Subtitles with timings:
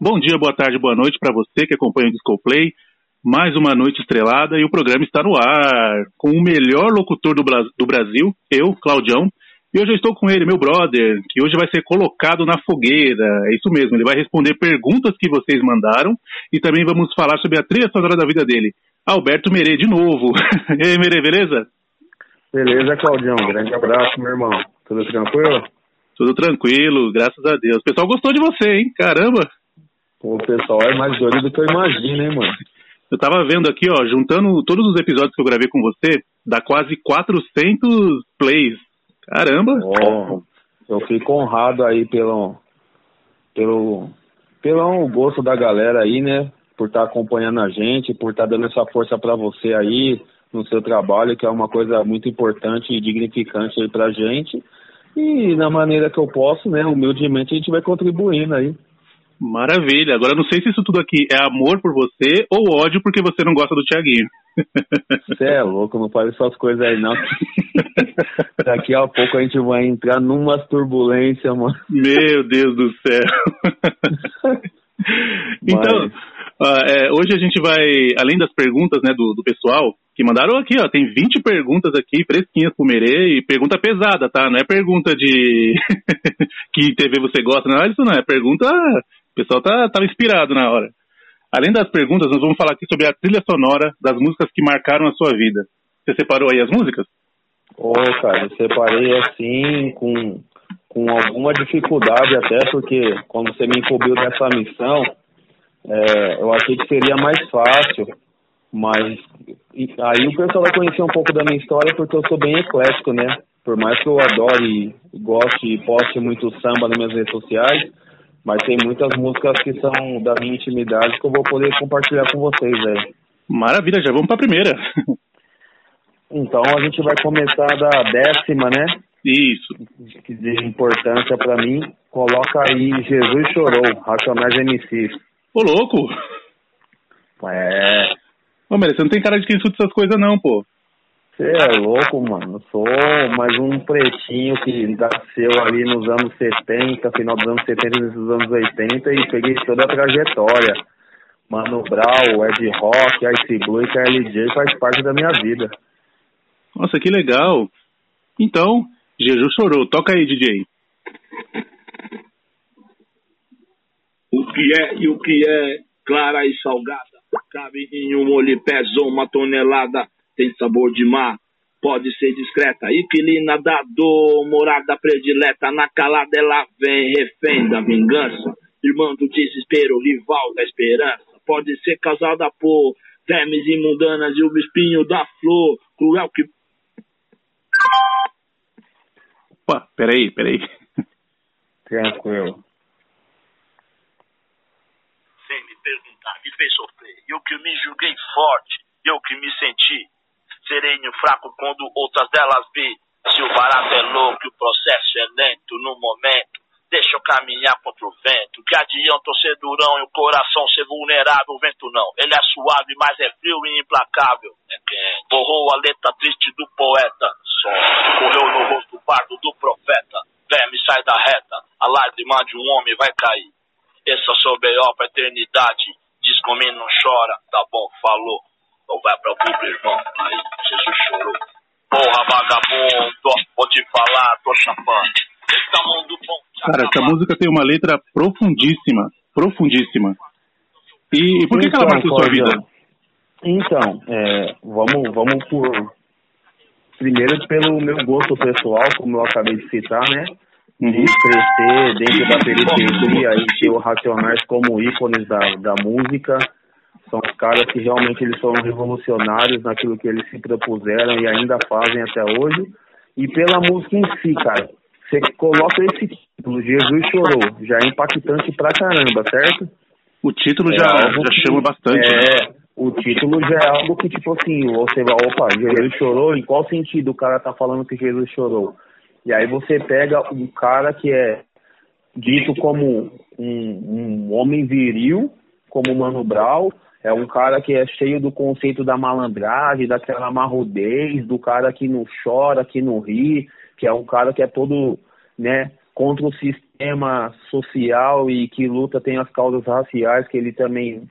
[0.00, 2.70] Bom dia, boa tarde, boa noite para você que acompanha o Discoplay.
[3.24, 7.42] Mais uma noite estrelada e o programa está no ar com o melhor locutor do,
[7.42, 9.26] do Brasil, eu, Claudião.
[9.74, 13.26] E hoje eu estou com ele, meu brother, que hoje vai ser colocado na fogueira.
[13.50, 16.14] É isso mesmo, ele vai responder perguntas que vocês mandaram
[16.52, 18.70] e também vamos falar sobre a trilha sonora da vida dele.
[19.04, 20.30] Alberto Merê, de novo.
[20.78, 21.66] e aí, Merê, beleza?
[22.54, 23.34] Beleza, Claudião.
[23.34, 24.62] Grande abraço, meu irmão.
[24.86, 25.64] Tudo tranquilo?
[26.16, 27.78] Tudo tranquilo, graças a Deus.
[27.78, 28.92] O pessoal gostou de você, hein?
[28.96, 29.57] Caramba!
[30.22, 32.52] O pessoal é mais doido do que eu imagino, hein, mano?
[33.10, 36.60] Eu tava vendo aqui, ó, juntando todos os episódios que eu gravei com você, dá
[36.60, 38.76] quase 400 plays.
[39.26, 39.80] Caramba!
[39.82, 40.42] Oh,
[40.88, 42.56] eu fico honrado aí pelo,
[43.54, 44.10] pelo,
[44.60, 46.50] pelo gosto da galera aí, né?
[46.76, 50.20] Por estar tá acompanhando a gente, por estar tá dando essa força para você aí
[50.52, 54.62] no seu trabalho, que é uma coisa muito importante e dignificante aí pra gente.
[55.16, 58.74] E na maneira que eu posso, né, humildemente a gente vai contribuindo aí.
[59.40, 60.14] Maravilha.
[60.14, 63.44] Agora não sei se isso tudo aqui é amor por você ou ódio porque você
[63.44, 64.26] não gosta do Thiaguinho.
[65.28, 67.14] Você é louco, não faz essas coisas aí não.
[68.64, 71.76] Daqui a pouco a gente vai entrar numa turbulência, mano.
[71.88, 73.22] Meu Deus do céu.
[75.62, 77.78] então, uh, é, hoje a gente vai,
[78.18, 82.24] além das perguntas né, do, do pessoal, que mandaram aqui, ó, tem 20 perguntas aqui,
[82.26, 84.50] fresquinhas pro Merê, e pergunta pesada, tá?
[84.50, 85.74] Não é pergunta de
[86.74, 88.66] que TV você gosta, não é isso não, é pergunta
[89.38, 90.88] pessoal tá, tava inspirado na hora.
[91.52, 95.06] Além das perguntas, nós vamos falar aqui sobre a trilha sonora das músicas que marcaram
[95.06, 95.64] a sua vida.
[96.04, 97.06] Você separou aí as músicas?
[97.76, 100.40] Ô, oh, cara, eu separei assim, com,
[100.88, 105.02] com alguma dificuldade até, porque quando você me incumbiu dessa missão,
[105.86, 108.06] é, eu achei que seria mais fácil,
[108.72, 109.18] mas
[110.00, 113.12] aí o pessoal vai conhecer um pouco da minha história porque eu sou bem eclético,
[113.12, 113.38] né?
[113.64, 117.90] Por mais que eu adore, goste e poste muito samba nas minhas redes sociais,
[118.48, 122.40] mas tem muitas músicas que são da minha intimidade que eu vou poder compartilhar com
[122.40, 123.12] vocês aí.
[123.46, 124.72] Maravilha, já vamos para a primeira.
[126.30, 128.86] Então a gente vai começar da décima, né?
[129.24, 129.74] Isso.
[130.24, 131.80] Que de importância para mim.
[132.10, 135.08] Coloca aí Jesus Chorou, Racionais MC.
[135.54, 136.08] Ô, louco!
[137.50, 138.12] É.
[138.68, 140.64] Ô, Maria, você não tem cara de quem escuta essas coisas não, pô.
[141.38, 142.54] Você é louco, mano.
[142.54, 142.84] Eu sou
[143.36, 148.30] mais um pretinho que nasceu ali nos anos 70, final dos anos 70 e nos
[148.32, 150.74] anos 80 e peguei toda a trajetória.
[151.48, 155.70] Mano Brown, Ed Rock, Ice Blue e KLJ faz parte da minha vida.
[156.74, 157.68] Nossa, que legal.
[158.40, 159.86] Então, Jesus chorou.
[159.86, 160.66] Toca aí, DJ.
[164.32, 166.98] O que é e o que é clara e salgada.
[167.52, 171.36] Cabe em um molho pesou uma tonelada tem sabor de mar,
[171.82, 172.86] pode ser discreta.
[172.92, 178.54] Inquilina da dor, morada predileta, na calada ela vem, refém da vingança.
[178.82, 181.24] Irmão do desespero, rival da esperança.
[181.44, 182.94] Pode ser causada por
[183.26, 186.44] vermes imundanas e o espinho da flor, cruel que.
[189.66, 190.60] Opa, peraí, peraí.
[191.84, 192.64] Tranquilo.
[195.48, 197.16] Sem me perguntar, me fez sofrer.
[197.28, 200.17] Eu que me julguei forte, eu que me senti
[200.68, 202.94] sereno, fraco quando outras delas vi.
[203.34, 208.06] Se o barato é louco o processo é lento no momento, deixa eu caminhar contra
[208.06, 208.62] o vento.
[208.64, 212.08] Que adianta eu ser durão e o coração ser vulnerável, o vento não.
[212.16, 214.52] Ele é suave, mas é frio e implacável.
[214.70, 215.26] É quente.
[215.30, 217.28] Borrou a letra triste do poeta.
[217.60, 217.70] Só
[218.18, 220.22] correu no rosto pardo do profeta.
[220.48, 223.52] Verme sai da reta, a lágrima de um homem vai cair.
[224.40, 224.94] Seu B.O.
[224.94, 225.92] pra eternidade.
[226.22, 228.40] Diz comigo não chora, tá bom, falou.
[228.88, 229.98] Não vai pra Cuba, irmão.
[230.18, 231.34] Aí, Jesus chorou.
[231.90, 235.12] Porra, vagabundo, vou te falar, tô chapando.
[235.48, 236.38] Esse mundo bom.
[236.64, 239.10] Cara, essa música tem uma letra profundíssima.
[239.34, 240.14] Profundíssima.
[241.12, 242.64] E, por que, então, que ela marcou sua vida?
[243.44, 245.98] Então, é, vamos, vamos por.
[246.98, 250.24] Primeiro, pelo meu gosto pessoal, como eu acabei de citar, né?
[250.80, 251.04] De uhum.
[251.04, 256.38] crescer dentro da periferia e ter o Racionais como ícones da, da música
[257.10, 261.58] são os caras que realmente eles foram revolucionários naquilo que eles se propuseram e ainda
[261.68, 262.66] fazem até hoje.
[263.16, 264.68] E pela música em si, cara.
[265.08, 269.66] Você coloca esse título, Jesus chorou, já é impactante pra caramba, certo?
[270.22, 272.06] O título já, é já que, chama bastante.
[272.06, 272.54] É, né?
[272.76, 276.68] o título já é algo que, tipo assim, você vai, opa, Jesus chorou, em qual
[276.68, 278.76] sentido o cara tá falando que Jesus chorou?
[279.24, 281.40] E aí você pega um cara que é
[282.14, 285.30] dito como um, um homem viril,
[285.70, 286.70] como Mano Brown,
[287.08, 291.88] é um cara que é cheio do conceito da malandragem, daquela marrudez, do cara que
[291.88, 294.98] não chora, que não ri, que é um cara que é todo,
[295.38, 301.08] né, contra o sistema social e que luta tem as causas raciais que ele também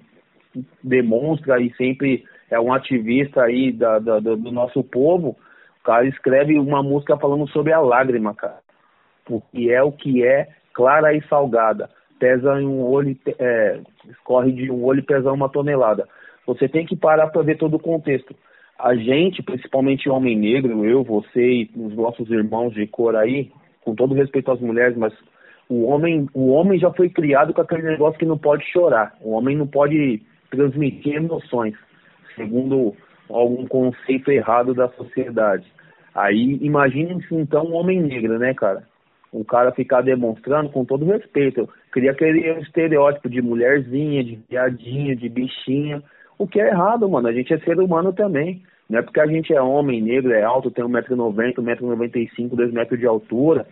[0.83, 5.35] demonstra e sempre é um ativista aí da, da, do nosso povo,
[5.79, 8.59] o cara escreve uma música falando sobre a lágrima, cara.
[9.25, 11.89] Porque é o que é clara e salgada.
[12.19, 13.79] Pesa em um olho, é,
[14.09, 16.07] escorre de um olho e pesa uma tonelada.
[16.45, 18.35] Você tem que parar para ver todo o contexto.
[18.79, 23.51] A gente, principalmente o homem negro, eu, você e os nossos irmãos de cor aí,
[23.83, 25.13] com todo respeito às mulheres, mas
[25.69, 29.15] o homem, o homem já foi criado com aquele negócio que não pode chorar.
[29.21, 31.75] O homem não pode transmitir emoções,
[32.35, 32.95] segundo
[33.29, 35.65] algum conceito errado da sociedade.
[36.15, 38.83] Aí imagine-se então um homem negro, né, cara?
[39.31, 41.69] O cara ficar demonstrando com todo respeito.
[41.91, 46.01] Cria aquele estereótipo de mulherzinha, de viadinha, de bichinha.
[46.37, 47.27] O que é errado, mano.
[47.27, 48.61] A gente é ser humano também.
[48.89, 53.05] Não é porque a gente é homem, negro, é alto, tem 1,90m, 1,95m, 2m de
[53.05, 53.67] altura,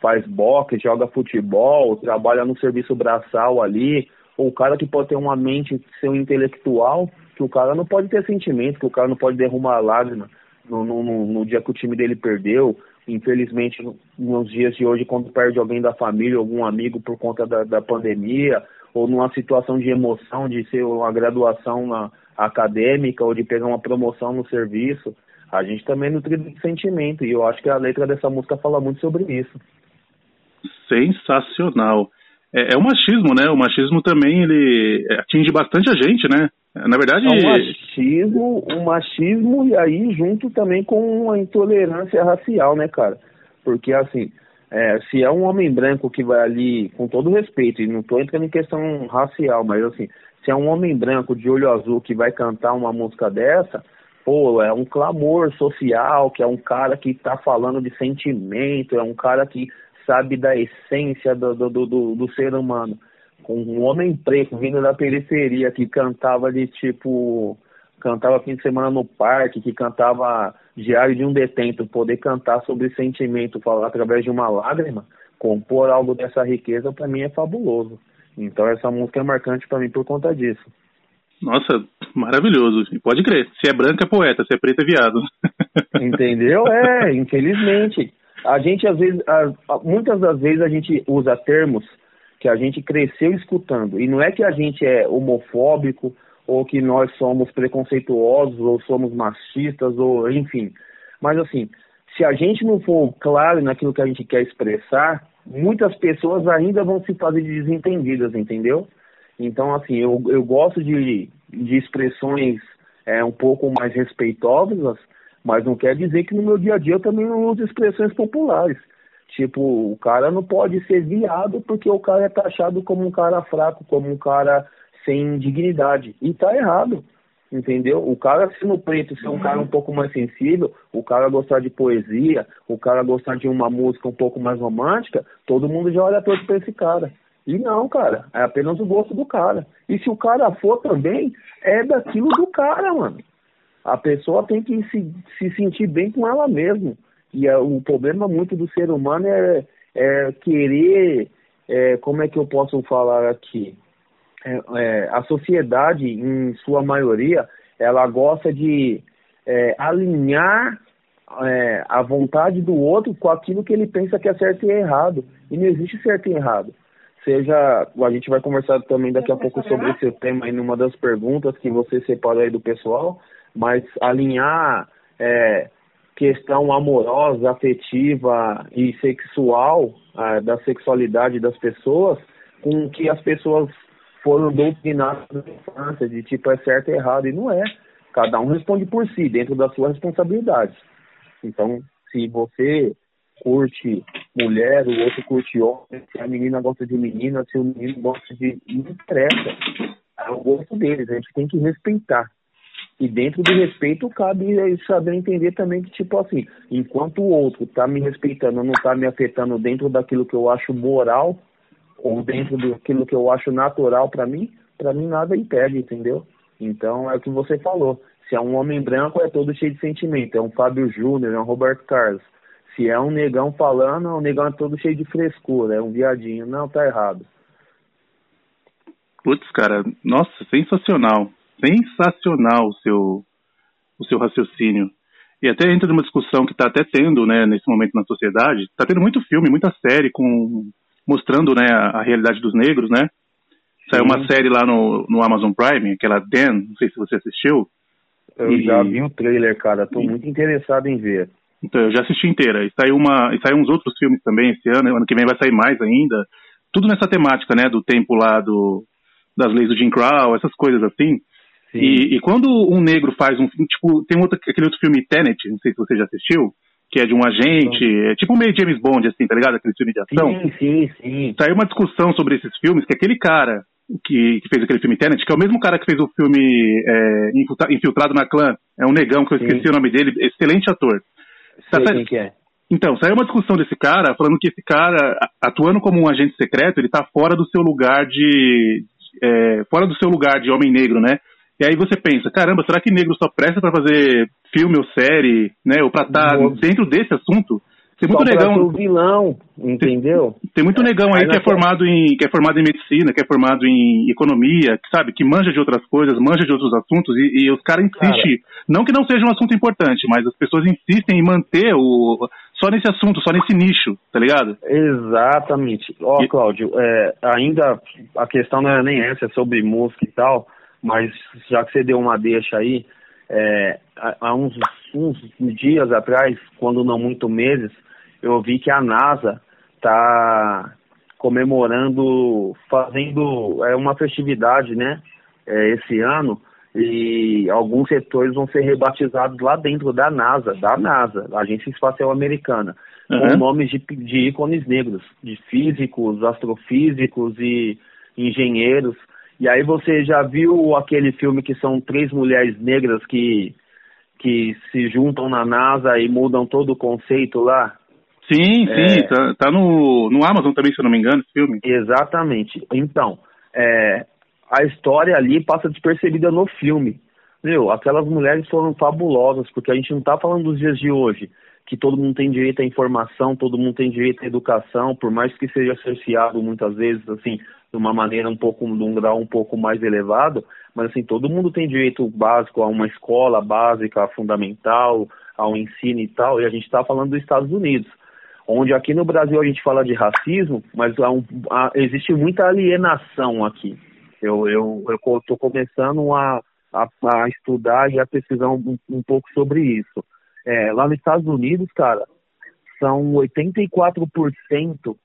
[0.00, 4.08] faz boxe, joga futebol, trabalha no serviço braçal ali,
[4.38, 7.84] ou o cara que pode ter uma mente, ser um intelectual, que o cara não
[7.84, 10.30] pode ter sentimento, que o cara não pode derrumar lágrima
[10.68, 12.76] no, no, no dia que o time dele perdeu.
[13.06, 13.82] Infelizmente,
[14.18, 17.82] nos dias de hoje, quando perde alguém da família, algum amigo por conta da, da
[17.82, 18.62] pandemia,
[18.94, 23.78] ou numa situação de emoção, de ser uma graduação na, acadêmica ou de pegar uma
[23.78, 25.14] promoção no serviço,
[25.50, 27.24] a gente também é nutrido de sentimento.
[27.24, 29.58] E eu acho que a letra dessa música fala muito sobre isso.
[30.88, 32.10] Sensacional
[32.52, 33.48] é, é o machismo, né?
[33.50, 36.48] O machismo também ele atinge bastante a gente, né?
[36.74, 37.26] Na verdade.
[37.26, 43.16] É um machismo, um machismo e aí junto também com a intolerância racial, né, cara?
[43.62, 44.32] Porque assim,
[44.70, 48.20] é, se é um homem branco que vai ali, com todo respeito, e não estou
[48.20, 50.08] entrando em questão racial, mas assim,
[50.44, 53.84] se é um homem branco de olho azul que vai cantar uma música dessa,
[54.24, 59.02] pô, é um clamor social, que é um cara que está falando de sentimento, é
[59.02, 59.68] um cara que
[60.04, 62.98] sabe da essência do, do, do, do ser humano.
[63.44, 67.56] Com um homem preto vindo da periferia que cantava de tipo.
[68.00, 72.92] cantava fim de semana no parque, que cantava Diário de um Detento, poder cantar sobre
[72.94, 75.04] sentimento, falar através de uma lágrima,
[75.38, 78.00] compor algo dessa riqueza, para mim é fabuloso.
[78.36, 80.64] Então essa música é marcante para mim por conta disso.
[81.40, 82.84] Nossa, maravilhoso.
[83.02, 83.46] Pode crer.
[83.60, 85.20] Se é branca é poeta, se é preta é viado.
[86.00, 86.66] Entendeu?
[86.66, 88.12] É, infelizmente.
[88.44, 89.20] A gente, às vezes,
[89.82, 91.84] muitas das vezes a gente usa termos
[92.44, 93.98] que a gente cresceu escutando.
[93.98, 96.14] E não é que a gente é homofóbico
[96.46, 100.70] ou que nós somos preconceituosos ou somos machistas ou enfim.
[101.22, 101.70] Mas assim,
[102.14, 106.84] se a gente não for claro naquilo que a gente quer expressar, muitas pessoas ainda
[106.84, 108.86] vão se fazer de desentendidas, entendeu?
[109.40, 112.60] Então, assim, eu, eu gosto de, de expressões
[113.06, 114.98] é, um pouco mais respeitosas,
[115.42, 118.12] mas não quer dizer que no meu dia a dia eu também não uso expressões
[118.12, 118.76] populares.
[119.28, 123.42] Tipo, o cara não pode ser viado porque o cara é taxado como um cara
[123.42, 124.66] fraco, como um cara
[125.04, 126.14] sem dignidade.
[126.22, 127.04] E tá errado,
[127.50, 128.06] entendeu?
[128.08, 131.70] O cara sendo preto, ser um cara um pouco mais sensível, o cara gostar de
[131.70, 136.22] poesia, o cara gostar de uma música um pouco mais romântica, todo mundo já olha
[136.22, 137.12] todo pra esse cara.
[137.46, 139.66] E não, cara, é apenas o gosto do cara.
[139.88, 141.32] E se o cara for também,
[141.62, 143.18] é daquilo do cara, mano.
[143.84, 146.94] A pessoa tem que se, se sentir bem com ela mesma.
[147.34, 151.28] E é, o problema muito do ser humano é, é querer,
[151.68, 153.76] é, como é que eu posso falar aqui?
[154.44, 157.48] É, é a sociedade, em sua maioria,
[157.78, 159.02] ela gosta de
[159.44, 160.80] é, alinhar
[161.88, 165.24] a vontade do outro com aquilo que ele pensa que é certo e errado.
[165.50, 166.72] E não existe certo e errado.
[167.24, 170.94] Seja, a gente vai conversar também daqui a pouco sobre esse tema aí numa das
[170.94, 173.18] perguntas que você separou aí do pessoal,
[173.56, 174.86] mas alinhar
[175.18, 175.70] é,
[176.16, 182.18] questão amorosa, afetiva e sexual é, da sexualidade das pessoas
[182.62, 183.70] com que as pessoas
[184.22, 187.62] foram doutrinadas na infância, de tipo é certo e errado, e não é.
[188.14, 190.74] Cada um responde por si, dentro da sua responsabilidade.
[191.42, 191.80] Então,
[192.10, 192.96] se você
[193.42, 194.02] curte
[194.34, 198.34] mulher, o outro curte homem, se a menina gosta de menina, se o menino gosta
[198.34, 198.58] de.
[198.66, 199.50] Não interessa.
[200.18, 202.30] É o gosto deles, a gente tem que respeitar.
[202.98, 204.54] E dentro do respeito cabe
[204.86, 209.06] saber entender também que, tipo assim, enquanto o outro tá me respeitando, não tá me
[209.06, 211.36] afetando dentro daquilo que eu acho moral,
[211.98, 216.24] ou dentro daquilo que eu acho natural para mim, para mim nada impede, entendeu?
[216.60, 218.00] Então é o que você falou.
[218.28, 220.36] Se é um homem branco, é todo cheio de sentimento.
[220.36, 222.22] É um Fábio Júnior, é um Roberto Carlos.
[222.74, 226.46] Se é um negão falando, o negão é todo cheio de frescura, é um viadinho.
[226.46, 227.24] Não, tá errado.
[229.22, 231.30] Putz, cara, nossa, sensacional
[231.60, 233.24] sensacional o seu,
[233.98, 234.90] o seu raciocínio.
[235.42, 238.86] e até entra numa discussão que está até tendo, né, nesse momento na sociedade, está
[238.86, 240.64] tendo muito filme, muita série com
[241.06, 243.08] mostrando, né, a, a realidade dos negros, né?
[243.90, 247.68] Saiu uma série lá no, no Amazon Prime, aquela Dan, não sei se você assistiu.
[248.36, 248.62] Eu e...
[248.62, 250.06] já vi o trailer, cara, tô e...
[250.06, 251.28] muito interessado em ver.
[251.62, 252.64] Então, eu já assisti inteira.
[252.64, 255.36] E saiu, uma, e saiu uns outros filmes também esse ano, ano que vem vai
[255.38, 256.26] sair mais ainda.
[256.72, 258.84] Tudo nessa temática, né, do tempo lá do,
[259.36, 261.20] das leis do Jim Crow, essas coisas assim.
[261.78, 265.36] E, e, quando um negro faz um filme, tipo, tem outro, aquele outro filme Tenet,
[265.48, 266.52] não sei se você já assistiu,
[266.90, 269.56] que é de um agente, é tipo meio James Bond, assim, tá ligado?
[269.56, 270.40] Aquele filme de ação.
[270.40, 271.34] Sim, sim, sim.
[271.38, 273.62] Saiu uma discussão sobre esses filmes, que aquele cara
[274.04, 276.82] que, que fez aquele filme Tenet, que é o mesmo cara que fez o filme
[276.86, 277.30] é,
[277.70, 279.70] Infiltrado na Clã, é um negão que eu esqueci sim.
[279.70, 281.02] o nome dele, excelente ator.
[281.72, 282.32] Sei tá, quem que é.
[282.70, 286.78] Então, saiu uma discussão desse cara falando que esse cara, atuando como um agente secreto,
[286.78, 288.84] ele tá fora do seu lugar de.
[289.22, 291.18] É, fora do seu lugar de homem negro, né?
[291.60, 295.52] E aí você pensa, caramba, será que negro só presta para fazer filme ou série,
[295.64, 295.82] né?
[295.82, 297.62] Ou pra estar tá dentro desse assunto?
[297.98, 298.68] Tem muito Só negão.
[298.70, 300.34] vilão, entendeu?
[300.42, 303.12] Tem, tem muito negão aí, aí que é formado em que é formado em medicina,
[303.14, 306.74] que é formado em economia, que sabe, que manja de outras coisas, manja de outros
[306.74, 308.64] assuntos e, e os caras insistem, cara.
[308.68, 312.68] não que não seja um assunto importante, mas as pessoas insistem em manter o só
[312.70, 314.56] nesse assunto, só nesse nicho, tá ligado?
[314.64, 315.94] Exatamente.
[316.02, 317.80] Ó, oh, Cláudio, é, ainda
[318.16, 320.46] a questão não é nem essa, é sobre música e tal,
[320.84, 321.10] mas
[321.48, 322.84] já que você deu uma deixa aí,
[323.30, 323.80] é,
[324.20, 324.54] há uns,
[324.94, 325.18] uns
[325.56, 327.72] dias atrás, quando não muito meses,
[328.22, 329.40] eu vi que a NASA
[329.76, 330.74] está
[331.16, 335.00] comemorando, fazendo é uma festividade, né?
[335.46, 336.38] É, esse ano
[336.74, 342.76] e alguns setores vão ser rebatizados lá dentro da NASA, da NASA, Agência Espacial Americana,
[343.08, 343.20] uhum.
[343.20, 347.78] com nomes de, de ícones negros, de físicos, astrofísicos e
[348.18, 348.96] engenheiros.
[349.44, 353.54] E aí você já viu aquele filme que são três mulheres negras que,
[354.18, 357.74] que se juntam na NASA e mudam todo o conceito lá?
[358.32, 358.88] Sim, é...
[358.88, 361.60] sim, tá, tá, no, no Amazon também, se eu não me engano, esse filme.
[361.62, 362.66] Exatamente.
[362.72, 363.18] Então,
[363.54, 364.06] é,
[364.50, 366.98] a história ali passa despercebida no filme.
[367.42, 371.30] Meu, aquelas mulheres foram fabulosas, porque a gente não tá falando dos dias de hoje,
[371.66, 375.36] que todo mundo tem direito à informação, todo mundo tem direito à educação, por mais
[375.36, 377.38] que seja cerceado muitas vezes, assim,
[377.74, 381.28] de uma maneira um pouco, de um grau um pouco mais elevado, mas assim, todo
[381.28, 386.48] mundo tem direito básico a uma escola básica, fundamental, ao ensino e tal, e a
[386.48, 387.90] gente está falando dos Estados Unidos
[388.46, 392.46] onde aqui no Brasil a gente fala de racismo, mas há um, há, existe muita
[392.46, 393.78] alienação aqui.
[394.20, 394.84] Eu
[395.18, 400.04] estou começando a, a, a, estudar e a pesquisar um, um pouco sobre isso.
[400.46, 402.04] É, lá nos Estados Unidos, cara,
[402.78, 404.96] são 84%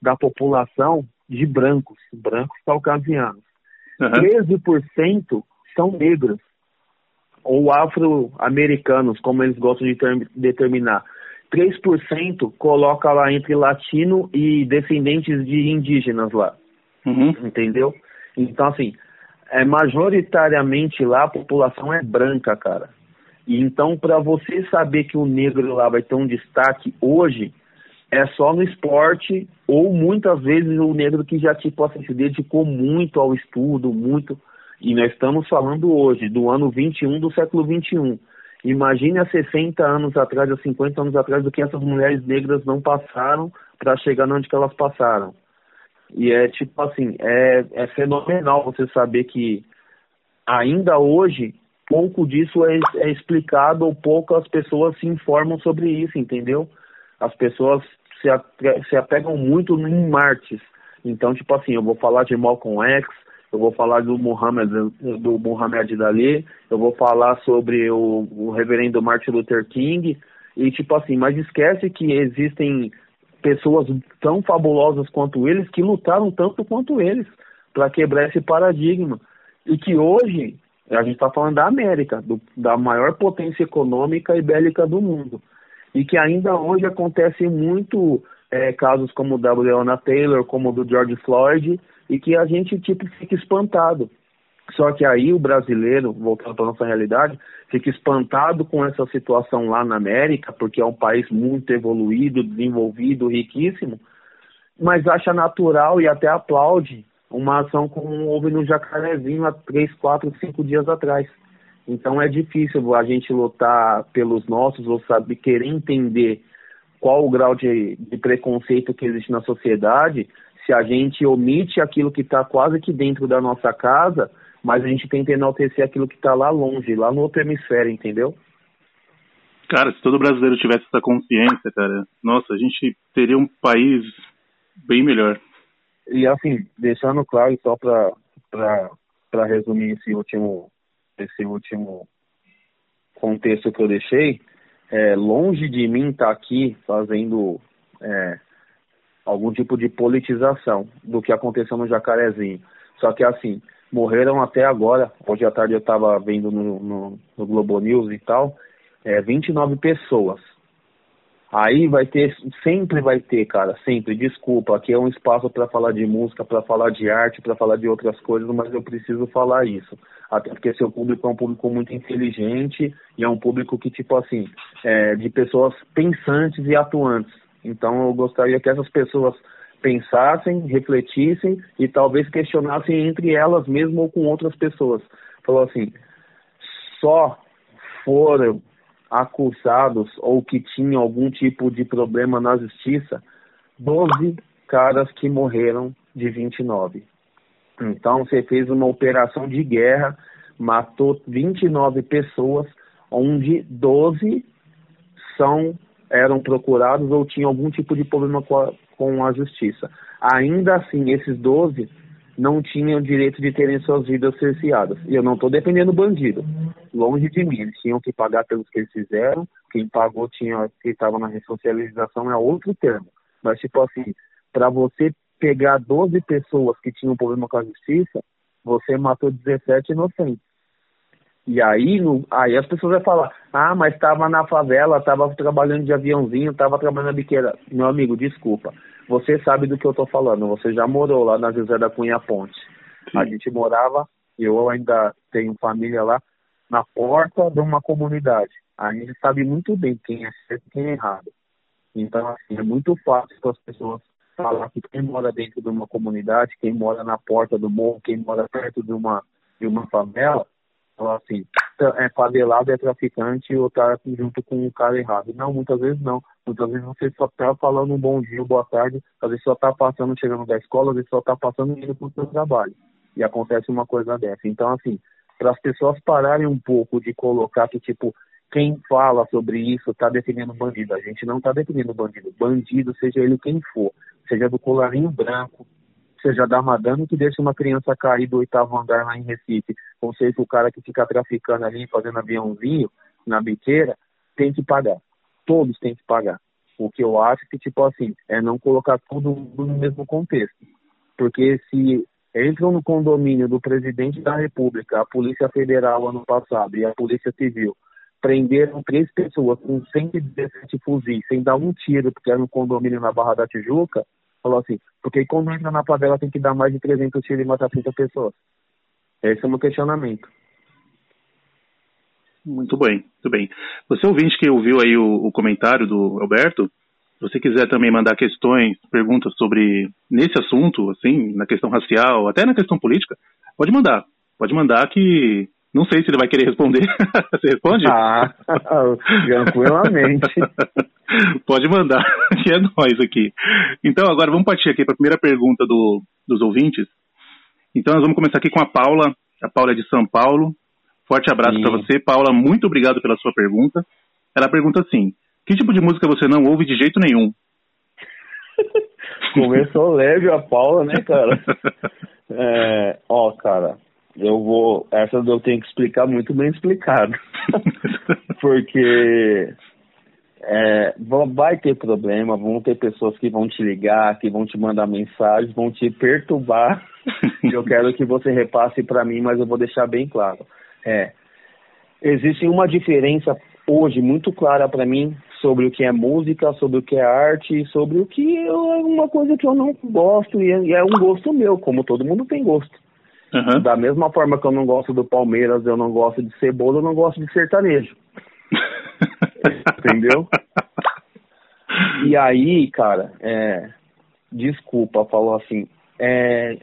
[0.00, 3.42] da população de brancos, brancos caucasianos.
[4.00, 4.10] Uhum.
[4.10, 5.42] 13%
[5.74, 6.38] são negros
[7.42, 9.96] ou afro-americanos, como eles gostam de
[10.36, 11.02] determinar.
[11.52, 16.54] 3% coloca lá entre latino e descendentes de indígenas lá.
[17.04, 17.30] Uhum.
[17.42, 17.94] Entendeu?
[18.36, 18.94] Então, assim,
[19.50, 22.90] é, majoritariamente lá a população é branca, cara.
[23.46, 27.52] E então, para você saber que o negro lá vai ter um destaque hoje,
[28.12, 32.64] é só no esporte, ou muitas vezes o negro que já tipo assim, se dedicou
[32.64, 34.38] muito ao estudo, muito.
[34.80, 38.18] E nós estamos falando hoje, do ano 21 do século 21
[38.64, 42.80] Imagine há 60 anos atrás, há 50 anos atrás, do que essas mulheres negras não
[42.80, 45.34] passaram para chegar onde que elas passaram.
[46.14, 49.64] E é tipo assim, é, é fenomenal você saber que
[50.46, 51.54] ainda hoje
[51.88, 56.68] pouco disso é, é explicado ou poucas pessoas se informam sobre isso, entendeu?
[57.18, 57.82] As pessoas
[58.22, 58.28] se,
[58.88, 60.60] se apegam muito em Martes.
[61.04, 63.08] Então, tipo assim, eu vou falar de Malcolm X,
[63.52, 69.02] eu vou falar do Muhammad, do Muhammad Dali, eu vou falar sobre o, o reverendo
[69.02, 70.16] Martin Luther King,
[70.56, 72.90] e tipo assim, mas esquece que existem
[73.42, 73.88] pessoas
[74.20, 77.26] tão fabulosas quanto eles que lutaram tanto quanto eles
[77.74, 79.20] para quebrar esse paradigma.
[79.66, 80.56] E que hoje,
[80.90, 85.42] a gente está falando da América, do, da maior potência econômica e bélica do mundo.
[85.94, 90.72] E que ainda hoje acontece muito é, casos como o da Breonna Taylor, como o
[90.72, 94.10] do George Floyd, e que a gente tipo fica espantado.
[94.76, 97.38] Só que aí o brasileiro, voltando para nossa realidade,
[97.70, 103.28] fica espantado com essa situação lá na América, porque é um país muito evoluído, desenvolvido,
[103.28, 103.98] riquíssimo,
[104.80, 110.32] mas acha natural e até aplaude uma ação como houve no Jacarezinho há três, quatro,
[110.38, 111.26] cinco dias atrás.
[111.86, 116.42] Então é difícil a gente lutar pelos nossos ou saber querer entender
[117.00, 120.28] qual o grau de, de preconceito que existe na sociedade
[120.64, 124.30] se a gente omite aquilo que está quase que dentro da nossa casa,
[124.62, 128.34] mas a gente tenta enaltecer aquilo que está lá longe, lá no outro hemisfério, entendeu?
[129.68, 134.04] Cara, se todo brasileiro tivesse essa consciência, cara, nossa, a gente teria um país
[134.86, 135.40] bem melhor.
[136.08, 140.70] E assim, deixando claro, só para resumir esse último
[141.22, 142.06] esse último
[143.14, 144.40] contexto que eu deixei,
[144.90, 147.60] é, longe de mim estar tá aqui fazendo
[148.00, 148.38] é,
[149.24, 152.60] algum tipo de politização do que aconteceu no Jacarezinho.
[152.98, 153.62] Só que assim,
[153.92, 158.18] morreram até agora, hoje à tarde eu estava vendo no, no, no, Globo News e
[158.18, 158.56] tal,
[159.04, 160.40] é, 29 pessoas.
[161.52, 165.92] Aí vai ter, sempre vai ter, cara, sempre, desculpa, aqui é um espaço para falar
[165.92, 169.66] de música, para falar de arte, para falar de outras coisas, mas eu preciso falar
[169.66, 169.98] isso.
[170.30, 174.16] Até porque seu público é um público muito inteligente e é um público que, tipo
[174.16, 174.48] assim,
[174.82, 177.34] é de pessoas pensantes e atuantes.
[177.62, 179.34] Então eu gostaria que essas pessoas
[179.82, 185.02] pensassem, refletissem e talvez questionassem entre elas mesmo ou com outras pessoas.
[185.44, 185.92] Falou assim,
[186.98, 187.38] só
[188.06, 188.62] foram
[189.12, 193.22] acusados ou que tinham algum tipo de problema na justiça
[193.78, 197.04] 12 caras que morreram de 29.
[197.80, 200.16] Então você fez uma operação de guerra,
[200.58, 202.66] matou 29 pessoas,
[203.10, 204.44] onde 12
[205.36, 205.74] são
[206.10, 209.90] eram procurados ou tinham algum tipo de problema com a, com a justiça.
[210.20, 211.88] Ainda assim, esses 12
[212.38, 214.98] não tinham direito de terem suas vidas cerceadas.
[215.06, 216.44] E eu não estou defendendo bandido.
[216.92, 217.60] Longe de mim.
[217.60, 219.46] Eles tinham que pagar pelos que eles fizeram.
[219.70, 223.06] Quem pagou tinha que estava na ressocialização é outro termo.
[223.42, 224.14] Mas, tipo assim,
[224.52, 228.22] para você pegar 12 pessoas que tinham problema com a justiça,
[228.64, 230.52] você matou 17 inocentes.
[231.44, 235.84] E aí, no, aí as pessoas vão falar, ah, mas estava na favela, estava trabalhando
[235.84, 237.58] de aviãozinho, estava trabalhando na biqueira.
[237.70, 238.72] Meu amigo, desculpa.
[239.08, 240.46] Você sabe do que eu estou falando.
[240.48, 242.54] Você já morou lá na José da Cunha Ponte.
[243.10, 243.18] Sim.
[243.18, 244.06] A gente morava,
[244.38, 246.22] eu ainda tenho família lá,
[246.72, 248.54] na porta de uma comunidade.
[248.78, 251.30] A gente sabe muito bem quem é certo e quem é errado.
[251.94, 254.00] Então, assim, é muito fácil para as pessoas
[254.34, 258.16] falar que quem mora dentro de uma comunidade, quem mora na porta do morro, quem
[258.16, 259.22] mora perto de uma,
[259.60, 260.46] de uma favela,
[260.96, 261.44] falar assim,
[261.98, 265.34] é favelado, é traficante ou tá junto com o cara errado.
[265.34, 266.22] Não, muitas vezes não.
[266.46, 269.74] Muitas vezes você só tá falando um bom dia, boa tarde, às vezes só tá
[269.74, 272.74] passando, chegando da escola, às vezes só tá passando indo pro seu trabalho.
[273.14, 274.48] E acontece uma coisa dessa.
[274.48, 274.98] Então, assim,
[275.42, 278.14] para as pessoas pararem um pouco de colocar que, tipo,
[278.52, 280.94] quem fala sobre isso está defendendo bandido.
[280.94, 282.32] A gente não está defendendo bandido.
[282.38, 283.90] Bandido, seja ele quem for,
[284.28, 285.66] seja do colarinho branco,
[286.20, 290.14] seja da madame que deixa uma criança cair do oitavo andar lá em Recife, ou
[290.14, 292.88] seja, o cara que fica traficando ali, fazendo aviãozinho
[293.26, 293.96] na biqueira,
[294.36, 294.98] tem que pagar.
[295.44, 296.38] Todos têm que pagar.
[296.78, 300.64] O que eu acho que, tipo assim, é não colocar tudo no mesmo contexto.
[301.18, 306.84] Porque se entram no condomínio do presidente da República, a Polícia Federal ano passado e
[306.84, 307.76] a Polícia Civil,
[308.20, 313.12] prenderam três pessoas com 117 fuzis, sem dar um tiro, porque era no condomínio na
[313.12, 314.04] Barra da Tijuca,
[314.42, 317.48] falou assim, porque quando entra na favela tem que dar mais de 300 tiros e
[317.48, 318.32] matar 30 pessoas.
[319.22, 320.28] Esse é o meu questionamento.
[322.44, 323.48] Muito bem, muito bem.
[323.88, 326.70] Você ouvinte que ouviu aí o, o comentário do Alberto,
[327.22, 332.44] se você quiser também mandar questões, perguntas sobre nesse assunto, assim, na questão racial, até
[332.44, 333.16] na questão política,
[333.56, 334.04] pode mandar.
[334.36, 336.80] Pode mandar que não sei se ele vai querer responder.
[337.32, 337.84] Você responde?
[337.88, 338.34] Ah,
[339.26, 340.34] tranquilamente.
[341.46, 342.02] Pode mandar,
[342.42, 343.32] que é nós aqui.
[343.84, 346.86] Então, agora vamos partir aqui para a primeira pergunta do, dos ouvintes.
[347.74, 349.14] Então, nós vamos começar aqui com a Paula.
[349.42, 350.54] A Paula é de São Paulo.
[351.06, 352.00] Forte abraço para você.
[352.00, 353.84] Paula, muito obrigado pela sua pergunta.
[354.34, 355.12] Ela pergunta assim:
[355.46, 357.32] que tipo de música você não ouve de jeito nenhum?
[359.34, 361.38] Começou leve a Paula, né, cara?
[362.34, 363.76] É, ó, cara,
[364.16, 364.86] eu vou.
[364.90, 367.12] Essa eu tenho que explicar muito bem explicado.
[368.40, 369.54] Porque
[370.42, 370.94] é,
[371.34, 375.54] vai ter problema, vão ter pessoas que vão te ligar, que vão te mandar mensagens,
[375.54, 376.82] vão te perturbar.
[377.52, 380.46] eu quero que você repasse para mim, mas eu vou deixar bem claro.
[380.86, 381.12] É,
[382.00, 386.82] existe uma diferença hoje muito clara para mim sobre o que é música, sobre o
[386.82, 390.84] que é arte, sobre o que é uma coisa que eu não gosto e é
[390.84, 392.80] um gosto meu, como todo mundo tem gosto.
[393.34, 393.62] Uhum.
[393.62, 396.82] Da mesma forma que eu não gosto do Palmeiras, eu não gosto de cebola, eu
[396.82, 397.96] não gosto de sertanejo.
[399.78, 400.28] Entendeu?
[402.06, 403.70] E aí, cara, é,
[404.30, 405.66] desculpa, falou assim,
[405.98, 406.58] é,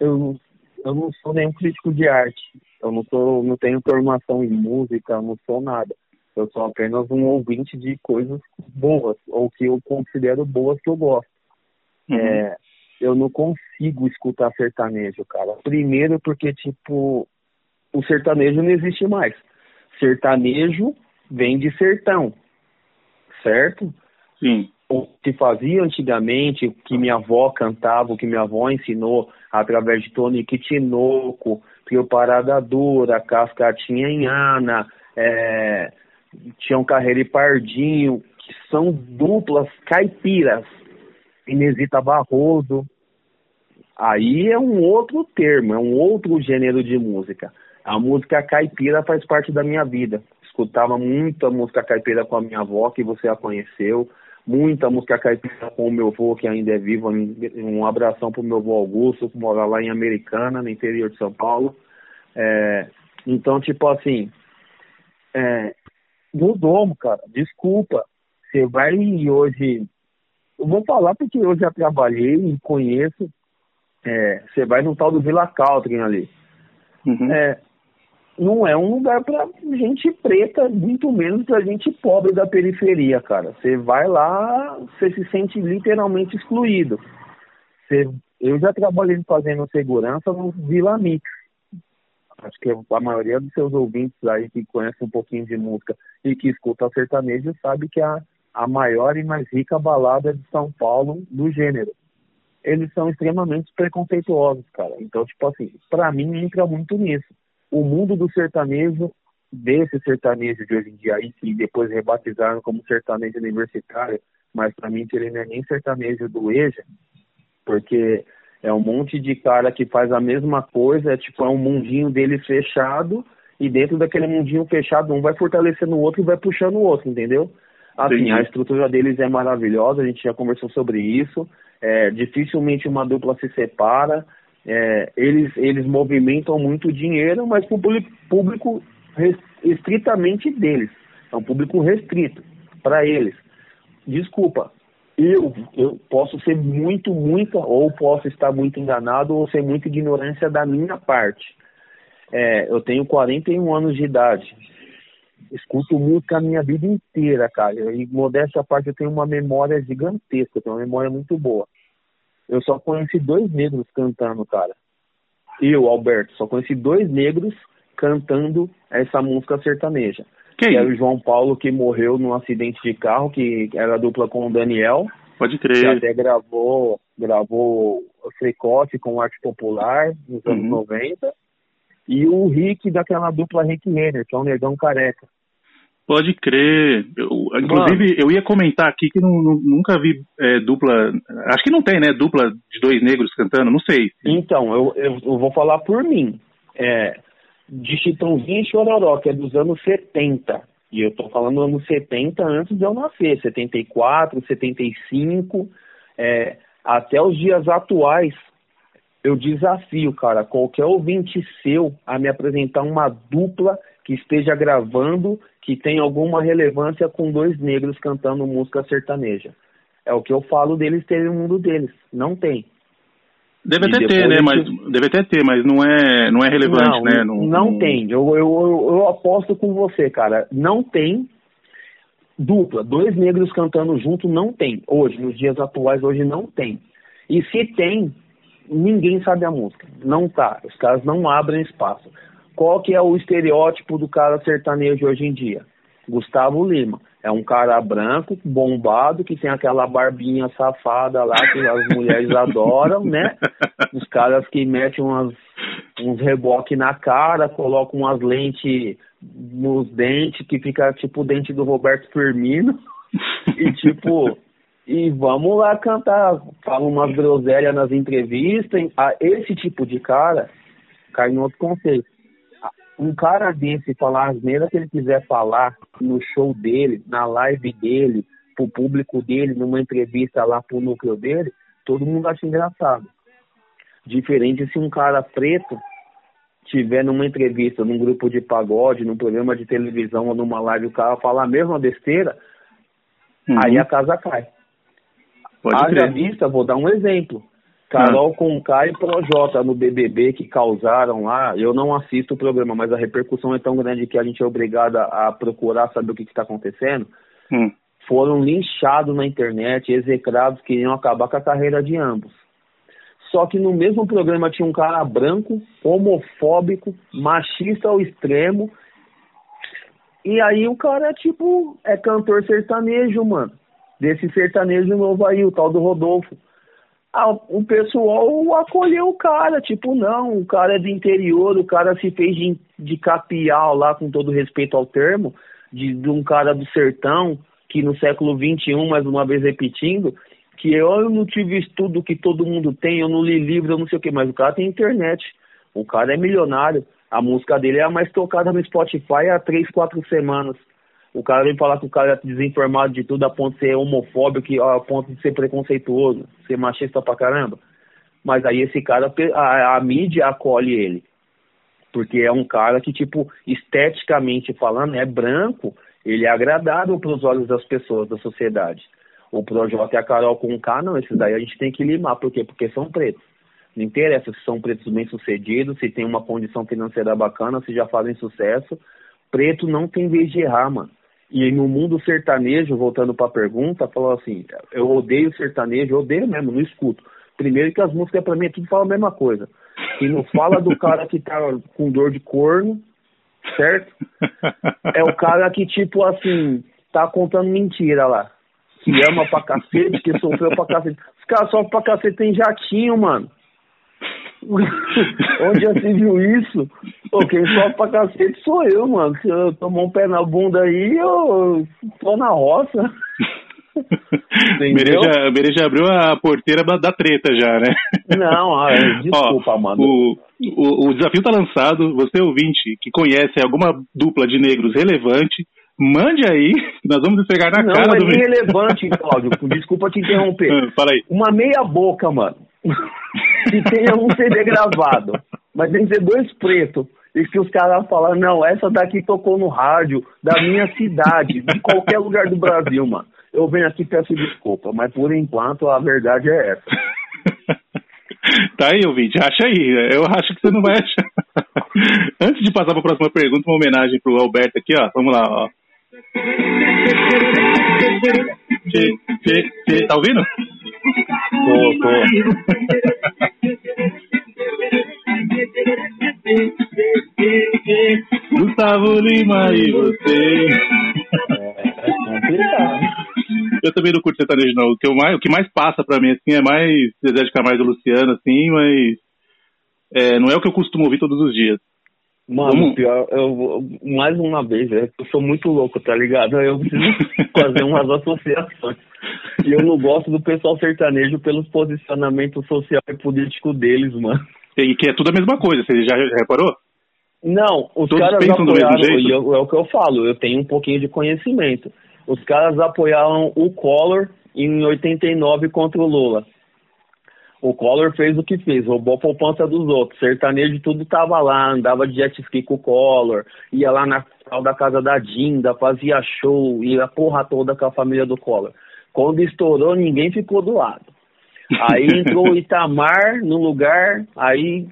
[0.00, 0.36] eu,
[0.84, 2.40] eu não sou nenhum crítico de arte,
[2.82, 5.94] eu não, sou, não tenho formação em música, eu não sou nada.
[6.36, 10.96] Eu sou apenas um ouvinte de coisas boas, ou que eu considero boas que eu
[10.96, 11.30] gosto.
[12.08, 12.16] Uhum.
[12.16, 12.56] É,
[13.00, 15.54] eu não consigo escutar sertanejo, cara.
[15.62, 17.26] Primeiro porque, tipo,
[17.92, 19.34] o sertanejo não existe mais.
[19.98, 20.94] Sertanejo
[21.30, 22.32] vem de sertão,
[23.42, 23.92] certo?
[24.38, 24.70] Sim.
[24.88, 30.02] O que fazia antigamente, o que minha avó cantava, o que minha avó ensinou através
[30.02, 35.92] de Tonique Tinoco, Pio Parada Dura, Cascatinha em Ana, é,
[36.58, 40.64] Tião Carreira e Pardinho, que são duplas caipiras,
[41.46, 42.86] Inesita Barroso.
[43.96, 47.52] Aí é um outro termo, é um outro gênero de música.
[47.84, 50.22] A música caipira faz parte da minha vida.
[50.42, 54.08] Escutava muita música caipira com a minha avó, que você a conheceu.
[54.46, 57.10] Muita música caipira com o meu avô, que ainda é vivo.
[57.10, 61.32] Um abração pro meu avô Augusto, que mora lá em Americana, no interior de São
[61.32, 61.76] Paulo.
[62.34, 62.86] É,
[63.26, 64.30] então, tipo assim,
[65.34, 65.74] é,
[66.32, 67.20] mudou, cara.
[67.28, 68.04] Desculpa.
[68.50, 68.94] Você vai
[69.28, 69.86] hoje.
[70.58, 73.28] Eu vou falar porque eu já trabalhei e conheço.
[74.04, 76.28] É, você vai no tal do Vila Caltrin ali.
[77.06, 77.32] Uhum.
[77.32, 77.60] É,
[78.38, 83.52] não é um lugar para gente preta, muito menos para gente pobre da periferia, cara.
[83.60, 86.98] Você vai lá, você se sente literalmente excluído.
[87.86, 88.08] Você,
[88.40, 91.22] eu já trabalhei fazendo segurança no Vila Mix.
[92.42, 96.34] Acho que a maioria dos seus ouvintes aí que conhecem um pouquinho de música e
[96.34, 98.22] que escuta sertanejo sabe que é a,
[98.54, 101.92] a maior e mais rica balada de São Paulo do gênero.
[102.62, 104.94] Eles são extremamente preconceituosos, cara.
[105.00, 107.26] Então, tipo assim, para mim entra muito nisso
[107.70, 109.12] o mundo do sertanejo,
[109.52, 114.20] desse sertanejo de hoje em dia aí, que depois rebatizaram como sertanejo universitário,
[114.52, 116.84] mas para mim ele não é nem sertanejo do EJA,
[117.64, 118.24] porque
[118.62, 122.10] é um monte de cara que faz a mesma coisa, é tipo, é um mundinho
[122.10, 123.24] deles fechado,
[123.58, 127.08] e dentro daquele mundinho fechado, um vai fortalecendo o outro e vai puxando o outro,
[127.08, 127.50] entendeu?
[127.96, 128.32] Assim, Sim.
[128.32, 131.48] a estrutura deles é maravilhosa, a gente já conversou sobre isso,
[131.80, 134.24] é, dificilmente uma dupla se separa,
[134.66, 138.82] é, eles, eles movimentam muito dinheiro, mas para o público, público
[139.64, 140.90] estritamente deles.
[141.32, 142.42] É um público restrito
[142.82, 143.34] para eles.
[144.06, 144.70] Desculpa,
[145.22, 150.48] eu, eu posso ser muito, muito, ou posso estar muito enganado, ou ser muita ignorância
[150.48, 151.44] da minha parte.
[152.32, 154.56] É, eu tenho 41 anos de idade.
[155.52, 157.74] Escuto música a minha vida inteira, cara.
[157.94, 161.66] E modéstia à parte, eu tenho uma memória gigantesca, tenho uma memória muito boa.
[162.48, 164.74] Eu só conheci dois negros cantando, cara.
[165.60, 167.54] Eu, Alberto, só conheci dois negros
[167.96, 170.24] cantando essa música sertaneja.
[170.60, 174.28] Que, que era o João Paulo que morreu num acidente de carro, que era dupla
[174.28, 175.06] com o Daniel.
[175.38, 175.80] Pode crer.
[175.80, 178.02] Que até gravou, gravou
[178.38, 180.70] Fricote com arte popular nos anos uhum.
[180.70, 181.32] 90.
[182.06, 185.26] E o Rick daquela dupla Rick Renner, que é um negão careca.
[186.06, 187.06] Pode crer.
[187.16, 188.16] Eu, inclusive, Mano.
[188.18, 191.12] eu ia comentar aqui que não, não, nunca vi é, dupla.
[191.46, 192.12] Acho que não tem, né?
[192.12, 194.10] Dupla de dois negros cantando, não sei.
[194.26, 196.38] Então, eu, eu, eu vou falar por mim.
[196.74, 197.18] É,
[197.70, 200.62] de Chitãozinho e Chororó, que é dos anos 70.
[200.92, 205.68] E eu tô falando anos 70 antes de eu nascer, 74, 75,
[206.18, 208.34] é, até os dias atuais.
[209.22, 215.76] Eu desafio, cara, qualquer ouvinte seu a me apresentar uma dupla que esteja gravando que
[215.76, 219.54] tem alguma relevância com dois negros cantando música sertaneja.
[220.04, 221.90] É o que eu falo deles terem o mundo deles.
[222.12, 222.64] Não tem.
[223.64, 224.38] Deve até ter, né?
[224.42, 227.24] Mas deve até ter, mas não é, não é relevante, não, né?
[227.24, 227.78] Não, não, não...
[227.78, 228.10] tem.
[228.10, 230.48] Eu, eu, eu aposto com você, cara.
[230.50, 231.28] Não tem
[232.38, 234.82] dupla, dois negros cantando junto não tem.
[234.88, 236.80] Hoje, nos dias atuais, hoje não tem.
[237.28, 238.14] E se tem,
[238.68, 239.86] ninguém sabe a música.
[240.02, 240.58] Não tá.
[240.64, 242.08] Os caras não abrem espaço.
[242.56, 245.66] Qual que é o estereótipo do cara sertanejo hoje em dia?
[246.08, 247.00] Gustavo Lima.
[247.22, 253.04] É um cara branco, bombado, que tem aquela barbinha safada lá que as mulheres adoram,
[253.04, 253.36] né?
[253.92, 255.34] Os caras que metem umas,
[256.00, 261.64] uns reboques na cara, colocam umas lentes nos dentes, que fica tipo o dente do
[261.64, 262.78] Roberto Firmino.
[263.56, 264.38] E tipo,
[264.86, 268.90] e vamos lá cantar, fala umas groselhas nas entrevistas.
[268.96, 270.48] Ah, esse tipo de cara
[271.12, 272.08] cai em outro conceito
[273.00, 277.72] um cara desse falar as asneira que ele quiser falar no show dele, na live
[277.72, 281.50] dele, pro público dele, numa entrevista lá pro núcleo dele,
[281.86, 283.06] todo mundo acha engraçado.
[284.06, 285.78] Diferente se um cara preto
[286.66, 290.92] tiver numa entrevista, num grupo de pagode, num programa de televisão ou numa live, o
[290.92, 292.36] cara falar a mesma besteira,
[293.48, 293.58] uhum.
[293.64, 294.46] aí a casa cai.
[295.62, 297.42] Pode Haja vista, vou dar um exemplo.
[297.90, 301.56] Carol com K e Projota no BBB que causaram lá.
[301.56, 304.46] Eu não assisto o programa, mas a repercussão é tão grande que a gente é
[304.46, 307.08] obrigado a procurar saber o que está acontecendo.
[307.52, 307.72] Hum.
[308.06, 312.32] Foram linchados na internet, execrados, queriam acabar com a carreira de ambos.
[313.32, 318.70] Só que no mesmo programa tinha um cara branco, homofóbico, machista ao extremo,
[320.24, 323.52] E aí o cara, tipo, é cantor sertanejo, mano.
[323.98, 326.36] Desse sertanejo novo aí, o tal do Rodolfo.
[327.12, 331.96] Ah, o pessoal acolheu o cara, tipo, não, o cara é do interior, o cara
[331.96, 335.34] se fez de, de capial lá, com todo respeito ao termo,
[335.72, 337.36] de, de um cara do sertão,
[337.68, 340.14] que no século XXI, mais uma vez repetindo,
[340.56, 343.88] que eu não tive estudo que todo mundo tem, eu não li livro, eu não
[343.88, 345.24] sei o que, mas o cara tem internet,
[345.74, 349.68] o cara é milionário, a música dele é a mais tocada no Spotify há três,
[349.70, 350.56] quatro semanas.
[351.12, 353.74] O cara vem falar que o cara é desinformado de tudo a ponto de ser
[353.74, 357.58] homofóbico, a ponto de ser preconceituoso, ser machista pra caramba.
[358.24, 361.04] Mas aí esse cara, a, a mídia acolhe ele.
[361.92, 367.24] Porque é um cara que, tipo, esteticamente falando, é branco, ele é agradável para os
[367.24, 368.82] olhos das pessoas, da sociedade.
[369.32, 372.16] O Projota e a Carol com K, não, esses daí a gente tem que limar.
[372.16, 372.44] Por quê?
[372.44, 373.22] Porque são pretos.
[373.76, 378.14] Não interessa se são pretos bem-sucedidos, se tem uma condição financeira bacana, se já fazem
[378.14, 378.78] sucesso.
[379.30, 380.90] Preto não tem vez de errar, mano.
[381.30, 386.26] E no mundo sertanejo, voltando para a pergunta, falou assim: eu odeio sertanejo, eu odeio
[386.26, 387.04] mesmo, não escuto.
[387.36, 389.48] Primeiro que as músicas para mim é tudo fala a mesma coisa.
[390.00, 391.38] E não fala do cara que tá
[391.76, 392.80] com dor de corno,
[393.56, 393.94] certo?
[394.94, 396.62] É o cara que, tipo assim,
[396.92, 398.30] tá contando mentira lá.
[398.82, 400.98] Que ama pra cacete, que sofreu pra cacete.
[401.18, 403.30] Os caras sofrem pra cacete, tem jatinho, mano.
[404.48, 406.68] Onde já se viu isso?
[407.10, 409.16] Pô, quem sofre pra cacete sou eu, mano.
[409.20, 411.66] Se eu tomar um pé na bunda aí, eu
[412.00, 412.90] tô na roça.
[414.58, 417.74] Bereja, Bereja abriu a porteira da treta já, né?
[418.18, 419.82] Não, é, desculpa, Ó, mano.
[419.82, 420.16] O,
[420.56, 421.94] o, o desafio tá lançado.
[421.96, 425.46] Você, ouvinte, que conhece alguma dupla de negros relevante,
[425.78, 426.52] mande aí,
[426.84, 429.30] nós vamos pegar na não, cara é do irrelevante, Cláudio.
[429.48, 430.72] Desculpa te interromper.
[430.74, 431.02] Fala aí.
[431.08, 432.36] Uma meia boca, mano.
[432.62, 435.12] Que tenha um CD gravado.
[435.54, 436.86] Mas tem que ser dois pretos.
[437.14, 441.60] E que os caras falam, não, essa daqui tocou no rádio da minha cidade, de
[441.60, 443.06] qualquer lugar do Brasil, mano.
[443.32, 446.62] Eu venho aqui e peço desculpa, mas por enquanto a verdade é essa.
[448.56, 449.90] Tá aí, ouvinte, acha aí.
[449.92, 451.08] Eu acho que você não vai achar.
[452.20, 454.90] Antes de passar para a próxima pergunta, uma homenagem pro Alberto aqui, ó.
[454.94, 455.48] Vamos lá, ó.
[459.88, 460.22] Tá ouvindo?
[461.30, 461.90] Tô, tô.
[468.38, 470.48] Gustavo Lima e você.
[473.62, 474.72] Eu também não curto sertanejo, não.
[474.72, 476.72] O que, mais, o que mais passa pra mim, assim, é mais
[477.06, 478.96] Zezé de Camargo e Luciano, assim, mas
[479.94, 481.58] é, não é o que eu costumo ouvir todos os dias.
[482.30, 486.40] Mano, pior, eu, mais uma vez, é, eu sou muito louco, tá ligado?
[486.40, 486.82] Eu preciso
[487.36, 488.76] fazer umas associações.
[489.44, 494.20] E eu não gosto do pessoal sertanejo pelos posicionamentos social e político deles, mano.
[494.56, 496.54] E que é tudo a mesma coisa, você já já reparou?
[497.24, 499.08] Não, os Todos caras pensam do mesmo apoiaram, jeito?
[499.08, 501.70] e eu- é o que eu falo, eu tenho um pouquinho de conhecimento.
[502.06, 506.24] Os caras apoiaram o Collor em 89 contra o Lula.
[507.42, 509.98] O Collor fez o que fez, roubou a poupança dos outros.
[509.98, 514.42] Sertanejo tudo tava lá, andava de jet ski com o Collor, ia lá na tal
[514.42, 518.52] da casa da Dinda, fazia show, ia a porra toda com a família do Collor.
[518.92, 520.84] Quando estourou, ninguém ficou do lado.
[521.72, 524.66] Aí entrou o Itamar no lugar, aí,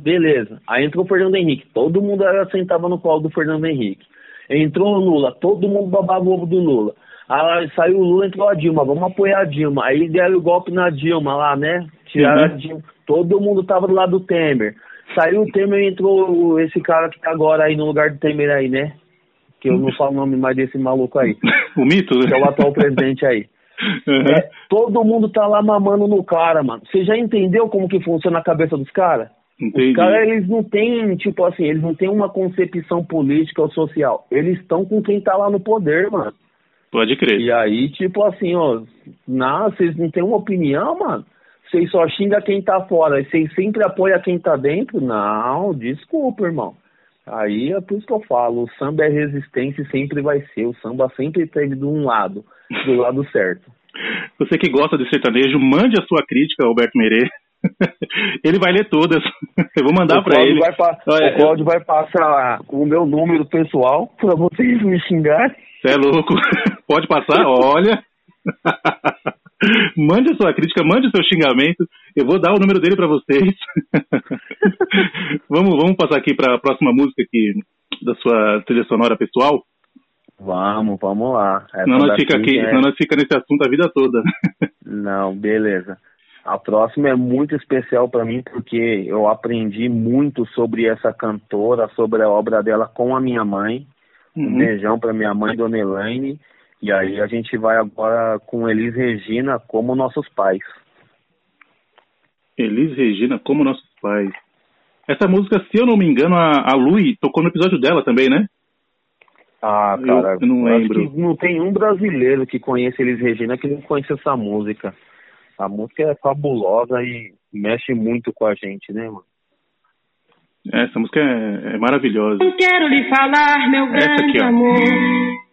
[0.00, 0.60] beleza.
[0.68, 4.04] Aí entrou o Fernando Henrique, todo mundo era- sentava no colo do Fernando Henrique.
[4.48, 6.92] Entrou o Lula, todo mundo babava o ovo do Lula.
[7.28, 9.84] Aí saiu o Lula, entrou a Dilma, vamos apoiar a Dilma.
[9.84, 11.86] Aí deram o golpe na Dilma lá, né?
[12.12, 12.82] Tiraram Uhum.
[13.06, 14.74] Todo mundo tava do lado do Temer.
[15.14, 18.50] Saiu o Temer e entrou esse cara que tá agora aí no lugar do Temer
[18.50, 18.92] aí, né?
[19.60, 21.36] Que eu não falo o nome mais desse maluco aí.
[21.76, 22.18] O mito?
[22.18, 23.46] Que é o atual presidente aí.
[24.06, 24.22] Uhum.
[24.22, 26.82] É, todo mundo tá lá mamando no cara, mano.
[26.90, 29.28] Você já entendeu como que funciona a cabeça dos caras?
[29.62, 34.26] Os caras, eles não têm, tipo assim, eles não têm uma concepção política ou social.
[34.30, 36.32] Eles estão com quem tá lá no poder, mano.
[36.90, 37.40] Pode crer.
[37.40, 38.80] E aí, tipo assim, ó,
[39.28, 41.24] não, vocês não têm uma opinião, mano?
[41.70, 45.00] Vocês só xingam quem tá fora, e vocês sempre apoiam quem tá dentro?
[45.00, 46.74] Não, desculpa, irmão.
[47.26, 50.66] Aí é por isso que eu falo, o samba é resistência e sempre vai ser.
[50.66, 52.44] O samba sempre esteve de um lado,
[52.84, 53.70] do lado certo.
[54.38, 57.28] Você que gosta de sertanejo, mande a sua crítica, Alberto Merê.
[58.44, 59.22] Ele vai ler todas.
[59.76, 60.60] Eu vou mandar Cláudio ele.
[60.60, 60.74] Vai
[61.06, 65.54] Olha, o Cláudio vai passar o meu número pessoal pra vocês me xingarem.
[65.80, 66.34] Você é louco.
[66.88, 67.44] Pode passar?
[67.46, 68.02] Olha.
[69.96, 71.86] mande a sua crítica, mande o seu xingamento.
[72.16, 73.54] Eu vou dar o número dele pra vocês.
[75.48, 77.54] vamos, vamos passar aqui para a próxima música aqui
[78.02, 79.62] da sua trilha sonora pessoal.
[80.38, 81.66] Vamos, vamos lá.
[81.74, 84.22] Essa Senão nós, fica aqui, é- nós fica nesse assunto a vida toda.
[84.84, 85.98] Não, beleza.
[86.44, 92.22] A próxima é muito especial para mim porque eu aprendi muito sobre essa cantora, sobre
[92.22, 93.86] a obra dela com a minha mãe.
[94.34, 94.46] Uhum.
[94.46, 96.40] Um beijão para minha mãe, Dona Elaine.
[96.82, 100.62] E aí a gente vai agora com Elis Regina como nossos pais.
[102.56, 104.30] Elis Regina como nossos pais.
[105.06, 108.28] Essa música, se eu não me engano, a, a Lui tocou no episódio dela também,
[108.30, 108.46] né?
[109.62, 111.12] Ah, cara, eu, eu não lembro.
[111.14, 114.94] não tem um brasileiro que conheça Elis Regina que não conhece essa música.
[115.58, 119.24] A música é fabulosa e mexe muito com a gente, né, mano?
[120.72, 122.42] Essa música é, é maravilhosa.
[122.42, 125.49] Eu quero lhe falar, meu grande aqui, amor.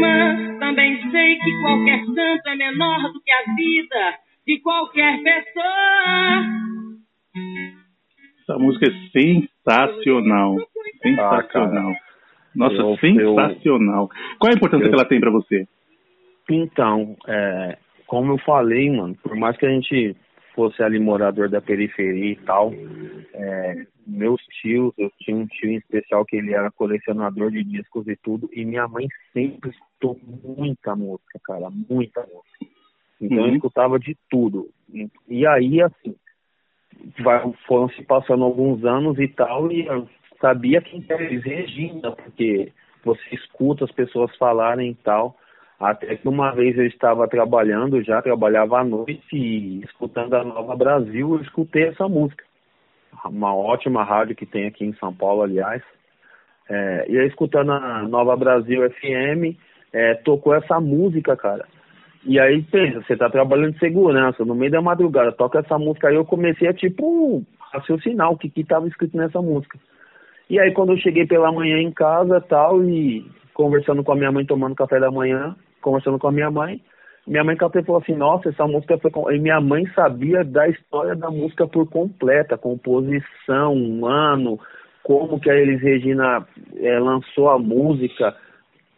[0.00, 6.42] mas também sei que qualquer santo é menor do que a vida de qualquer pessoa.
[8.42, 10.56] Essa música é sensacional.
[11.02, 11.90] Sensacional.
[11.90, 11.96] Ah,
[12.54, 14.02] Nossa, eu, sensacional.
[14.04, 15.66] Eu, Qual é a importância eu, que ela tem para você?
[16.50, 20.16] Então, é, como eu falei, mano, por mais que a gente
[20.54, 22.72] fosse ali morador da periferia e tal,
[23.34, 28.06] é, meus tios, eu tinha um tio em especial que ele era colecionador de discos
[28.06, 32.74] e tudo, e minha mãe sempre escutou muita música, cara, muita música.
[33.20, 33.48] Então uhum.
[33.48, 34.68] eu escutava de tudo.
[34.92, 36.14] E, e aí, assim,
[37.22, 40.08] vai, foram se passando alguns anos e tal, e eu
[40.40, 42.72] sabia quem era Regina, porque
[43.04, 45.36] você escuta as pessoas falarem e tal.
[45.82, 50.76] Até que uma vez eu estava trabalhando, já trabalhava à noite e escutando a Nova
[50.76, 52.44] Brasil, eu escutei essa música.
[53.24, 55.82] Uma ótima rádio que tem aqui em São Paulo, aliás.
[56.70, 59.58] É, e aí, escutando a Nova Brasil FM,
[59.92, 61.66] é, tocou essa música, cara.
[62.24, 66.06] E aí, pensa, você tá trabalhando de segurança, no meio da madrugada, toca essa música
[66.06, 67.42] aí, eu comecei a, tipo,
[67.72, 69.76] raciocinar o que que tava escrito nessa música.
[70.48, 74.30] E aí, quando eu cheguei pela manhã em casa tal, e conversando com a minha
[74.30, 76.80] mãe, tomando café da manhã, conversando com a minha mãe,
[77.26, 79.10] minha mãe e falou assim, nossa, essa música foi...
[79.10, 79.30] Com...
[79.30, 84.58] E minha mãe sabia da história da música por completa, composição, ano,
[85.04, 88.34] como que a Elis Regina é, lançou a música,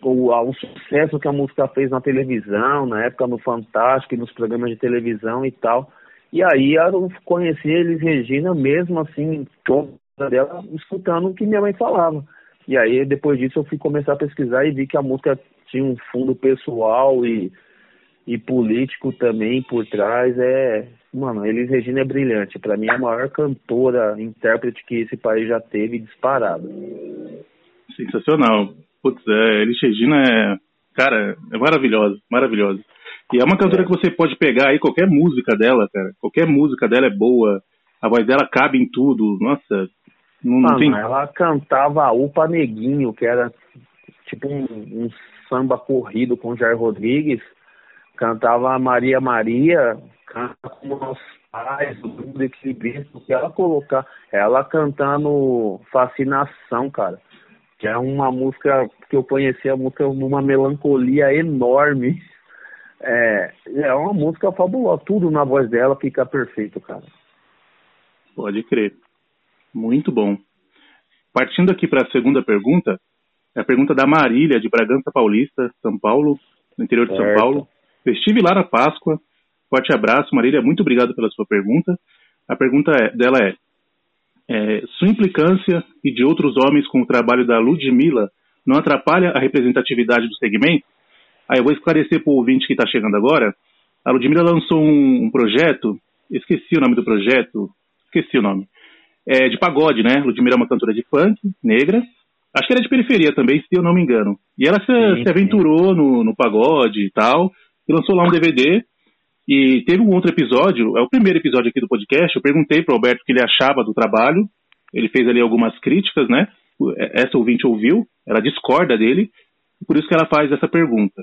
[0.03, 4.33] o, o sucesso que a música fez na televisão, na época no Fantástico e nos
[4.33, 5.91] programas de televisão e tal.
[6.33, 9.91] E aí eu conheci Elis Regina mesmo assim, toda
[10.31, 12.25] dela, escutando o que minha mãe falava.
[12.67, 15.39] E aí depois disso eu fui começar a pesquisar e vi que a música
[15.75, 17.51] tinha um fundo pessoal e,
[18.27, 20.39] e político também por trás.
[20.39, 22.59] É, mano, Elis Regina é brilhante.
[22.61, 26.71] Para mim é a maior cantora, intérprete que esse país já teve disparado.
[27.97, 28.73] Sensacional.
[29.03, 30.57] Putz, é, Elis Regina é,
[30.95, 32.81] cara, é maravilhosa, maravilhosa.
[33.33, 33.85] E é uma cantora é.
[33.85, 36.13] que você pode pegar aí qualquer música dela, cara.
[36.21, 37.61] Qualquer música dela é boa.
[38.01, 39.39] A voz dela cabe em tudo.
[39.41, 39.89] Nossa,
[40.45, 40.93] não, Mano, tem...
[40.93, 43.51] ela cantava Upa Neguinho, que era
[44.27, 45.09] tipo um, um
[45.49, 47.43] samba corrido com Jair Rodrigues.
[48.17, 54.07] Cantava Maria Maria, canta como nossos pais, o mundo equilibrista, que ela colocar.
[54.31, 57.21] Ela cantando Fascinação, cara
[57.85, 62.19] que é uma música que eu conheci a música numa melancolia enorme.
[62.99, 67.05] É, é uma música fabulosa, tudo na voz dela fica perfeito, cara.
[68.35, 68.95] Pode crer.
[69.75, 70.39] Muito bom.
[71.31, 72.99] Partindo aqui para a segunda pergunta,
[73.57, 76.39] é a pergunta da Marília, de Bragança Paulista, São Paulo,
[76.77, 77.27] no interior de certo.
[77.27, 77.69] São Paulo.
[78.05, 79.19] Eu estive lá na Páscoa.
[79.71, 80.61] Forte abraço, Marília.
[80.61, 81.97] Muito obrigado pela sua pergunta.
[82.49, 83.55] A pergunta é, dela é:
[84.49, 88.31] é, sua implicância e de outros homens com o trabalho da Ludmilla
[88.67, 90.85] não atrapalha a representatividade do segmento?
[91.49, 93.55] Aí eu vou esclarecer para o ouvinte que está chegando agora.
[94.05, 95.99] A Ludmilla lançou um, um, projeto,
[96.31, 97.71] esqueci o nome do projeto,
[98.07, 98.67] esqueci o nome,
[99.27, 100.23] é, de pagode, né?
[100.25, 102.03] Ludmilla é uma cantora de funk, negra,
[102.55, 104.39] acho que era de periferia também, se eu não me engano.
[104.59, 107.51] E ela se, sim, se aventurou no, no pagode e tal,
[107.89, 108.83] e lançou lá um DVD
[109.49, 112.93] e teve um outro episódio, é o primeiro episódio aqui do podcast, eu perguntei para
[112.93, 114.49] o Alberto o que ele achava do trabalho,
[114.93, 116.49] ele fez ali algumas críticas, né?
[117.13, 119.31] Essa ouvinte ouviu, ela discorda dele,
[119.87, 121.23] por isso que ela faz essa pergunta.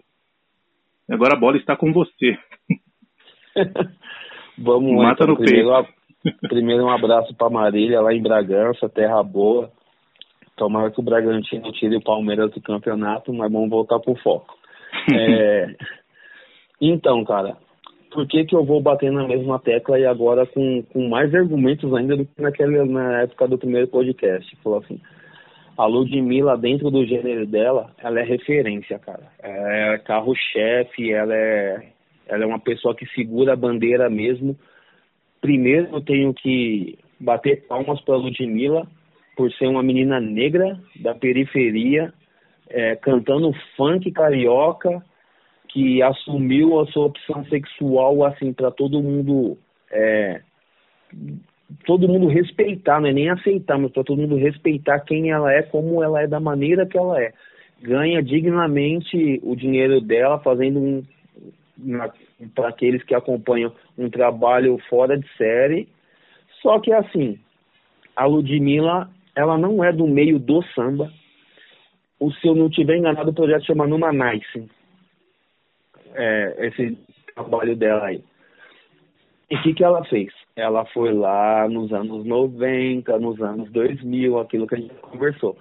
[1.10, 2.38] Agora a bola está com você.
[4.58, 5.10] Vamos lá.
[5.10, 5.88] Mata então, no primeiro,
[6.24, 6.38] peito.
[6.48, 9.72] primeiro um abraço para Marília, lá em Bragança, terra boa.
[10.56, 14.56] Tomara que o Bragantino tire o Palmeiras do campeonato, mas vamos voltar pro foco.
[15.14, 15.74] É...
[16.82, 17.56] Então, cara,
[18.12, 21.94] por que, que eu vou bater na mesma tecla e agora com, com mais argumentos
[21.94, 24.56] ainda do que naquela, na época do primeiro podcast?
[24.64, 25.00] Falou assim,
[25.78, 29.32] a Ludmilla, dentro do gênero dela, ela é referência, cara.
[29.42, 31.88] É carro-chefe, ela é,
[32.28, 34.58] ela é uma pessoa que segura a bandeira mesmo.
[35.40, 38.86] Primeiro eu tenho que bater palmas para Ludmilla
[39.36, 42.14] por ser uma menina negra da periferia,
[42.70, 45.04] é, cantando funk carioca,
[45.68, 49.58] que assumiu a sua opção sexual assim para todo mundo
[49.90, 50.42] é,
[51.86, 55.62] todo mundo respeitar, não é nem aceitar, mas para todo mundo respeitar quem ela é,
[55.62, 57.34] como ela é, da maneira que ela é.
[57.82, 61.04] Ganha dignamente o dinheiro dela, fazendo um,
[62.54, 65.88] para aqueles que acompanham, um trabalho fora de série.
[66.62, 67.40] Só que assim,
[68.16, 71.12] a Ludmilla, ela não é do meio do samba.
[72.20, 74.70] O se eu não tiver enganado, o projeto chama Numa Nice.
[76.14, 76.98] É, esse
[77.34, 78.24] trabalho dela aí.
[79.50, 80.32] E o que, que ela fez?
[80.56, 85.58] Ela foi lá nos anos 90, nos anos 2000, aquilo que a gente conversou.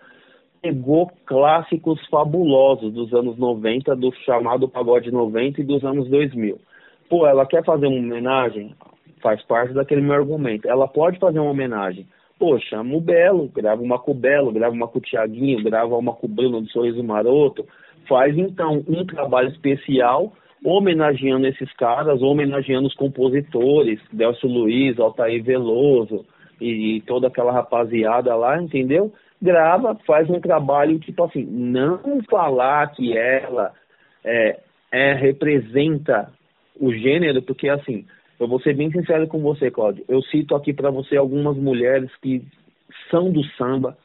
[0.63, 6.61] Pegou clássicos fabulosos dos anos 90, do chamado Pagode 90 e dos anos 2000.
[7.09, 8.75] Pô, ela quer fazer uma homenagem?
[9.23, 10.69] Faz parte daquele meu argumento.
[10.69, 12.07] Ela pode fazer uma homenagem.
[12.41, 15.95] Pô, chama o Belo, grava uma com o Belo, grava uma com o Tiaguinho, grava
[15.95, 17.67] uma com o Bruno do Sorriso Maroto.
[18.09, 20.33] Faz então um trabalho especial
[20.65, 26.25] homenageando esses caras, homenageando os compositores, Delcio Luiz, Altair Veloso
[26.59, 29.13] e, e toda aquela rapaziada lá, entendeu?
[29.43, 33.71] Grava, faz um trabalho tipo assim, não falar que ela
[34.25, 34.61] é,
[34.91, 36.33] é representa
[36.81, 38.07] o gênero, porque assim,
[38.41, 40.03] eu vou ser bem sincero com você, Cláudio.
[40.09, 42.43] Eu cito aqui para você algumas mulheres que
[43.11, 43.99] são do samba,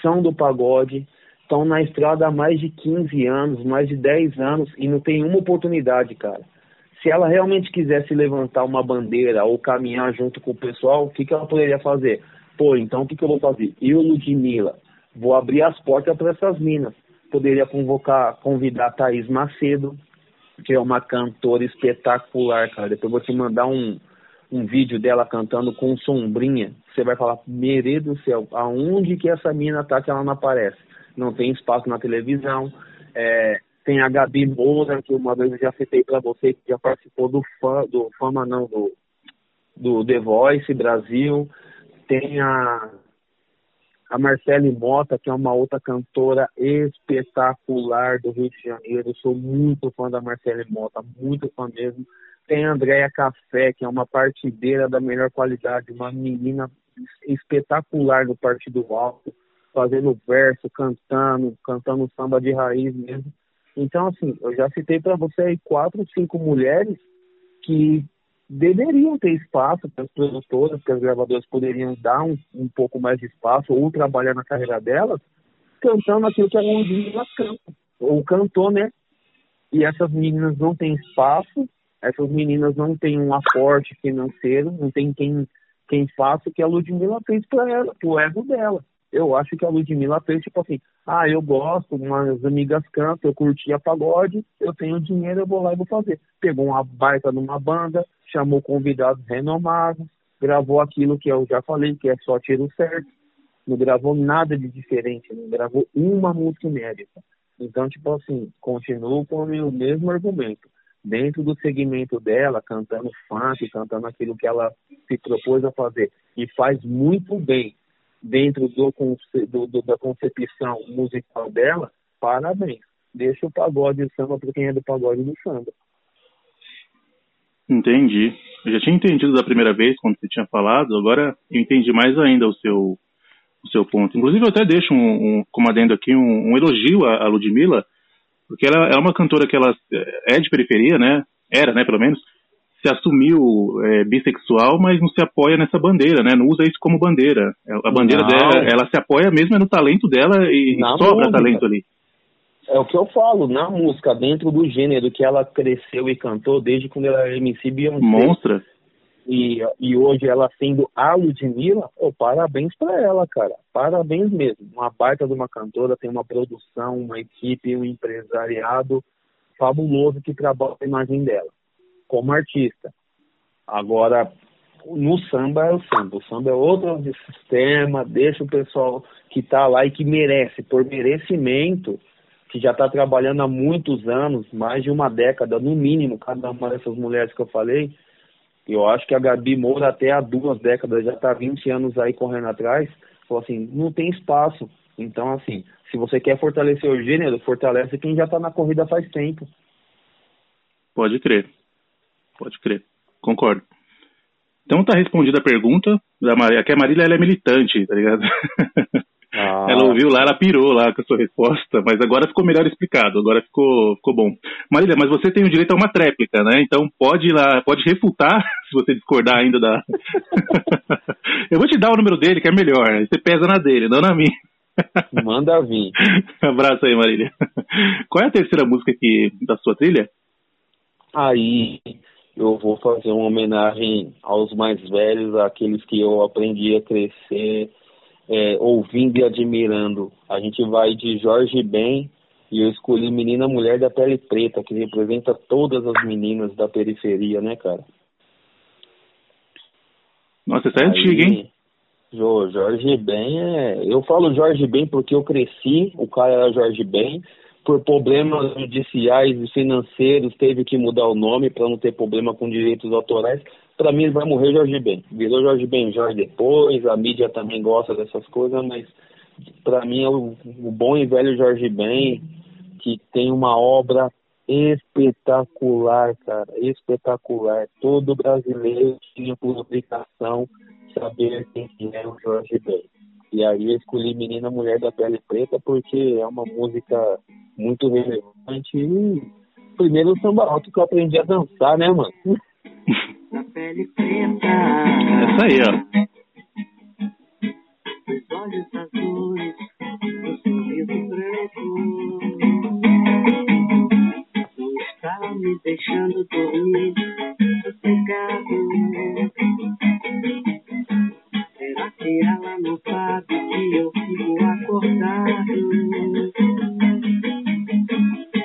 [0.00, 1.04] são do pagode,
[1.42, 5.24] estão na estrada há mais de 15 anos, mais de 10 anos e não tem
[5.24, 6.42] uma oportunidade, cara.
[7.02, 11.24] Se ela realmente quisesse levantar uma bandeira ou caminhar junto com o pessoal, o que,
[11.24, 12.22] que ela poderia fazer?
[12.56, 13.74] Pô, então o que, que eu vou fazer?
[13.82, 14.76] Eu, Ludmilla,
[15.16, 16.94] vou abrir as portas para essas minas.
[17.32, 19.98] Poderia convocar, convidar Thaís Macedo,
[20.64, 22.88] que é uma cantora espetacular, cara.
[22.88, 23.98] Depois eu vou te mandar um,
[24.50, 26.72] um vídeo dela cantando com sombrinha.
[26.94, 30.78] Você vai falar, mere do céu, aonde que essa mina tá que ela não aparece?
[31.16, 32.72] não tem espaço na televisão.
[33.14, 36.78] É, tem a Gabi Moura, que uma vez eu já citei para você, que já
[36.78, 38.92] participou do, fã, do Fama, não, do,
[39.76, 41.48] do The Voice Brasil.
[42.08, 42.90] Tem a,
[44.12, 49.08] a Marcele Mota, que é uma outra cantora espetacular do Rio de Janeiro.
[49.08, 52.06] Eu sou muito fã da Marcele Mota, muito fã mesmo.
[52.46, 56.70] Tem a Andréia Café, que é uma partideira da melhor qualidade, uma menina
[57.26, 59.32] espetacular no Partido Alto
[59.72, 63.32] fazendo verso, cantando, cantando samba de raiz mesmo.
[63.74, 66.98] Então, assim, eu já citei para você aí quatro, cinco mulheres
[67.62, 68.04] que
[68.54, 73.18] deveriam ter espaço para as produtoras, que as gravadoras poderiam dar um, um pouco mais
[73.18, 75.20] de espaço ou trabalhar na carreira delas,
[75.80, 78.90] cantando aquilo que a Londrina canta, ou cantou, né?
[79.72, 81.66] E essas meninas não têm espaço,
[82.02, 85.48] essas meninas não têm um aporte financeiro, não tem quem,
[85.88, 89.64] quem faça o que a Ludmilla fez para ela, pro ego dela eu acho que
[89.64, 94.74] a Ludmilla fez tipo assim, ah, eu gosto, umas amigas cantam, eu curtia pagode, eu
[94.74, 96.18] tenho dinheiro, eu vou lá e vou fazer.
[96.40, 100.06] Pegou uma baita numa banda, chamou convidados renomados,
[100.40, 103.06] gravou aquilo que eu já falei, que é só tiro certo,
[103.66, 107.22] não gravou nada de diferente, não gravou uma música inédita.
[107.60, 110.68] Então, tipo assim, continuo com o mesmo argumento.
[111.04, 114.72] Dentro do segmento dela, cantando funk, cantando aquilo que ela
[115.06, 117.76] se propôs a fazer, e faz muito bem
[118.22, 118.94] dentro do,
[119.48, 122.80] do, do, da concepção musical dela, parabéns.
[123.12, 125.70] Deixa o pagode do samba para quem é do pagode do samba.
[127.68, 128.32] Entendi.
[128.64, 132.16] Eu já tinha entendido da primeira vez quando você tinha falado, agora eu entendi mais
[132.18, 132.98] ainda o seu,
[133.64, 134.16] o seu ponto.
[134.16, 134.96] Inclusive, eu até deixo um,
[135.38, 137.84] um como adendo aqui um, um elogio à, Ludmilla,
[138.48, 139.74] porque ela, ela é uma cantora que ela
[140.28, 141.24] é de periferia, né?
[141.50, 142.18] Era, né, pelo menos
[142.82, 146.34] se assumiu é, bissexual, mas não se apoia nessa bandeira, né?
[146.36, 147.54] Não usa isso como bandeira.
[147.66, 148.28] É, a bandeira não.
[148.28, 151.32] dela, ela se apoia mesmo no talento dela e na sobra música.
[151.32, 151.84] talento ali.
[152.68, 156.60] É o que eu falo, na música, dentro do gênero que ela cresceu e cantou
[156.60, 158.04] desde quando ela era MC Beyoncé.
[158.04, 158.62] Monstra.
[159.26, 163.54] E, e hoje ela sendo a Ludmilla, oh, parabéns para ela, cara.
[163.72, 164.66] Parabéns mesmo.
[164.74, 169.02] Uma baita de uma cantora, tem uma produção, uma equipe, um empresariado
[169.56, 171.48] fabuloso que trabalha a imagem dela
[172.12, 172.92] como artista.
[173.66, 174.30] Agora,
[174.84, 176.18] no samba é o samba.
[176.18, 180.84] O samba é outro sistema, deixa o pessoal que está lá e que merece, por
[180.84, 181.98] merecimento,
[182.50, 186.68] que já está trabalhando há muitos anos, mais de uma década, no mínimo, cada uma
[186.68, 187.90] dessas mulheres que eu falei.
[188.68, 192.12] Eu acho que a Gabi Moura até há duas décadas já está 20 anos aí
[192.12, 192.90] correndo atrás.
[193.26, 194.68] Falou assim, não tem espaço.
[194.98, 199.10] Então, assim, se você quer fortalecer o gênero, fortalece quem já tá na corrida faz
[199.10, 199.48] tempo.
[200.94, 201.48] Pode crer.
[202.42, 202.82] Pode crer.
[203.20, 203.62] Concordo.
[204.66, 206.60] Então tá respondida a pergunta da Marília.
[206.60, 208.22] Aqui a Marília ela é militante, tá ligado?
[209.32, 209.66] Ah.
[209.70, 213.18] Ela ouviu lá, ela pirou lá com a sua resposta, mas agora ficou melhor explicado,
[213.18, 214.36] agora ficou, ficou bom.
[214.70, 216.60] Marília, mas você tem o direito a uma tréplica, né?
[216.60, 219.82] Então pode ir lá, pode refutar, se você discordar ainda da.
[221.50, 223.06] Eu vou te dar o número dele, que é melhor.
[223.06, 224.36] Você pesa na dele, não na minha.
[225.24, 225.92] Manda vir.
[226.42, 227.32] Abraço aí, Marília.
[228.10, 230.10] Qual é a terceira música aqui da sua trilha?
[231.14, 231.80] Aí
[232.36, 237.70] eu vou fazer uma homenagem aos mais velhos, àqueles que eu aprendi a crescer
[238.28, 240.10] é, ouvindo e admirando.
[240.28, 242.10] A gente vai de Jorge Ben
[242.50, 247.40] e eu escolhi Menina Mulher da Pele Preta, que representa todas as meninas da periferia,
[247.40, 247.84] né, cara?
[250.46, 251.50] Nossa, essa é antiga, hein?
[252.12, 253.84] Jorge Ben é.
[253.84, 257.22] Eu falo Jorge Ben porque eu cresci, o cara era Jorge Ben.
[257.64, 262.50] Por problemas judiciais e financeiros, teve que mudar o nome para não ter problema com
[262.50, 263.40] direitos autorais.
[263.76, 265.04] Para mim, vai morrer Jorge Ben.
[265.10, 268.86] Virou Jorge Ben Jorge depois, a mídia também gosta dessas coisas, mas
[269.64, 272.20] para mim é o, o bom e velho Jorge Ben,
[272.80, 274.10] que tem uma obra
[274.48, 277.68] espetacular, cara, espetacular.
[277.80, 280.48] Todo brasileiro tinha por obrigação
[280.98, 282.82] saber quem era o Jorge Ben.
[283.32, 287.18] E aí eu escolhi Menina Mulher da Pele Preta porque é uma música
[287.56, 289.22] muito relevante e
[289.76, 292.12] primeiro o samba alto que eu aprendi a dançar, né, mano?
[293.32, 294.46] Da pele preta.
[294.46, 295.72] Essa aí, ó.
[298.12, 301.64] Os olhos azuis, o sorriso branco.
[304.58, 306.94] Não está me deixando dormir
[307.62, 309.21] sossegado.
[312.02, 316.32] Que ela não sabe que eu fico acordado?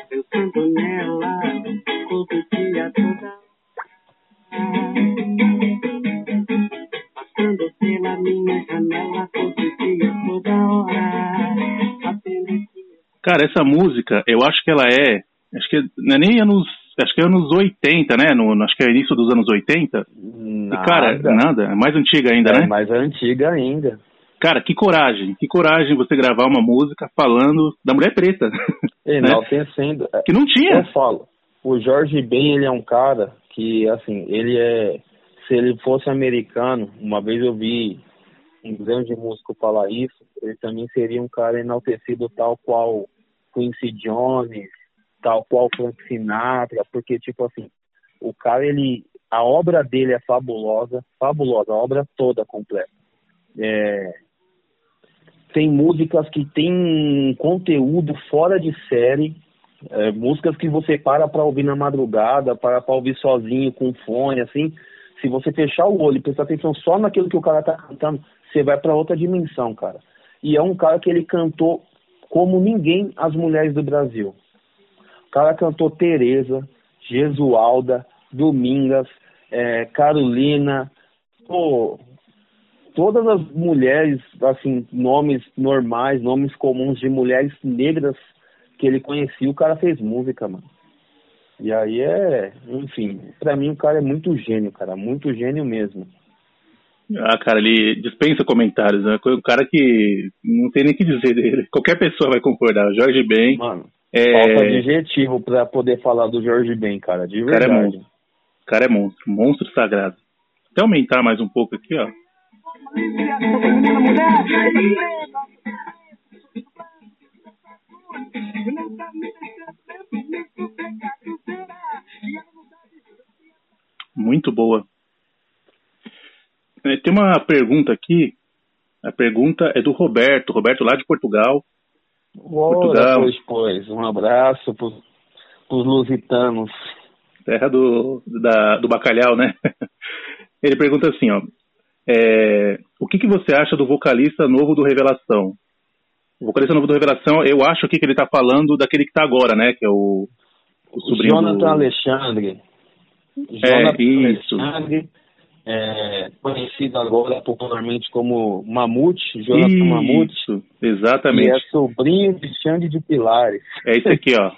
[0.10, 1.40] Pensando nela
[2.08, 3.34] todo dia, toda
[7.16, 11.58] Passando pela minha janela todo dia, toda hora.
[13.24, 15.24] Cara, essa música, eu acho que ela é.
[15.58, 16.68] Acho que não é nem anos.
[17.00, 18.34] Acho que é anos 80, né?
[18.34, 20.06] No, acho que é início dos anos 80.
[20.16, 20.82] Nada.
[20.82, 21.64] E, cara, nada.
[21.66, 22.68] É mais antiga ainda, é né?
[22.68, 24.00] mais antiga ainda.
[24.40, 25.36] Cara, que coragem.
[25.40, 28.50] Que coragem você gravar uma música falando da mulher preta.
[29.06, 29.18] né?
[29.18, 30.08] Enaltecendo.
[30.26, 30.80] Que não tinha.
[30.80, 31.28] Eu falo,
[31.64, 35.00] o Jorge Ben, ele é um cara que, assim, ele é.
[35.48, 38.00] Se ele fosse americano, uma vez eu vi
[38.64, 43.06] um grande músico falar isso, ele também seria um cara enaltecido tal qual
[43.54, 44.70] Quincy Jones,
[45.22, 47.70] tal qual Frank Sinatra, porque, tipo assim,
[48.22, 49.06] o cara, ele.
[49.30, 52.90] A obra dele é fabulosa, fabulosa, a obra toda completa.
[53.60, 54.14] É,
[55.54, 59.36] tem músicas que tem conteúdo fora de série,
[59.90, 64.42] é, músicas que você para para ouvir na madrugada, para para ouvir sozinho com fone,
[64.42, 64.74] assim.
[65.20, 68.24] Se você fechar o olho e prestar atenção só naquilo que o cara tá cantando,
[68.52, 70.00] você vai para outra dimensão, cara.
[70.42, 71.84] E é um cara que ele cantou
[72.30, 74.36] como ninguém as mulheres do Brasil.
[75.28, 76.68] O cara cantou Tereza,
[77.10, 79.08] Jesualda, Domingas,
[79.52, 80.92] é, Carolina,
[81.48, 82.00] pô,
[82.96, 88.16] todas as mulheres, assim, nomes normais, nomes comuns de mulheres negras
[88.78, 90.64] que ele conhecia, o cara fez música, mano.
[91.60, 96.08] E aí é, enfim, pra mim o cara é muito gênio, cara, muito gênio mesmo.
[97.16, 99.18] Ah, cara, ele dispensa comentários, né?
[99.26, 101.66] Um cara que não tem nem o que dizer dele.
[101.72, 102.94] Qualquer pessoa vai concordar.
[102.94, 103.58] Jorge Ben.
[103.58, 104.32] Mano, é...
[104.32, 107.84] falta adjetivo pra poder falar do Jorge Ben, cara, de O cara é verdade.
[107.98, 108.02] monstro.
[108.62, 109.32] O cara é monstro.
[109.32, 110.18] Monstro sagrado.
[110.72, 112.08] Até aumentar mais um pouco aqui, ó.
[124.16, 124.86] Muito boa.
[126.84, 128.34] É, Tem uma pergunta aqui.
[129.04, 130.52] A pergunta é do Roberto.
[130.52, 131.64] Roberto lá de Portugal.
[132.38, 133.20] Portugal.
[133.20, 134.94] Ora, pois, pois, um abraço pros,
[135.68, 136.72] pros lusitanos.
[137.46, 139.54] terra do, da, do bacalhau, né?
[140.62, 141.42] Ele pergunta assim, ó.
[142.08, 145.54] é, o que, que você acha do vocalista novo do Revelação?
[146.40, 149.24] O vocalista novo do Revelação, eu acho aqui que ele tá falando daquele que tá
[149.24, 149.74] agora, né?
[149.74, 150.28] Que é o,
[150.92, 151.66] o sobrinho Jonathan do...
[151.66, 152.62] Alexandre.
[153.64, 154.56] É, Jonathan isso.
[154.60, 155.10] Alexandre,
[155.70, 161.70] é, conhecido agora popularmente como Mamute, Jonathan Mamute, Isso, que é exatamente.
[161.70, 163.62] sobrinho de Xande de Pilares.
[163.86, 164.52] É isso aqui, ó.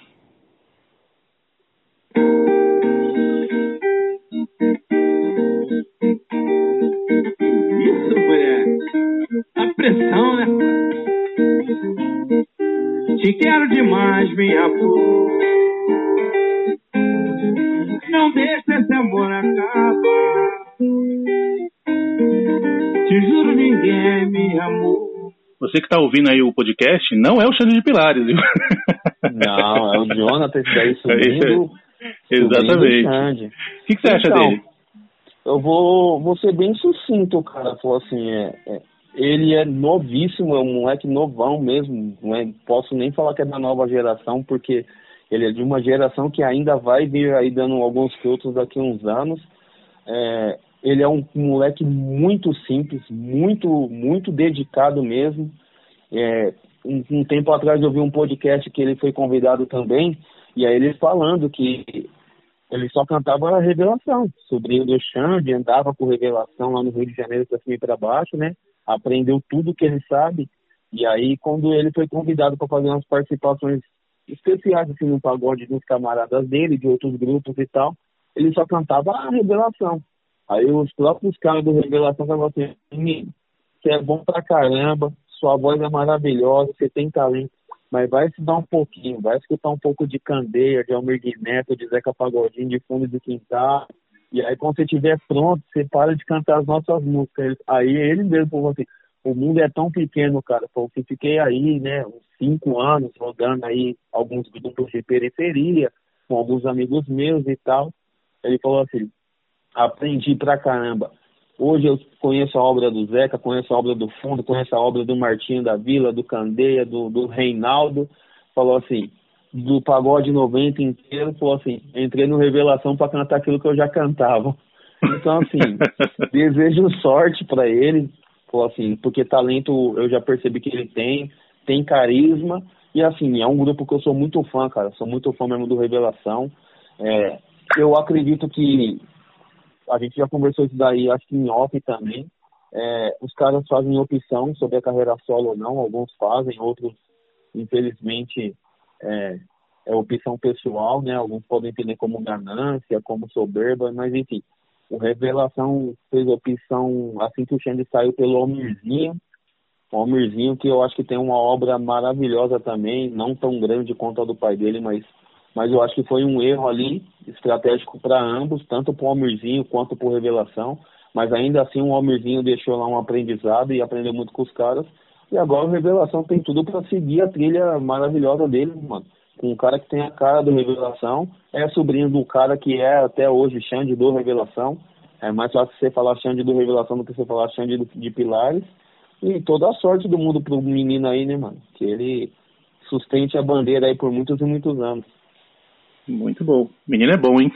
[6.80, 8.66] Isso, mulher.
[9.56, 10.46] A pressão, né?
[13.20, 15.30] Te quero demais, minha flor.
[18.10, 19.69] Não deixe esse amor acabar.
[20.80, 20.86] Te
[23.20, 25.30] juro, ninguém me amou.
[25.60, 28.36] Você que está ouvindo aí o podcast, não é o Xande de Pilares, viu?
[29.30, 31.70] Não, é o Jonathan, esse daí subindo.
[32.30, 33.44] Exatamente.
[33.44, 33.50] O
[33.86, 34.62] que, que, você então, acha dele?
[35.44, 37.76] Eu vou, vou ser bem sucinto, cara.
[37.76, 38.80] Falou assim, é, é,
[39.14, 42.16] ele é novíssimo, é um moleque novão mesmo.
[42.22, 44.86] Não é, posso nem falar que é da nova geração, porque
[45.30, 48.82] ele é de uma geração que ainda vai vir aí dando alguns frutos daqui a
[48.82, 49.38] uns anos.
[50.06, 55.50] É, ele é um moleque muito simples, muito, muito dedicado mesmo.
[56.12, 56.54] É,
[56.84, 60.18] um, um, tempo atrás eu vi um podcast que ele foi convidado também,
[60.56, 62.08] e aí ele falando que
[62.70, 67.14] ele só cantava a revelação, sobrinho do Xande, andava por revelação lá no Rio de
[67.14, 68.54] Janeiro para cima e para baixo, né?
[68.86, 70.48] Aprendeu tudo que ele sabe.
[70.92, 73.80] E aí, quando ele foi convidado para fazer umas participações
[74.26, 77.94] especiais assim, no pagode dos camaradas dele, de outros grupos e tal,
[78.36, 80.00] ele só cantava a revelação.
[80.50, 83.32] Aí os próprios caras do Revelação falaram assim,
[83.80, 87.52] você é bom pra caramba, sua voz é maravilhosa, você tem talento,
[87.88, 91.86] mas vai estudar um pouquinho, vai escutar um pouco de Candeia, de Almir Neto, de
[91.86, 93.86] Zeca Pagodinho, de Fundo do Quintal,
[94.32, 97.56] e aí quando você estiver pronto, você para de cantar as nossas músicas.
[97.68, 98.86] Aí ele mesmo falou assim,
[99.22, 103.96] o mundo é tão pequeno, cara, porque fiquei aí, né, uns cinco anos rodando aí
[104.12, 105.92] alguns grupos de periferia,
[106.26, 107.92] com alguns amigos meus e tal.
[108.42, 109.10] Ele falou assim,
[109.74, 111.10] aprendi pra caramba.
[111.58, 115.04] Hoje eu conheço a obra do Zeca, conheço a obra do Fundo, conheço a obra
[115.04, 118.08] do Martinho da Vila, do Candeia, do, do Reinaldo.
[118.54, 119.10] Falou assim,
[119.52, 123.88] do pagode 90 inteiro, falou assim, entrei no Revelação para cantar aquilo que eu já
[123.88, 124.56] cantava.
[125.02, 125.58] Então, assim,
[126.32, 128.08] desejo sorte para ele,
[128.50, 131.30] falou assim, porque talento eu já percebi que ele tem,
[131.66, 132.62] tem carisma,
[132.94, 135.66] e assim, é um grupo que eu sou muito fã, cara, sou muito fã mesmo
[135.66, 136.50] do Revelação.
[136.98, 137.38] É,
[137.76, 139.00] eu acredito que
[139.90, 142.26] a gente já conversou isso daí, acho que em off também.
[142.72, 146.94] É, os caras fazem opção sobre a carreira solo ou não, alguns fazem, outros,
[147.54, 148.54] infelizmente,
[149.02, 149.40] é,
[149.86, 151.14] é opção pessoal, né?
[151.14, 154.42] Alguns podem entender como ganância, como soberba, mas enfim,
[154.88, 159.16] o Revelação fez opção assim que o Xande saiu pelo Almirzinho,
[159.92, 164.22] o Almirzinho que eu acho que tem uma obra maravilhosa também, não tão grande quanto
[164.22, 165.04] a do pai dele, mas
[165.54, 169.64] mas eu acho que foi um erro ali estratégico para ambos, tanto para o Almirzinho
[169.64, 170.78] quanto para o Revelação.
[171.14, 174.86] Mas ainda assim o Almirzinho deixou lá um aprendizado e aprendeu muito com os caras.
[175.30, 179.04] E agora o Revelação tem tudo para seguir a trilha maravilhosa dele, mano.
[179.38, 182.98] Com um cara que tem a cara do Revelação, é sobrinho do cara que é
[182.98, 184.78] até hoje Xande do Revelação.
[185.20, 188.64] É mais fácil você falar Xande do Revelação do que você falar Xande de Pilares.
[189.22, 191.58] E toda a sorte do mundo pro menino aí, né, mano?
[191.74, 192.32] Que ele
[192.88, 195.04] sustente a bandeira aí por muitos e muitos anos.
[196.10, 196.68] Muito bom.
[196.86, 197.50] Menino é bom, hein?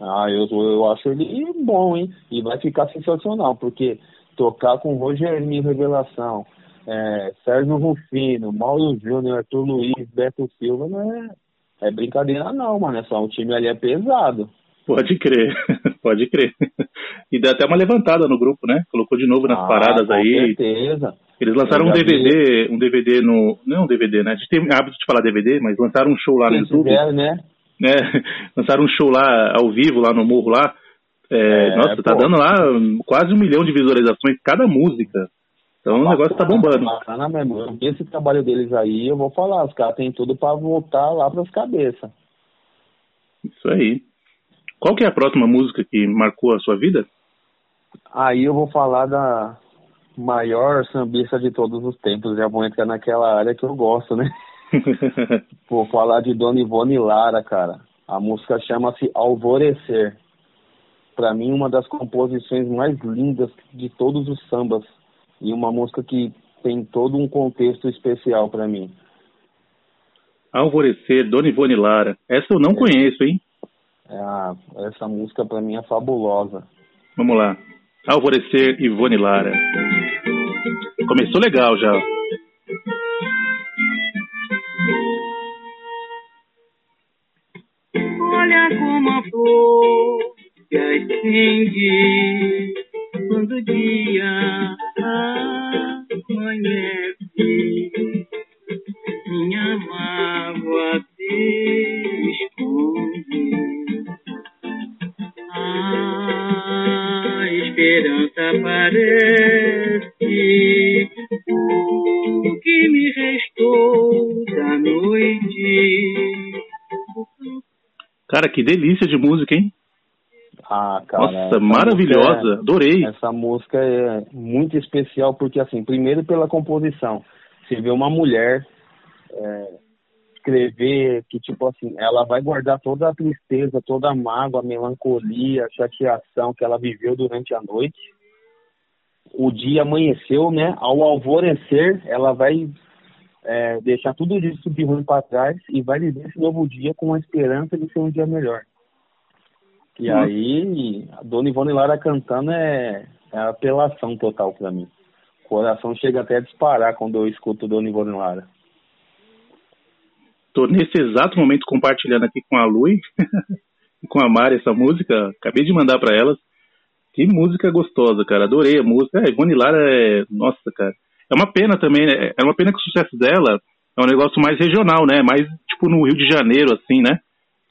[0.00, 2.10] Ah, eu, eu acho ele bom, hein?
[2.30, 3.98] E vai ficar sensacional, porque
[4.36, 6.46] tocar com Rogerinho Revelação,
[6.86, 11.28] é, Sérgio Rufino, Mauro Júnior, Arthur Luiz, Beto Silva, não é,
[11.82, 12.98] é brincadeira não, mano.
[12.98, 14.48] É só o time ali é pesado.
[14.86, 15.52] Pode crer,
[16.02, 16.52] pode crer.
[17.30, 18.84] E dá até uma levantada no grupo, né?
[18.90, 20.54] Colocou de novo nas ah, paradas com aí.
[20.56, 21.14] certeza.
[21.38, 22.74] Eles lançaram um DVD, vi.
[22.74, 23.58] um DVD no.
[23.66, 24.32] Não é um DVD, né?
[24.32, 26.88] A gente tem hábito de falar DVD, mas lançaram um show lá no YouTube.
[26.88, 27.38] Fizeram, né?
[27.80, 27.90] Né?
[28.56, 30.74] Lançaram um show lá ao vivo, lá no morro lá.
[31.30, 32.02] É, é, nossa, pô.
[32.02, 32.54] tá dando lá
[33.04, 35.28] quase um milhão de visualizações cada música.
[35.80, 36.84] Então o negócio tá bombando.
[36.84, 37.78] Bacana mesmo.
[37.80, 41.50] Esse trabalho deles aí, eu vou falar, os caras têm tudo para voltar lá pras
[41.50, 42.10] cabeças.
[43.44, 44.02] Isso aí.
[44.80, 47.06] Qual que é a próxima música que marcou a sua vida?
[48.12, 49.56] Aí eu vou falar da
[50.16, 52.36] maior sambista de todos os tempos.
[52.36, 54.28] Já vou entrar naquela área que eu gosto, né?
[55.68, 57.80] Vou falar de Dona Ivone Lara, cara.
[58.06, 60.16] A música chama-se Alvorecer.
[61.14, 64.84] Para mim, uma das composições mais lindas de todos os sambas.
[65.40, 68.90] E uma música que tem todo um contexto especial para mim.
[70.52, 72.16] Alvorecer, Dona Ivone Lara.
[72.28, 72.74] Essa eu não é.
[72.74, 73.40] conheço, hein?
[74.08, 76.66] É, essa música para mim é fabulosa.
[77.16, 77.56] Vamos lá.
[78.06, 79.52] Alvorecer, Ivone Lara.
[81.06, 82.17] Começou legal já.
[88.48, 90.34] Olha como a flor
[90.70, 91.92] se acende
[93.28, 94.74] quando o dia
[96.30, 97.92] amanhece.
[99.28, 101.34] Minha mágoa se
[102.30, 103.44] esconde.
[105.52, 109.58] A esperança aparece.
[111.50, 114.78] O que me restou da
[118.28, 119.72] Cara, que delícia de música, hein?
[120.64, 121.30] Ah, cara.
[121.30, 123.04] Nossa, maravilhosa, é, adorei.
[123.06, 127.24] Essa música é muito especial porque, assim, primeiro pela composição.
[127.66, 128.66] Você vê uma mulher
[129.32, 129.68] é,
[130.36, 135.64] escrever que, tipo assim, ela vai guardar toda a tristeza, toda a mágoa, a melancolia,
[135.64, 137.98] a chateação que ela viveu durante a noite.
[139.32, 140.74] O dia amanheceu, né?
[140.78, 142.68] Ao alvorecer, ela vai
[143.48, 147.14] é, deixar tudo isso de ruim para trás e vai viver esse novo dia com
[147.14, 148.60] a esperança de ser um dia melhor.
[149.98, 150.16] E hum.
[150.16, 154.86] aí, a Dona Ivone Lara cantando é, é apelação total para mim.
[155.46, 158.46] O coração chega até a disparar quando eu escuto Dona Ivone Lara.
[160.52, 163.00] Tô nesse exato momento compartilhando aqui com a Lui
[164.04, 165.30] e com a Mari essa música.
[165.40, 166.36] Acabei de mandar para elas.
[167.14, 168.44] Que música gostosa, cara.
[168.44, 169.20] Adorei a música.
[169.20, 170.24] É, Ivone Lara é.
[170.30, 170.92] Nossa, cara.
[171.30, 172.32] É uma pena também, né?
[172.38, 173.60] É uma pena que o sucesso dela
[173.98, 175.22] é um negócio mais regional, né?
[175.22, 177.18] Mais tipo no Rio de Janeiro, assim, né?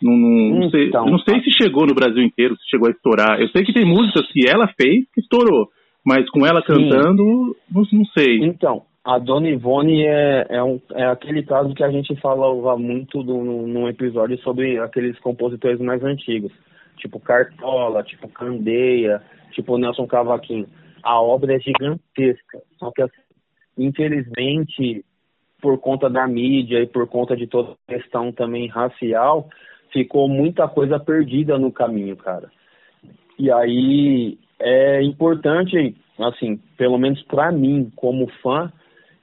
[0.01, 3.41] Não, não, então, sei, não sei se chegou no Brasil inteiro, se chegou a estourar.
[3.41, 5.69] Eu sei que tem músicas que ela fez que estourou,
[6.05, 7.23] mas com ela cantando,
[7.71, 8.43] não, não sei.
[8.43, 13.23] Então, a Dona Ivone é, é, um, é aquele caso que a gente falava muito
[13.23, 16.51] do, num episódio sobre aqueles compositores mais antigos,
[16.97, 19.21] tipo Cartola, tipo Candeia,
[19.53, 20.67] tipo Nelson Cavaquinho.
[21.01, 23.21] A obra é gigantesca, só que assim,
[23.77, 25.05] infelizmente,
[25.61, 29.49] por conta da mídia e por conta de toda a questão também racial,
[29.91, 32.51] ficou muita coisa perdida no caminho, cara.
[33.37, 38.71] E aí é importante, assim, pelo menos para mim, como fã,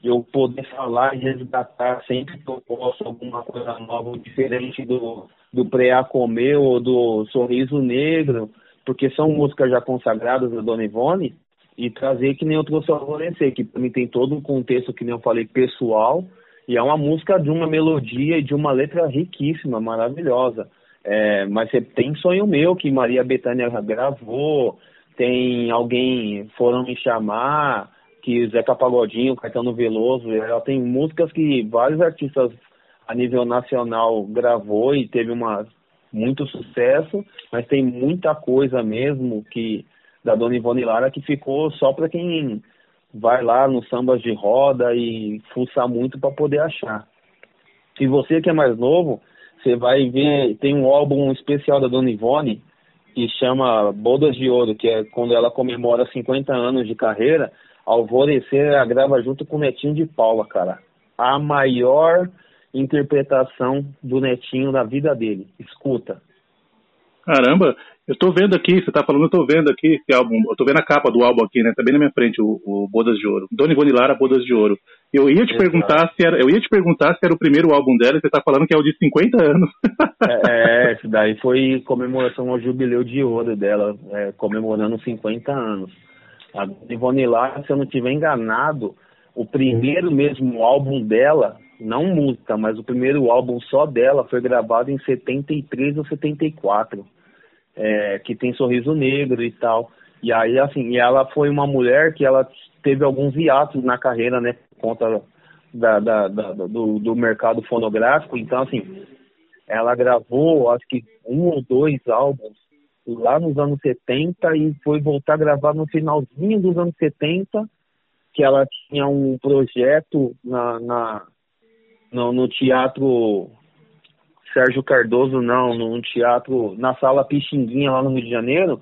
[0.02, 5.64] eu poder falar e resgatar sempre que eu posso alguma coisa nova, diferente do, do
[5.64, 8.50] Preá Comer ou do Sorriso Negro,
[8.84, 11.34] porque são músicas já consagradas da Dona Ivone,
[11.76, 14.92] e trazer que nem eu trouxe ao Alvorecer, que para mim tem todo um contexto,
[14.92, 16.24] que nem eu falei, pessoal,
[16.68, 20.68] e é uma música de uma melodia e de uma letra riquíssima, maravilhosa.
[21.04, 24.78] É, mas tem Sonho Meu, que Maria Bethânia gravou,
[25.16, 27.90] tem alguém foram me chamar,
[28.22, 32.50] que Zeca Pagodinho, Caetano Veloso, ela tem músicas que vários artistas
[33.06, 35.66] a nível nacional gravou e teve uma
[36.10, 39.84] muito sucesso, mas tem muita coisa mesmo que
[40.24, 42.62] da Dona Ivone Lara que ficou só para quem
[43.12, 47.06] vai lá nos sambas de roda e fuçar muito para poder achar.
[47.96, 49.20] Se você que é mais novo,
[49.62, 52.62] você vai ver, tem um álbum especial da Dona Ivone
[53.14, 57.52] que chama Bodas de Ouro, que é quando ela comemora 50 anos de carreira,
[57.86, 60.78] Alvorecer ela grava junto com o Netinho de Paula, cara.
[61.18, 62.28] A maior
[62.72, 65.46] interpretação do Netinho na vida dele.
[65.58, 66.20] Escuta.
[67.24, 67.74] Caramba,
[68.06, 70.64] eu tô vendo aqui, você tá falando, eu tô vendo aqui esse álbum, eu tô
[70.64, 71.72] vendo a capa do álbum aqui, né?
[71.74, 73.46] Tá bem na minha frente o, o Bodas de Ouro.
[73.50, 74.76] Dona Ivone Lara, Bodas de Ouro.
[75.10, 75.58] Eu ia te Exato.
[75.58, 78.28] perguntar se era, eu ia te perguntar se era o primeiro álbum dela, e você
[78.28, 79.70] tá falando que é o de 50 anos.
[80.28, 85.90] é, é, esse daí foi comemoração ao jubileu de ouro dela, é, comemorando 50 anos.
[86.54, 88.94] A Ivone Lara, se eu não tiver enganado,
[89.34, 94.90] o primeiro mesmo álbum dela, não música, mas o primeiro álbum só dela foi gravado
[94.90, 97.04] em 73 ou 74
[97.76, 99.90] é, que tem sorriso negro e tal.
[100.22, 102.48] E aí, assim, ela foi uma mulher que ela
[102.82, 105.22] teve alguns hiatos na carreira, né, por conta
[105.72, 108.36] da, da, da do, do mercado fonográfico.
[108.36, 109.04] Então, assim,
[109.66, 112.56] ela gravou, acho que um ou dois álbuns
[113.06, 117.68] lá nos anos 70 e foi voltar a gravar no finalzinho dos anos 70,
[118.32, 121.22] que ela tinha um projeto na, na
[122.14, 123.50] no, no teatro
[124.52, 128.80] Sérgio Cardoso, não, num teatro, na sala Pixinguinha, lá no Rio de Janeiro,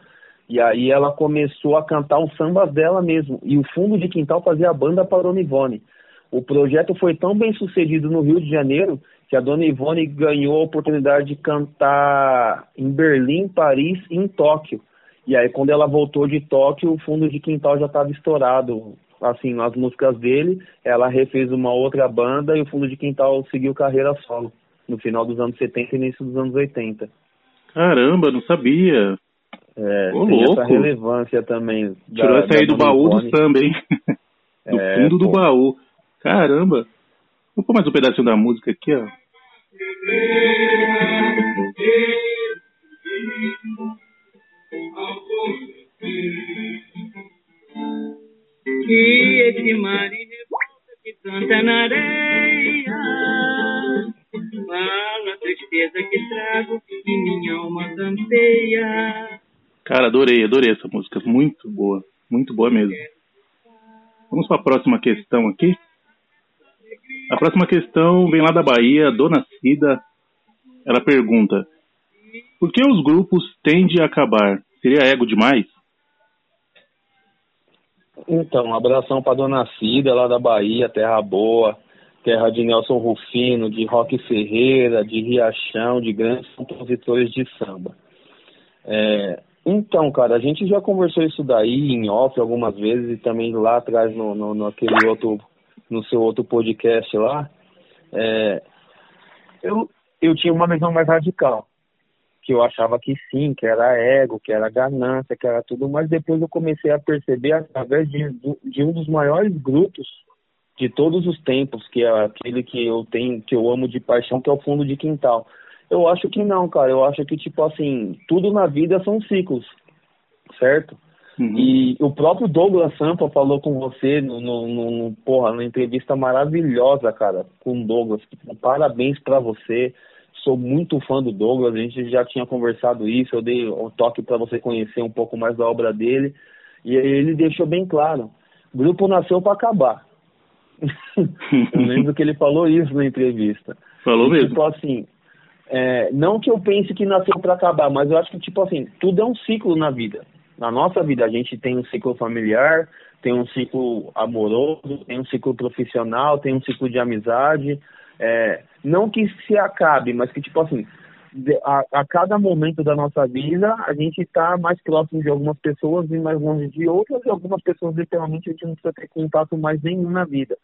[0.48, 4.42] e aí ela começou a cantar os sambas dela mesmo, e o fundo de quintal
[4.42, 5.82] fazia a banda para a Dona Ivone.
[6.30, 10.60] O projeto foi tão bem sucedido no Rio de Janeiro que a Dona Ivone ganhou
[10.60, 14.80] a oportunidade de cantar em Berlim, Paris e em Tóquio.
[15.26, 18.94] E aí quando ela voltou de Tóquio, o fundo de quintal já estava estourado.
[19.22, 23.72] Assim, as músicas dele, ela refez uma outra banda e o fundo de quintal seguiu
[23.72, 24.52] carreira solo
[24.88, 27.08] no final dos anos 70 e início dos anos 80.
[27.72, 29.16] Caramba, não sabia.
[29.76, 30.60] É, Ô, tem louco.
[30.60, 31.96] essa relevância também.
[32.08, 33.72] Da, Tirou essa aí do baú do samba, hein?
[34.68, 35.24] do é, fundo pô.
[35.24, 35.76] do baú.
[36.20, 36.86] Caramba.
[37.56, 39.06] Vou pôr mais um pedacinho da música aqui, ó.
[48.64, 50.30] Que esse marinho
[51.02, 52.84] que canta na areia
[54.66, 59.40] Fala a tristeza que trago e minha alma campeia.
[59.84, 61.20] Cara, adorei, adorei essa música.
[61.26, 62.02] Muito boa.
[62.30, 62.94] Muito boa mesmo.
[64.30, 65.76] Vamos para a próxima questão aqui.
[67.30, 70.00] A próxima questão vem lá da Bahia, Dona Cida.
[70.86, 71.66] Ela pergunta:
[72.58, 74.62] Por que os grupos tendem a acabar?
[74.80, 75.66] Seria ego demais?
[78.28, 81.76] Então, um abração para Dona Cida, lá da Bahia, Terra Boa,
[82.22, 87.96] terra de Nelson Rufino, de Roque Ferreira, de Riachão, de grandes compositores de samba.
[88.84, 93.54] É, então, cara, a gente já conversou isso daí em off algumas vezes e também
[93.54, 95.38] lá atrás no, no, no aquele outro,
[95.88, 97.48] no seu outro podcast lá.
[98.12, 98.62] É,
[99.62, 99.88] eu,
[100.20, 101.66] eu tinha uma visão mais radical,
[102.43, 106.09] que eu achava que sim, que era ego, que era ganância, que era tudo, mas
[106.09, 108.30] depois eu comecei a perceber através de,
[108.64, 110.07] de um dos maiores grupos
[110.78, 114.40] de todos os tempos, que é aquele que eu tenho, que eu amo de paixão,
[114.40, 115.47] que é o fundo de quintal.
[115.88, 116.90] Eu acho que não, cara.
[116.90, 119.64] Eu acho que, tipo assim, tudo na vida são ciclos,
[120.59, 120.97] certo?
[121.38, 121.59] Uhum.
[121.59, 127.12] E o próprio Douglas Sampa falou com você no, no, no, porra, numa entrevista maravilhosa,
[127.12, 128.22] cara, com o Douglas.
[128.61, 129.95] Parabéns para você.
[130.43, 134.22] Sou muito fã do Douglas, a gente já tinha conversado isso, eu dei um toque
[134.22, 136.34] para você conhecer um pouco mais da obra dele.
[136.84, 138.30] E ele deixou bem claro:
[138.74, 140.07] o grupo nasceu para acabar.
[141.16, 143.76] eu lembro que ele falou isso na entrevista.
[144.05, 144.49] Falou e, mesmo.
[144.49, 145.07] Tipo assim,
[145.68, 148.86] é, não que eu pense que nasceu para acabar, mas eu acho que, tipo assim,
[149.01, 150.24] tudo é um ciclo na vida.
[150.59, 152.88] Na nossa vida, a gente tem um ciclo familiar,
[153.22, 157.78] tem um ciclo amoroso, tem um ciclo profissional, tem um ciclo de amizade.
[158.18, 160.86] É, não que se acabe, mas que, tipo assim,
[161.64, 166.10] a, a, cada momento da nossa vida, a gente está mais próximo de algumas pessoas
[166.10, 169.56] e mais longe de outras, e algumas pessoas, literalmente, a gente não precisa ter contato
[169.56, 170.56] mais nenhum na vida.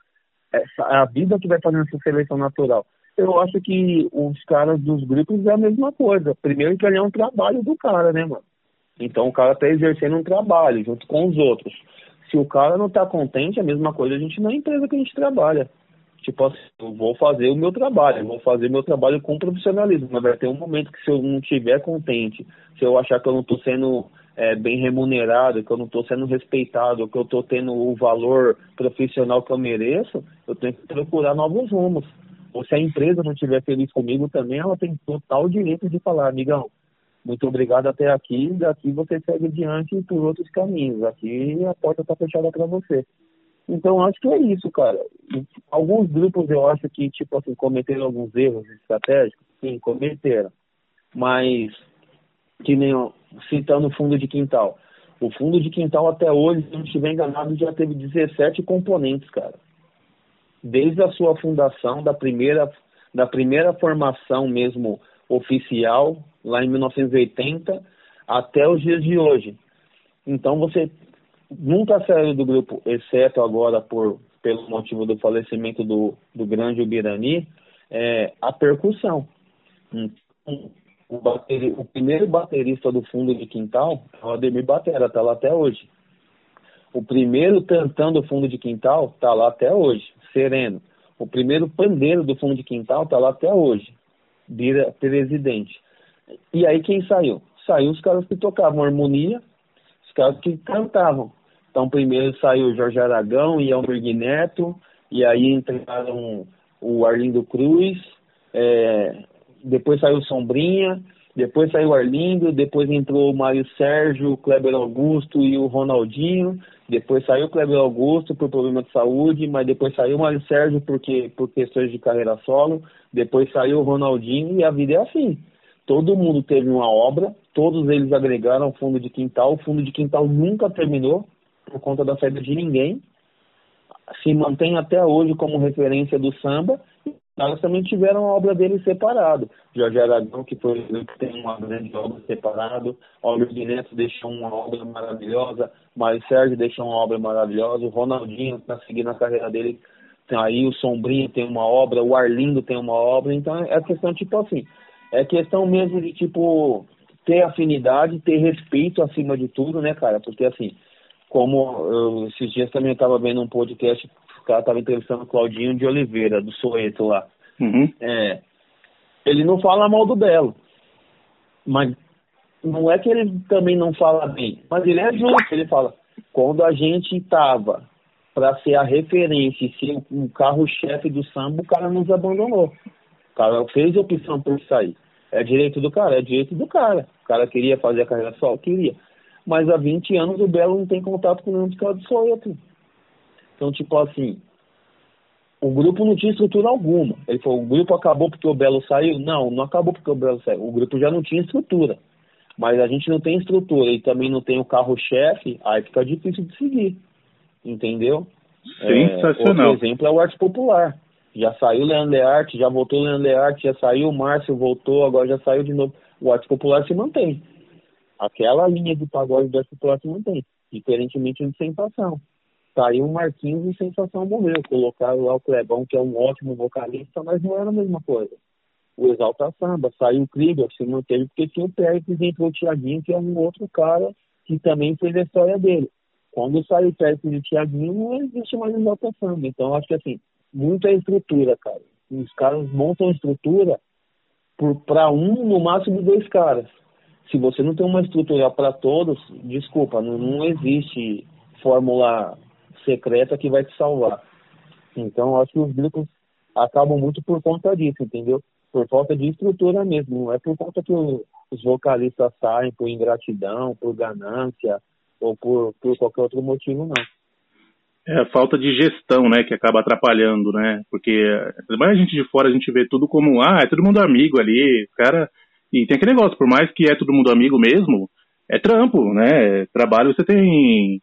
[0.52, 2.86] Essa, é a vida que vai fazendo essa seleção natural.
[3.16, 6.36] Eu acho que os caras dos grupos é a mesma coisa.
[6.40, 8.44] Primeiro que ele é um trabalho do cara, né, mano?
[9.00, 11.72] Então o cara está exercendo um trabalho junto com os outros.
[12.30, 14.94] Se o cara não está contente, é a mesma coisa a gente na empresa que
[14.94, 15.68] a gente trabalha.
[16.22, 20.22] Tipo assim, eu vou fazer o meu trabalho, vou fazer meu trabalho com profissionalismo, mas
[20.22, 22.46] vai ter um momento que se eu não estiver contente,
[22.78, 24.06] se eu achar que eu não estou sendo
[24.36, 28.56] é, bem remunerado, que eu não estou sendo respeitado, que eu estou tendo o valor
[28.76, 32.04] profissional que eu mereço, eu tenho que procurar novos rumos.
[32.52, 36.28] Ou se a empresa não estiver feliz comigo também, ela tem total direito de falar,
[36.28, 36.70] amigão,
[37.24, 41.02] muito obrigado até aqui, daqui você segue adiante por outros caminhos.
[41.02, 43.04] Aqui a porta está fechada para você.
[43.68, 44.98] Então, acho que é isso, cara.
[45.70, 49.46] Alguns grupos eu acho que, tipo assim, cometeram alguns erros estratégicos.
[49.60, 50.50] Sim, cometeram.
[51.14, 51.72] Mas,
[52.64, 52.94] que nem
[53.50, 54.78] citando o fundo de quintal.
[55.20, 59.54] O fundo de quintal até hoje, se não estiver enganado, já teve 17 componentes, cara.
[60.62, 62.70] Desde a sua fundação, da primeira,
[63.12, 64.98] da primeira formação mesmo
[65.28, 67.82] oficial, lá em 1980,
[68.26, 69.56] até os dias de hoje.
[70.26, 70.90] Então você
[71.50, 77.46] nunca saiu do grupo, exceto agora por pelo motivo do falecimento do, do grande Ubirani,
[77.90, 79.26] é, a percussão.
[79.92, 80.70] Então,
[81.08, 85.32] o, bateri, o primeiro baterista do fundo de quintal é o Ademir Batera, está lá
[85.32, 85.88] até hoje.
[86.92, 90.80] O primeiro tantão do fundo de quintal está lá até hoje, sereno.
[91.18, 93.92] O primeiro pandeiro do fundo de quintal está lá até hoje,
[94.48, 95.80] vira presidente.
[96.52, 97.42] E aí quem saiu?
[97.66, 99.42] Saiu os caras que tocavam harmonia,
[100.06, 101.32] os caras que cantavam.
[101.70, 104.74] Então, primeiro saiu Jorge Aragão e Alberg Neto,
[105.10, 106.46] e aí entraram
[106.80, 107.98] o Arlindo Cruz,
[108.52, 109.24] é,
[109.62, 111.00] depois saiu Sombrinha,
[111.34, 116.58] depois saiu Arlindo, depois entrou o Mário Sérgio, o Kleber Augusto e o Ronaldinho,
[116.88, 120.80] depois saiu o Kleber Augusto por problema de saúde, mas depois saiu o Mário Sérgio
[120.80, 125.38] porque, por questões de carreira solo, depois saiu o Ronaldinho e a vida é assim.
[125.86, 130.26] Todo mundo teve uma obra, todos eles agregaram fundo de quintal, o fundo de quintal
[130.26, 131.24] nunca terminou,
[131.70, 133.00] por conta da saída de ninguém,
[134.22, 136.80] se mantém até hoje como referência do samba.
[137.38, 139.48] Elas também tiveram a obra dele separado.
[139.74, 144.52] Jorge Aragão, que foi que tem uma grande obra separado, Oliver de Neto deixou uma
[144.52, 149.78] obra maravilhosa, Mário Sérgio deixou uma obra maravilhosa, o Ronaldinho está seguindo a carreira dele,
[150.32, 154.36] aí o Sombrinho tem uma obra, o Arlindo tem uma obra, então é questão tipo
[154.38, 154.66] assim,
[155.12, 156.84] é questão mesmo de tipo
[157.24, 160.18] ter afinidade, ter respeito acima de tudo, né, cara?
[160.18, 160.74] Porque assim,
[161.28, 164.08] como eu, esses dias também estava vendo um podcast,
[164.40, 167.26] o cara estava entrevistando o Claudinho de Oliveira, do Soeto lá.
[167.60, 167.92] Uhum.
[168.00, 168.40] É,
[169.26, 170.54] ele não fala mal do Belo,
[171.66, 171.94] mas
[172.64, 175.94] não é que ele também não fala bem, mas ele é justo, ele fala,
[176.32, 177.82] quando a gente estava
[178.34, 182.66] para ser a referência e ser o carro-chefe do samba, o cara nos abandonou.
[182.66, 184.96] O cara fez a opção por sair.
[185.32, 187.08] É direito do cara, é direito do cara.
[187.24, 188.94] O cara queria fazer a carreira só, queria
[189.48, 192.54] mas há 20 anos o Belo não tem contato com nenhum dos caras do Soweto.
[193.56, 194.36] Então, tipo assim,
[195.58, 197.14] o grupo não tinha estrutura alguma.
[197.26, 199.18] Ele falou, o grupo acabou porque o Belo saiu?
[199.18, 200.62] Não, não acabou porque o Belo saiu.
[200.62, 201.96] O grupo já não tinha estrutura.
[202.58, 206.44] Mas a gente não tem estrutura e também não tem o carro-chefe, aí fica difícil
[206.44, 206.96] de seguir.
[207.64, 208.26] Entendeu?
[208.80, 209.64] Sensacional.
[209.64, 210.94] É, outro exemplo é o Arte Popular.
[211.34, 215.06] Já saiu o Leandro Arte, já voltou o Leandro Arte, já saiu o Márcio, voltou,
[215.06, 215.94] agora já saiu de novo.
[216.20, 217.42] O Arte Popular se mantém.
[218.18, 220.44] Aquela linha de pagode Popular se mantém.
[220.72, 222.20] Diferentemente de Sensação.
[222.74, 224.62] Saiu o Marquinhos e Sensação morreu.
[224.68, 228.34] Colocaram lá o Clebão, que é um ótimo vocalista, mas não era a mesma coisa.
[228.96, 233.02] O Exalta Samba, saiu o Krieger, se manteve porque tinha o Pérez entrou o Thiaguinho,
[233.02, 234.12] que é um outro cara
[234.44, 235.88] que também fez a história dele.
[236.32, 239.46] Quando sai o Pérez e o Thiaguinho, não existe mais Exalta Samba.
[239.46, 240.20] Então, acho que assim,
[240.52, 241.80] muita estrutura, cara.
[242.10, 243.78] Os caras montam estrutura
[244.86, 246.66] para um, no máximo dois caras.
[247.30, 251.26] Se você não tem uma estrutura para todos, desculpa, não, não existe
[251.62, 252.38] fórmula
[252.84, 254.22] secreta que vai te salvar.
[254.96, 256.06] Então, acho que os grupos
[256.56, 258.42] acabam muito por conta disso, entendeu?
[258.72, 260.24] Por falta de estrutura mesmo.
[260.24, 264.78] Não é por conta que os vocalistas saem por ingratidão, por ganância
[265.20, 266.94] ou por, por qualquer outro motivo, não.
[268.06, 270.82] É a falta de gestão, né, que acaba atrapalhando, né?
[270.90, 271.12] Porque
[271.78, 274.40] mais a gente de fora a gente vê tudo como, ah, é todo mundo amigo
[274.40, 275.28] ali, cara.
[275.72, 278.08] E tem aquele negócio, por mais que é todo mundo amigo mesmo,
[278.50, 279.66] é trampo, né?
[279.72, 281.00] Trabalho você tem,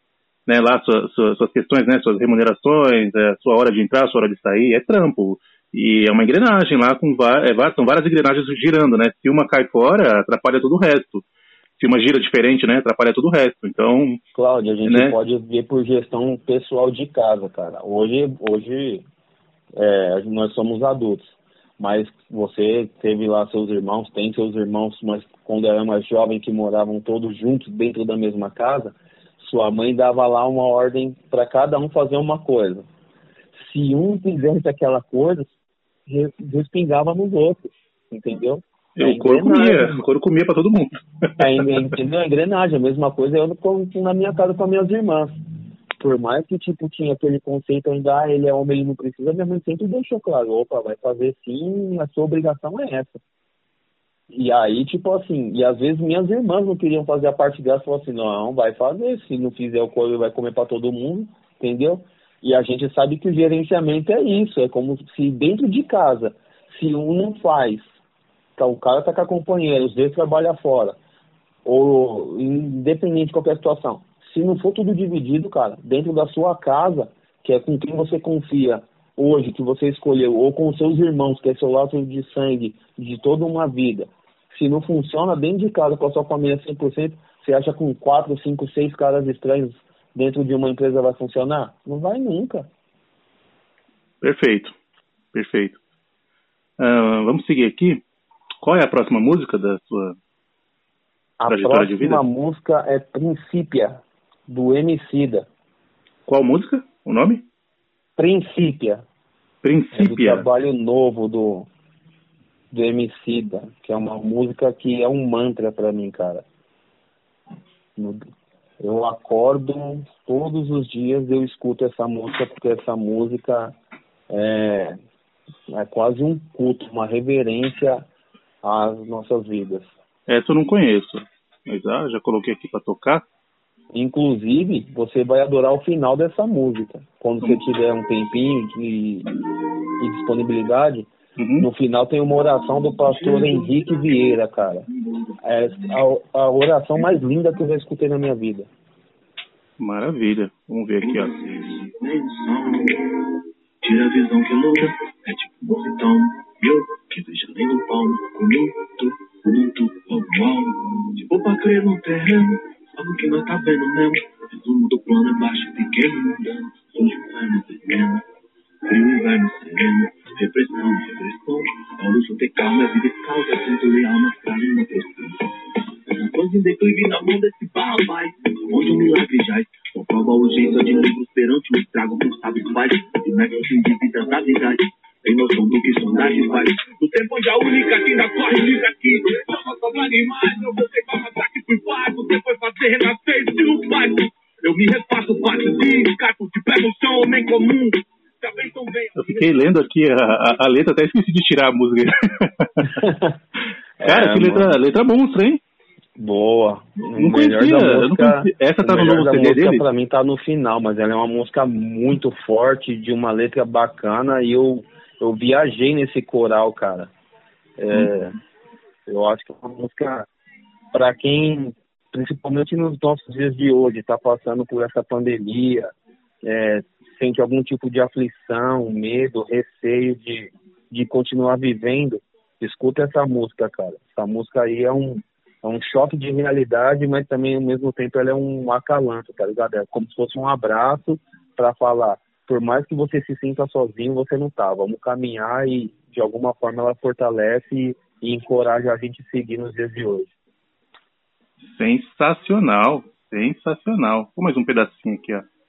[0.48, 4.22] né, lá suas, suas, suas questões, né, suas remunerações, é, sua hora de entrar, sua
[4.22, 5.38] hora de sair, é trampo.
[5.74, 9.12] E é uma engrenagem lá com é, são várias engrenagens girando, né?
[9.22, 11.24] Se uma cai fora, atrapalha todo o resto
[11.80, 13.68] se uma gira diferente, né, atrapalha todo o resto.
[13.68, 15.10] Então, Cláudio, a gente né?
[15.10, 17.80] pode ver por gestão pessoal de casa, cara.
[17.84, 19.02] Hoje, hoje
[19.76, 21.28] é, nós somos adultos,
[21.80, 26.52] mas você teve lá seus irmãos, tem seus irmãos, mas quando era mais jovem que
[26.52, 28.94] moravam todos juntos dentro da mesma casa,
[29.50, 32.84] sua mãe dava lá uma ordem para cada um fazer uma coisa.
[33.72, 35.46] Se um fizesse aquela coisa,
[36.52, 37.72] respingava nos outros,
[38.12, 38.62] entendeu?
[38.98, 40.90] É o couro comia, o couro comia para todo mundo.
[41.44, 42.20] É, entendeu?
[42.20, 43.58] A engrenagem, a mesma coisa eu
[44.02, 45.30] na minha casa com as minhas irmãs.
[46.06, 49.34] Por mais que, tipo, tinha aquele conceito ainda, ah, ele é homem, ele não precisa,
[49.34, 53.20] minha mãe sempre deixou claro, opa, vai fazer sim, a sua obrigação é essa.
[54.30, 57.84] E aí, tipo assim, e às vezes minhas irmãs não queriam fazer a parte delas,
[57.84, 61.28] falaram assim, não, vai fazer, se não fizer o couro, vai comer para todo mundo,
[61.58, 62.00] entendeu?
[62.44, 66.36] E a gente sabe que o gerenciamento é isso, é como se dentro de casa,
[66.78, 67.82] se um não faz
[68.56, 70.96] Tá, o cara tá com a companheira, os dois trabalham fora.
[71.66, 74.02] Ou independente de qualquer situação.
[74.36, 77.10] Se não for tudo dividido, cara, dentro da sua casa,
[77.42, 78.84] que é com quem você confia
[79.16, 83.18] hoje, que você escolheu, ou com seus irmãos, que é seu laço de sangue de
[83.22, 84.10] toda uma vida,
[84.58, 87.14] se não funciona dentro de casa com a sua família 100%,
[87.46, 89.74] você acha que com quatro, cinco, seis caras estranhos
[90.14, 91.74] dentro de uma empresa vai funcionar?
[91.88, 92.70] Não vai nunca.
[94.20, 94.74] Perfeito,
[95.32, 95.80] perfeito.
[96.78, 98.04] Uh, vamos seguir aqui.
[98.60, 100.16] Qual é a próxima música da sua
[101.38, 102.16] trajetória de vida?
[102.16, 104.02] A próxima música é Princípia,
[104.48, 105.48] do Emicida.
[106.26, 106.84] Qual música?
[107.04, 107.44] O nome?
[108.16, 109.04] Princípia.
[109.62, 110.04] Princípia.
[110.04, 111.66] É do trabalho novo do,
[112.72, 116.44] do Emicida, que é uma música que é um mantra para mim, cara.
[118.80, 123.74] Eu acordo todos os dias, eu escuto essa música, porque essa música
[124.30, 124.98] é,
[125.74, 128.06] é quase um culto, uma reverência
[128.66, 129.84] as nossas vidas.
[130.28, 131.22] Essa eu não conheço,
[131.66, 133.24] mas ah, já coloquei aqui para tocar.
[133.96, 137.02] Inclusive, você vai adorar o final dessa música.
[137.18, 141.62] Quando você tiver um tempinho e, e disponibilidade, uhum.
[141.62, 144.84] no final tem uma oração do pastor Henrique Vieira, cara.
[145.46, 148.66] É a, a oração mais linda que eu já escutei na minha vida.
[149.80, 150.52] Maravilha.
[150.68, 151.28] Vamos ver aqui, ó.
[153.82, 154.94] Tira a visão que louca,
[155.28, 156.18] é tipo um então
[156.64, 156.82] eu
[157.12, 159.12] que vejo além do palmo, bonito,
[159.46, 160.64] muito normal.
[161.16, 162.60] Se for pra crer no terreno,
[163.06, 164.14] algo que nós tá vendo mesmo.
[164.52, 166.85] Resumo do plano é baixo, fiquei mudando.
[199.76, 202.12] Lendo aqui a, a, a, letra, até esqueci de tirar a música.
[204.00, 205.60] Cara, é, que letra, letra monstra, hein?
[206.18, 206.82] Boa.
[206.96, 208.56] Não conhecia, música, não conhecia.
[208.60, 209.78] Essa tá no novo CD dele?
[209.78, 213.66] Pra mim tá no final, mas ela é uma música muito forte, de uma letra
[213.66, 214.84] bacana, e eu,
[215.20, 217.10] eu viajei nesse coral, cara.
[217.78, 218.32] É, hum.
[219.08, 220.28] Eu acho que é uma música
[220.92, 221.74] para quem,
[222.12, 225.88] principalmente nos nossos dias de hoje, está passando por essa pandemia,
[226.44, 226.82] é,
[227.18, 230.52] sente algum tipo de aflição, medo, receio de,
[230.92, 232.22] de continuar vivendo,
[232.62, 233.96] escuta essa música, cara.
[234.12, 235.20] Essa música aí é um,
[235.64, 239.46] é um choque de realidade, mas também ao mesmo tempo ela é um acalanto, tá
[239.46, 239.76] ligado?
[239.76, 241.20] É como se fosse um abraço
[241.56, 244.74] para falar, por mais que você se sinta sozinho, você não tá.
[244.74, 249.58] Vamos caminhar e de alguma forma ela fortalece e, e encoraja a gente a seguir
[249.58, 250.30] nos dias de hoje.
[251.78, 254.32] Sensacional, sensacional.
[254.36, 255.42] Vou mais um pedacinho aqui, ó.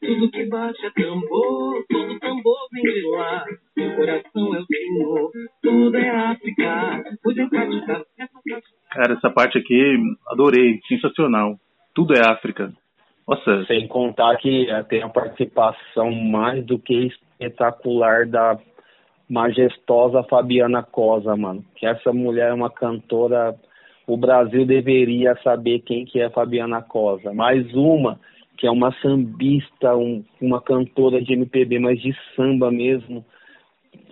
[0.00, 3.44] tudo que bate é tambor, todo tambor vem de lá.
[3.76, 5.30] Meu coração é o Senhor,
[5.62, 7.04] tudo é África.
[7.22, 9.96] Pude praticar essa Cara, essa parte aqui,
[10.28, 11.58] adorei, sensacional.
[11.94, 12.72] Tudo é África.
[13.26, 13.64] Nossa.
[13.66, 18.58] Sem contar que eh, tem a participação mais do que espetacular da
[19.28, 21.62] majestosa Fabiana Cosa, mano.
[21.76, 23.54] Que essa mulher é uma cantora.
[24.06, 27.34] O Brasil deveria saber quem que é Fabiana Cosa.
[27.34, 28.18] Mais uma
[28.58, 33.24] que é uma sambista, um, uma cantora de MPB, mas de samba mesmo,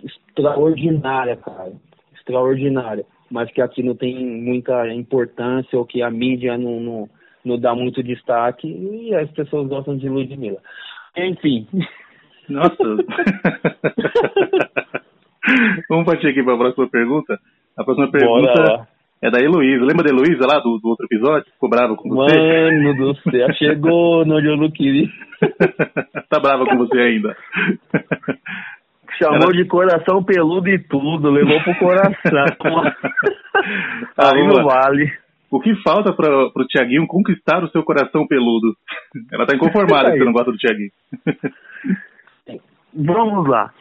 [0.03, 1.73] extraordinária, cara,
[2.15, 7.09] extraordinária, mas que aqui não tem muita importância ou que a mídia não, não,
[7.43, 10.61] não dá muito destaque e as pessoas gostam de Ludmilla.
[11.15, 11.67] Enfim.
[12.47, 12.77] Nossa.
[15.89, 17.37] Vamos partir aqui para a próxima pergunta.
[17.77, 18.87] A próxima pergunta
[19.21, 19.85] é da Heloísa.
[19.85, 21.51] Lembra da Heloísa lá do, do outro episódio?
[21.51, 22.35] Ficou brava com você?
[22.35, 25.07] Mano do céu, chegou onde eu não queria.
[26.29, 27.35] tá brava com você ainda.
[29.17, 29.53] Chamou Era...
[29.53, 32.83] de coração peludo e tudo, levou pro coração.
[34.17, 35.11] Aí não vale.
[35.49, 38.75] O que falta para o Tiaguinho conquistar o seu coração peludo?
[39.31, 40.91] Ela tá inconformada que você não gosta do Tiaguinho.
[42.93, 43.71] Vamos lá.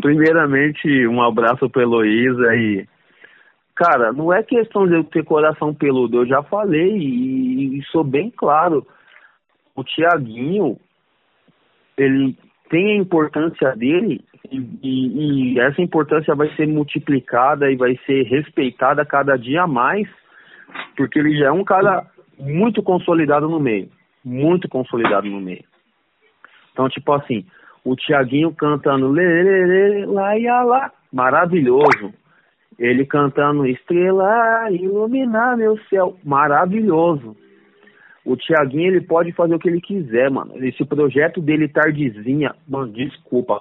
[0.00, 2.86] Primeiramente, um abraço para Heloísa e
[3.82, 8.04] Cara, não é questão de eu ter coração peludo, eu já falei e, e sou
[8.04, 8.86] bem claro.
[9.74, 10.78] O Tiaguinho,
[11.96, 12.36] ele
[12.68, 14.20] tem a importância dele
[14.52, 20.06] e, e, e, essa importância vai ser multiplicada e vai ser respeitada cada dia mais,
[20.94, 22.04] porque ele já é um cara
[22.38, 23.88] muito consolidado no meio,
[24.22, 25.64] muito consolidado no meio.
[26.74, 27.46] Então, tipo assim,
[27.82, 29.10] o Tiaguinho cantando
[30.06, 32.19] lá e lá, maravilhoso.
[32.80, 36.16] Ele cantando Estrela, iluminar meu céu.
[36.24, 37.36] Maravilhoso.
[38.24, 40.52] O Tiaguinho, ele pode fazer o que ele quiser, mano.
[40.64, 43.60] Esse projeto dele, Tardezinha, mano, desculpa.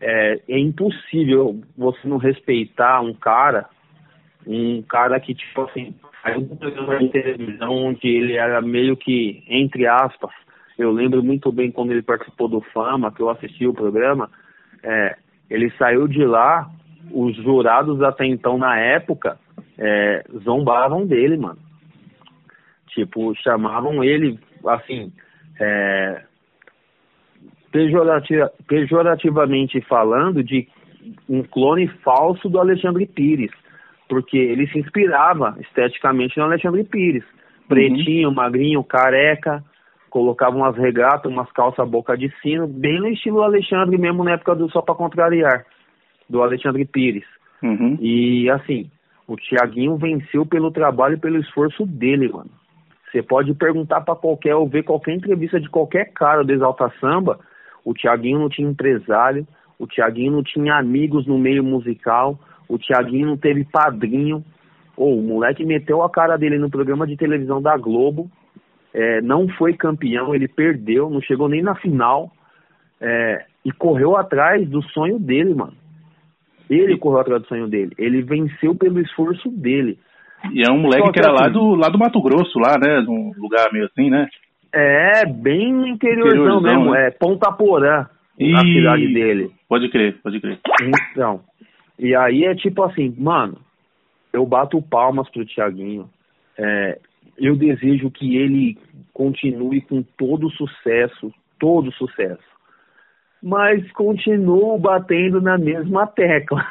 [0.00, 3.66] É, é impossível você não respeitar um cara,
[4.46, 9.44] um cara que, tipo assim, saiu um programa de televisão onde ele era meio que,
[9.46, 10.30] entre aspas,
[10.78, 14.30] eu lembro muito bem quando ele participou do Fama, que eu assisti o programa,
[14.82, 15.16] é,
[15.50, 16.68] ele saiu de lá
[17.10, 19.38] os jurados até então, na época,
[19.78, 21.58] é, zombavam dele, mano.
[22.88, 25.12] Tipo, chamavam ele, assim,
[25.58, 26.22] é,
[27.70, 30.68] pejorativa, pejorativamente falando, de
[31.28, 33.50] um clone falso do Alexandre Pires.
[34.08, 37.24] Porque ele se inspirava esteticamente no Alexandre Pires.
[37.66, 38.34] Pretinho, uhum.
[38.34, 39.64] magrinho, careca,
[40.10, 44.54] colocava umas regatas, umas calças boca de sino, bem no estilo Alexandre mesmo na época
[44.54, 45.64] do Só Pra Contrariar
[46.32, 47.24] do Alexandre Pires.
[47.62, 47.98] Uhum.
[48.00, 48.90] E assim,
[49.28, 52.50] o Thiaguinho venceu pelo trabalho e pelo esforço dele, mano.
[53.10, 57.38] Você pode perguntar para qualquer, ou ver qualquer entrevista de qualquer cara do Exalta Samba,
[57.84, 59.46] o Thiaguinho não tinha empresário,
[59.78, 64.42] o Thiaguinho não tinha amigos no meio musical, o Thiaguinho não teve padrinho.
[64.96, 68.30] Ou o moleque meteu a cara dele no programa de televisão da Globo,
[68.94, 72.30] é, não foi campeão, ele perdeu, não chegou nem na final,
[73.00, 75.81] é, e correu atrás do sonho dele, mano.
[76.74, 77.92] Ele correu atrás do sonho dele.
[77.98, 79.98] Ele venceu pelo esforço dele.
[80.52, 82.76] E é um moleque que, que era assim, lá, do, lá do Mato Grosso, lá,
[82.78, 83.00] né?
[83.00, 84.28] Num lugar meio assim, né?
[84.74, 86.90] É, bem no interiorzão, interiorzão mesmo.
[86.92, 87.08] Né?
[87.08, 88.06] É Ponta Porã,
[88.38, 88.52] e...
[88.54, 89.50] a cidade dele.
[89.68, 90.58] Pode crer, pode crer.
[91.12, 91.40] Então,
[91.98, 93.58] e aí é tipo assim, mano,
[94.32, 96.08] eu bato palmas pro Tiaguinho.
[96.58, 96.98] É,
[97.38, 98.78] eu desejo que ele
[99.12, 102.51] continue com todo sucesso, todo sucesso.
[103.42, 106.64] Mas continuo batendo na mesma tecla.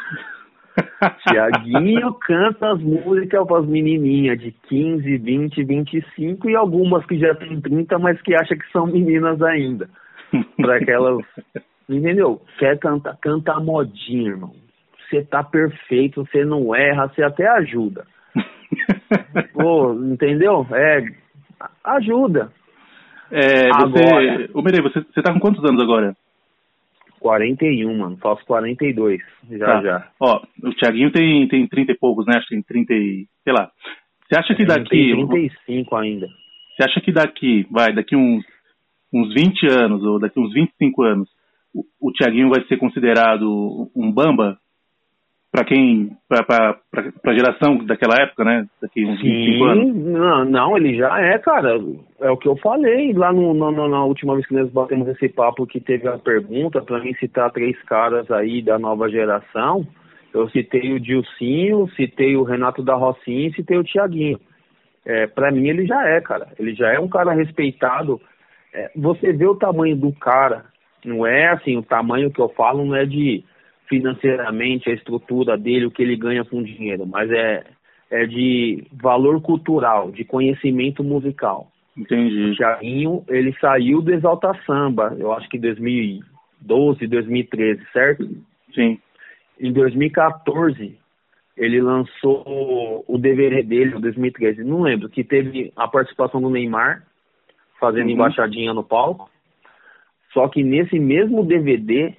[1.27, 7.35] Tiaguinho canta as músicas para as menininhas de 15, 20, 25 e algumas que já
[7.35, 9.89] tem 30, mas que acha que são meninas ainda.
[10.55, 11.25] Para aquelas.
[11.89, 12.41] Entendeu?
[12.57, 14.53] Quer cantar, canta modinha, irmão.
[15.09, 18.05] Você tá perfeito, você não erra, você até ajuda.
[19.53, 20.65] Pô, entendeu?
[20.71, 21.03] É.
[21.83, 22.49] Ajuda.
[23.29, 26.15] É, você, agora, ô Merei, você, você tá com quantos anos agora?
[27.21, 28.17] 41, mano.
[28.17, 29.21] Faço 42.
[29.51, 29.81] Já, tá.
[29.81, 30.07] já.
[30.19, 32.37] Ó, o Thiaguinho tem, tem 30 e poucos, né?
[32.37, 33.27] Acho que tem 30 e.
[33.43, 33.71] sei lá.
[34.27, 34.89] Você acha que daqui.
[34.89, 36.27] Tem 35 ainda.
[36.27, 38.43] Você acha que daqui, vai, daqui uns,
[39.13, 41.29] uns 20 anos, ou daqui uns 25 anos,
[41.73, 44.57] o, o Thiaguinho vai ser considerado um bamba?
[45.51, 46.77] Para quem, para
[47.25, 48.65] a geração daquela época, né?
[48.81, 49.95] Daqui uns Sim, 25 anos.
[49.95, 51.77] Não, não, ele já é, cara.
[52.21, 55.27] É o que eu falei lá no, no na última vez que nós batemos esse
[55.27, 59.85] papo que teve a pergunta, para mim citar três caras aí da nova geração.
[60.33, 64.39] Eu citei o Dilcinho, citei o Renato da Rocinha e citei o Tiaguinho.
[65.05, 66.47] É, para mim ele já é, cara.
[66.57, 68.21] Ele já é um cara respeitado.
[68.73, 70.63] É, você vê o tamanho do cara,
[71.03, 73.43] não é assim, o tamanho que eu falo não é de
[73.91, 77.65] financeiramente a estrutura dele, o que ele ganha com dinheiro, mas é,
[78.09, 81.69] é de valor cultural, de conhecimento musical.
[81.97, 82.51] Entendi.
[82.51, 88.29] O Thiaguinho, ele saiu do Exalta Samba, eu acho que em 2012, 2013, certo?
[88.73, 88.97] Sim.
[89.59, 90.97] Em 2014,
[91.57, 97.03] ele lançou o DVD dele, em 2013, não lembro, que teve a participação do Neymar,
[97.77, 98.13] fazendo uhum.
[98.13, 99.29] embaixadinha no palco.
[100.31, 102.15] Só que nesse mesmo DVD,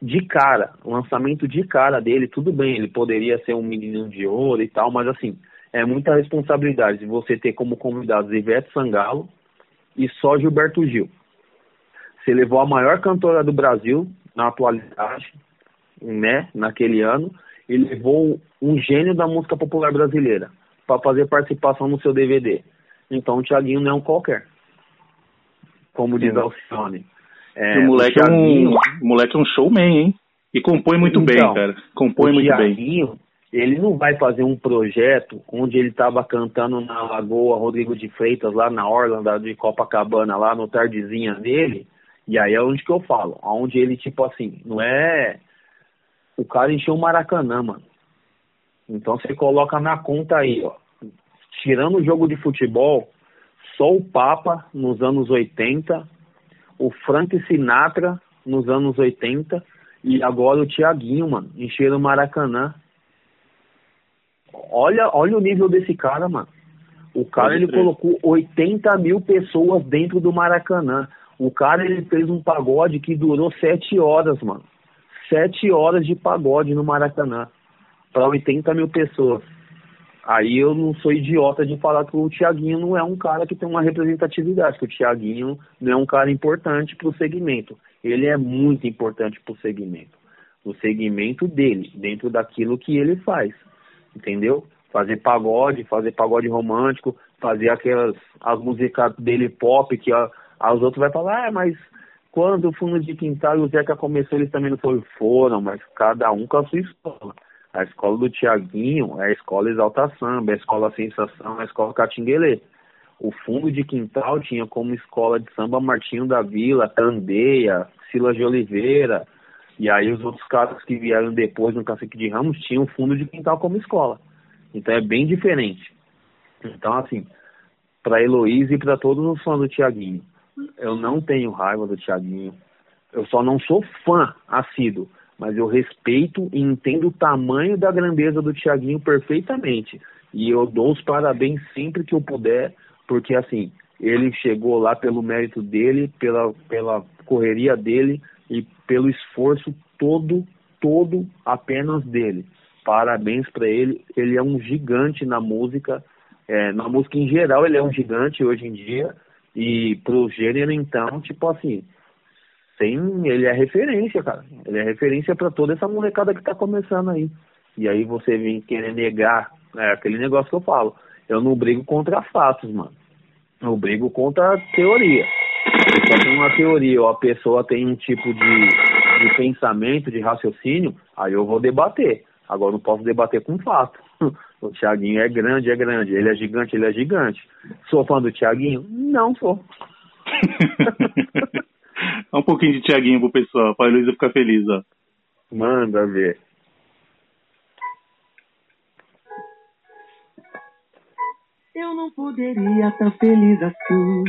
[0.00, 4.62] de cara, lançamento de cara dele, tudo bem, ele poderia ser um menino de ouro
[4.62, 5.36] e tal, mas assim,
[5.72, 9.28] é muita responsabilidade você ter como convidados Ivete Sangalo
[9.96, 11.10] e só Gilberto Gil.
[12.24, 14.06] Você levou a maior cantora do Brasil
[14.36, 15.32] na atualidade,
[16.00, 17.34] né, naquele ano,
[17.68, 20.50] e levou um gênio da música popular brasileira
[20.86, 22.62] para fazer participação no seu DVD.
[23.10, 24.46] Então o Thiaguinho não é um qualquer.
[25.92, 27.04] Como diz Alcione.
[27.60, 28.70] É, o moleque, é um,
[29.02, 30.14] moleque é um showman, hein?
[30.54, 31.74] E compõe muito então, bem, cara.
[31.92, 33.18] Compõe muito Thiaguinho, bem.
[33.52, 38.54] Ele não vai fazer um projeto onde ele estava cantando na Lagoa Rodrigo de Freitas,
[38.54, 41.84] lá na Orla de Copacabana, lá no tardezinha dele.
[42.28, 43.40] E aí é onde que eu falo.
[43.42, 45.40] Onde ele, tipo assim, não é.
[46.36, 47.82] O cara encheu o Maracanã, mano.
[48.88, 50.74] Então você coloca na conta aí, ó.
[51.62, 53.08] Tirando o jogo de futebol,
[53.76, 56.06] só o Papa nos anos 80
[56.78, 59.62] o Frank Sinatra nos anos 80
[60.02, 62.74] e agora o Tiaguinho, mano, encheram o Maracanã.
[64.70, 66.48] Olha, olha o nível desse cara, mano.
[67.14, 71.08] O cara ele colocou 80 mil pessoas dentro do Maracanã.
[71.38, 74.62] O cara ele fez um pagode que durou sete horas, mano.
[75.28, 77.48] Sete horas de pagode no Maracanã
[78.12, 79.42] para 80 mil pessoas.
[80.28, 83.56] Aí eu não sou idiota de falar que o Thiaguinho não é um cara que
[83.56, 87.78] tem uma representatividade, que o Thiaguinho não é um cara importante para o segmento.
[88.04, 90.18] Ele é muito importante para o segmento.
[90.62, 93.54] O segmento dele, dentro daquilo que ele faz.
[94.14, 94.66] Entendeu?
[94.92, 100.30] Fazer pagode, fazer pagode romântico, fazer aquelas as músicas dele pop, que a,
[100.74, 101.74] os outros vai falar, ah, mas
[102.30, 105.80] quando o fundo de quintal e o Zeca começou, eles também não foram, foram, mas
[105.96, 107.34] cada um com a sua escola.
[107.78, 111.64] A escola do Tiaguinho é a escola Exalta Samba, é a escola Sensação, é a
[111.64, 112.60] escola Catinguelê.
[113.20, 118.44] O fundo de quintal tinha como escola de samba Martinho da Vila, Tandeia, Silas de
[118.44, 119.28] Oliveira.
[119.78, 123.24] E aí os outros caras que vieram depois no Cacique de Ramos tinham fundo de
[123.26, 124.20] quintal como escola.
[124.74, 125.94] Então é bem diferente.
[126.64, 127.24] Então, assim,
[128.02, 130.20] para Heloísa e para todos os fãs do Tiaguinho,
[130.78, 132.54] eu não tenho raiva do Tiaguinho.
[133.12, 138.42] Eu só não sou fã assíduo mas eu respeito e entendo o tamanho da grandeza
[138.42, 140.00] do Thiaguinho perfeitamente.
[140.34, 142.74] E eu dou os parabéns sempre que eu puder,
[143.06, 143.70] porque assim,
[144.00, 148.20] ele chegou lá pelo mérito dele, pela, pela correria dele
[148.50, 150.44] e pelo esforço todo,
[150.80, 152.44] todo apenas dele.
[152.84, 156.02] Parabéns para ele, ele é um gigante na música,
[156.48, 159.14] é, na música em geral ele é um gigante hoje em dia,
[159.54, 161.84] e pro gênero então, tipo assim,
[162.78, 162.96] tem,
[163.26, 164.44] ele é referência, cara.
[164.64, 167.28] Ele é referência para toda essa molecada que tá começando aí.
[167.76, 170.94] E aí você vem querer negar, é aquele negócio que eu falo.
[171.28, 172.92] Eu não brigo contra fatos, mano.
[173.60, 175.26] Eu brigo contra teoria.
[176.08, 180.94] Só tem uma teoria ou a pessoa tem um tipo de, de pensamento, de raciocínio,
[181.16, 182.24] aí eu vou debater.
[182.48, 183.98] Agora não posso debater com fato.
[184.60, 186.12] O Thiaguinho é grande, é grande.
[186.12, 187.40] Ele é gigante, ele é gigante.
[187.88, 188.84] Sou fã do Thiaguinho?
[188.88, 189.62] Não sou.
[192.32, 194.82] Dá um pouquinho de Thiaguinho pro pessoal, pra Luísa ficar feliz, ó.
[195.52, 196.38] Manda ver.
[201.74, 204.24] Eu não poderia estar feliz assim.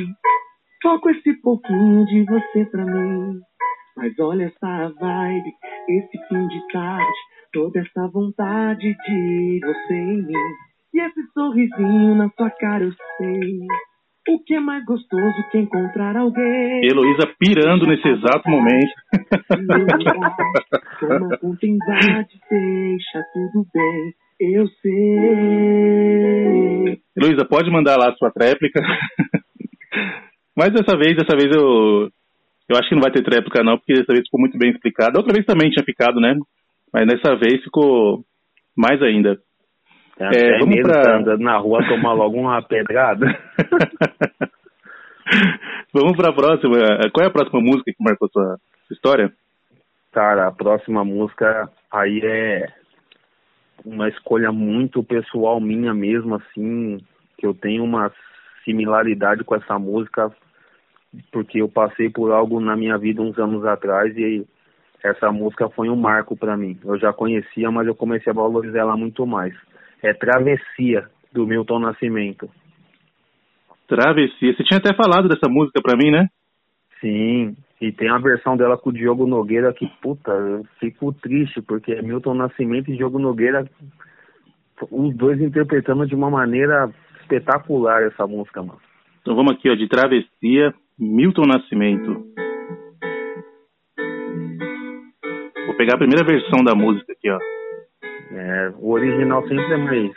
[0.81, 3.41] Só com esse pouquinho de você pra mim.
[3.97, 5.53] Mas olha essa vibe,
[5.89, 7.19] esse fim de tarde,
[7.51, 10.33] toda essa vontade de você em mim.
[10.93, 13.67] E esse sorrisinho na sua cara eu sei.
[14.29, 16.85] O que é mais gostoso que encontrar alguém?
[16.85, 18.93] Heloísa pirando nesse exato momento.
[21.41, 24.13] Com deixa tudo bem.
[24.39, 25.17] Eu sei.
[27.17, 28.79] Heloísa, pode mandar lá a sua tréplica.
[30.55, 32.09] Mas dessa vez, dessa vez eu
[32.69, 35.17] eu acho que não vai ter tréplica não, porque dessa vez ficou muito bem explicado.
[35.17, 36.35] outra vez também tinha ficado, né?
[36.93, 38.23] Mas dessa vez ficou
[38.77, 39.39] mais ainda.
[40.19, 41.17] É, é vamos pra...
[41.17, 43.25] andando na rua tomar logo uma pedrada.
[45.93, 46.77] vamos para a próxima.
[47.13, 48.57] Qual é a próxima música que marcou sua
[48.91, 49.31] história?
[50.11, 52.67] Cara, a próxima música aí é
[53.85, 56.97] uma escolha muito pessoal minha mesmo, assim,
[57.37, 58.11] que eu tenho uma
[58.65, 60.29] similaridade com essa música,
[61.31, 64.45] porque eu passei por algo na minha vida uns anos atrás e
[65.01, 66.77] essa música foi um marco para mim.
[66.83, 69.55] Eu já conhecia, mas eu comecei a valorizar ela muito mais
[70.01, 72.49] é Travessia, do Milton Nascimento.
[73.87, 74.53] Travessia.
[74.53, 76.27] Você tinha até falado dessa música pra mim, né?
[77.01, 81.61] Sim, e tem a versão dela com o Diogo Nogueira que, puta, eu fico triste,
[81.61, 83.65] porque é Milton Nascimento e Diogo Nogueira,
[84.91, 86.89] os dois interpretando de uma maneira
[87.21, 88.79] espetacular essa música, mano.
[89.21, 92.25] Então vamos aqui, ó, de Travessia, Milton Nascimento.
[95.65, 97.39] Vou pegar a primeira versão da música aqui, ó.
[98.31, 100.11] É, o original sempre é mais,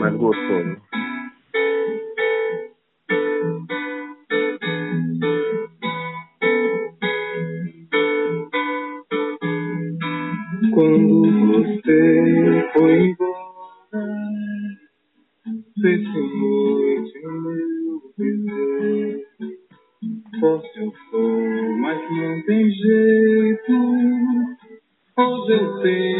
[0.00, 0.76] mais gostoso.
[10.72, 13.92] Quando você foi embora,
[15.82, 19.26] fez noite meu viver.
[20.40, 23.72] Forte eu sou, mas não tem jeito.
[25.18, 26.11] Hoje eu tenho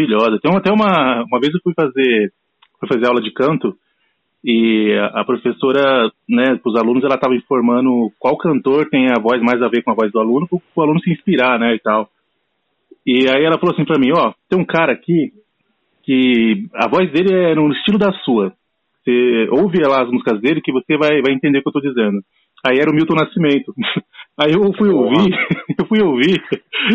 [0.00, 0.38] maravilhosa.
[0.40, 2.32] Tem até uma, uma vez eu fui fazer,
[2.78, 3.76] fui fazer aula de canto
[4.42, 9.40] e a professora, né, para os alunos, ela estava informando qual cantor tem a voz
[9.42, 11.78] mais a ver com a voz do aluno, para o aluno se inspirar, né, e
[11.78, 12.08] tal.
[13.06, 15.32] E aí ela falou assim para mim, ó, tem um cara aqui
[16.02, 18.52] que a voz dele é no estilo da sua.
[19.04, 21.80] Você ouve lá as músicas dele que você vai, vai entender o que eu tô
[21.80, 22.20] dizendo.
[22.66, 23.74] Aí era o Milton Nascimento.
[24.38, 25.36] Aí eu fui ouvir,
[25.78, 26.42] eu fui ouvir,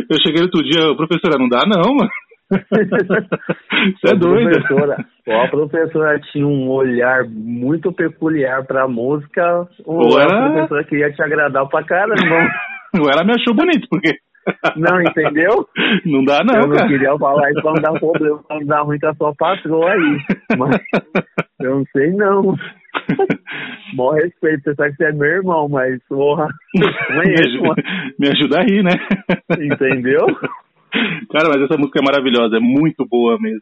[0.09, 2.09] eu cheguei outro dia, professora, não dá não, mano.
[2.51, 4.49] Você é doido.
[4.51, 10.45] Professora, a professora tinha um olhar muito peculiar pra música, ou, ela...
[10.45, 12.49] a professora queria te agradar pra caramba.
[12.99, 14.15] ou ela me achou bonito, porque.
[14.77, 15.67] Não, entendeu?
[16.05, 16.61] Não dá, não.
[16.61, 16.87] Eu não cara.
[16.87, 19.91] queria falar isso pra não dar problema, pra não dar ruim com a sua patroa
[19.91, 20.17] aí.
[20.55, 20.81] Mas
[21.61, 22.41] eu não sei, não.
[23.95, 26.47] Bom respeito, você sabe que você é meu irmão, mas porra.
[26.75, 27.83] Me ajuda,
[28.19, 28.91] me ajuda a rir, né?
[29.59, 30.27] Entendeu?
[31.31, 33.61] Cara, mas essa música é maravilhosa, é muito boa mesmo.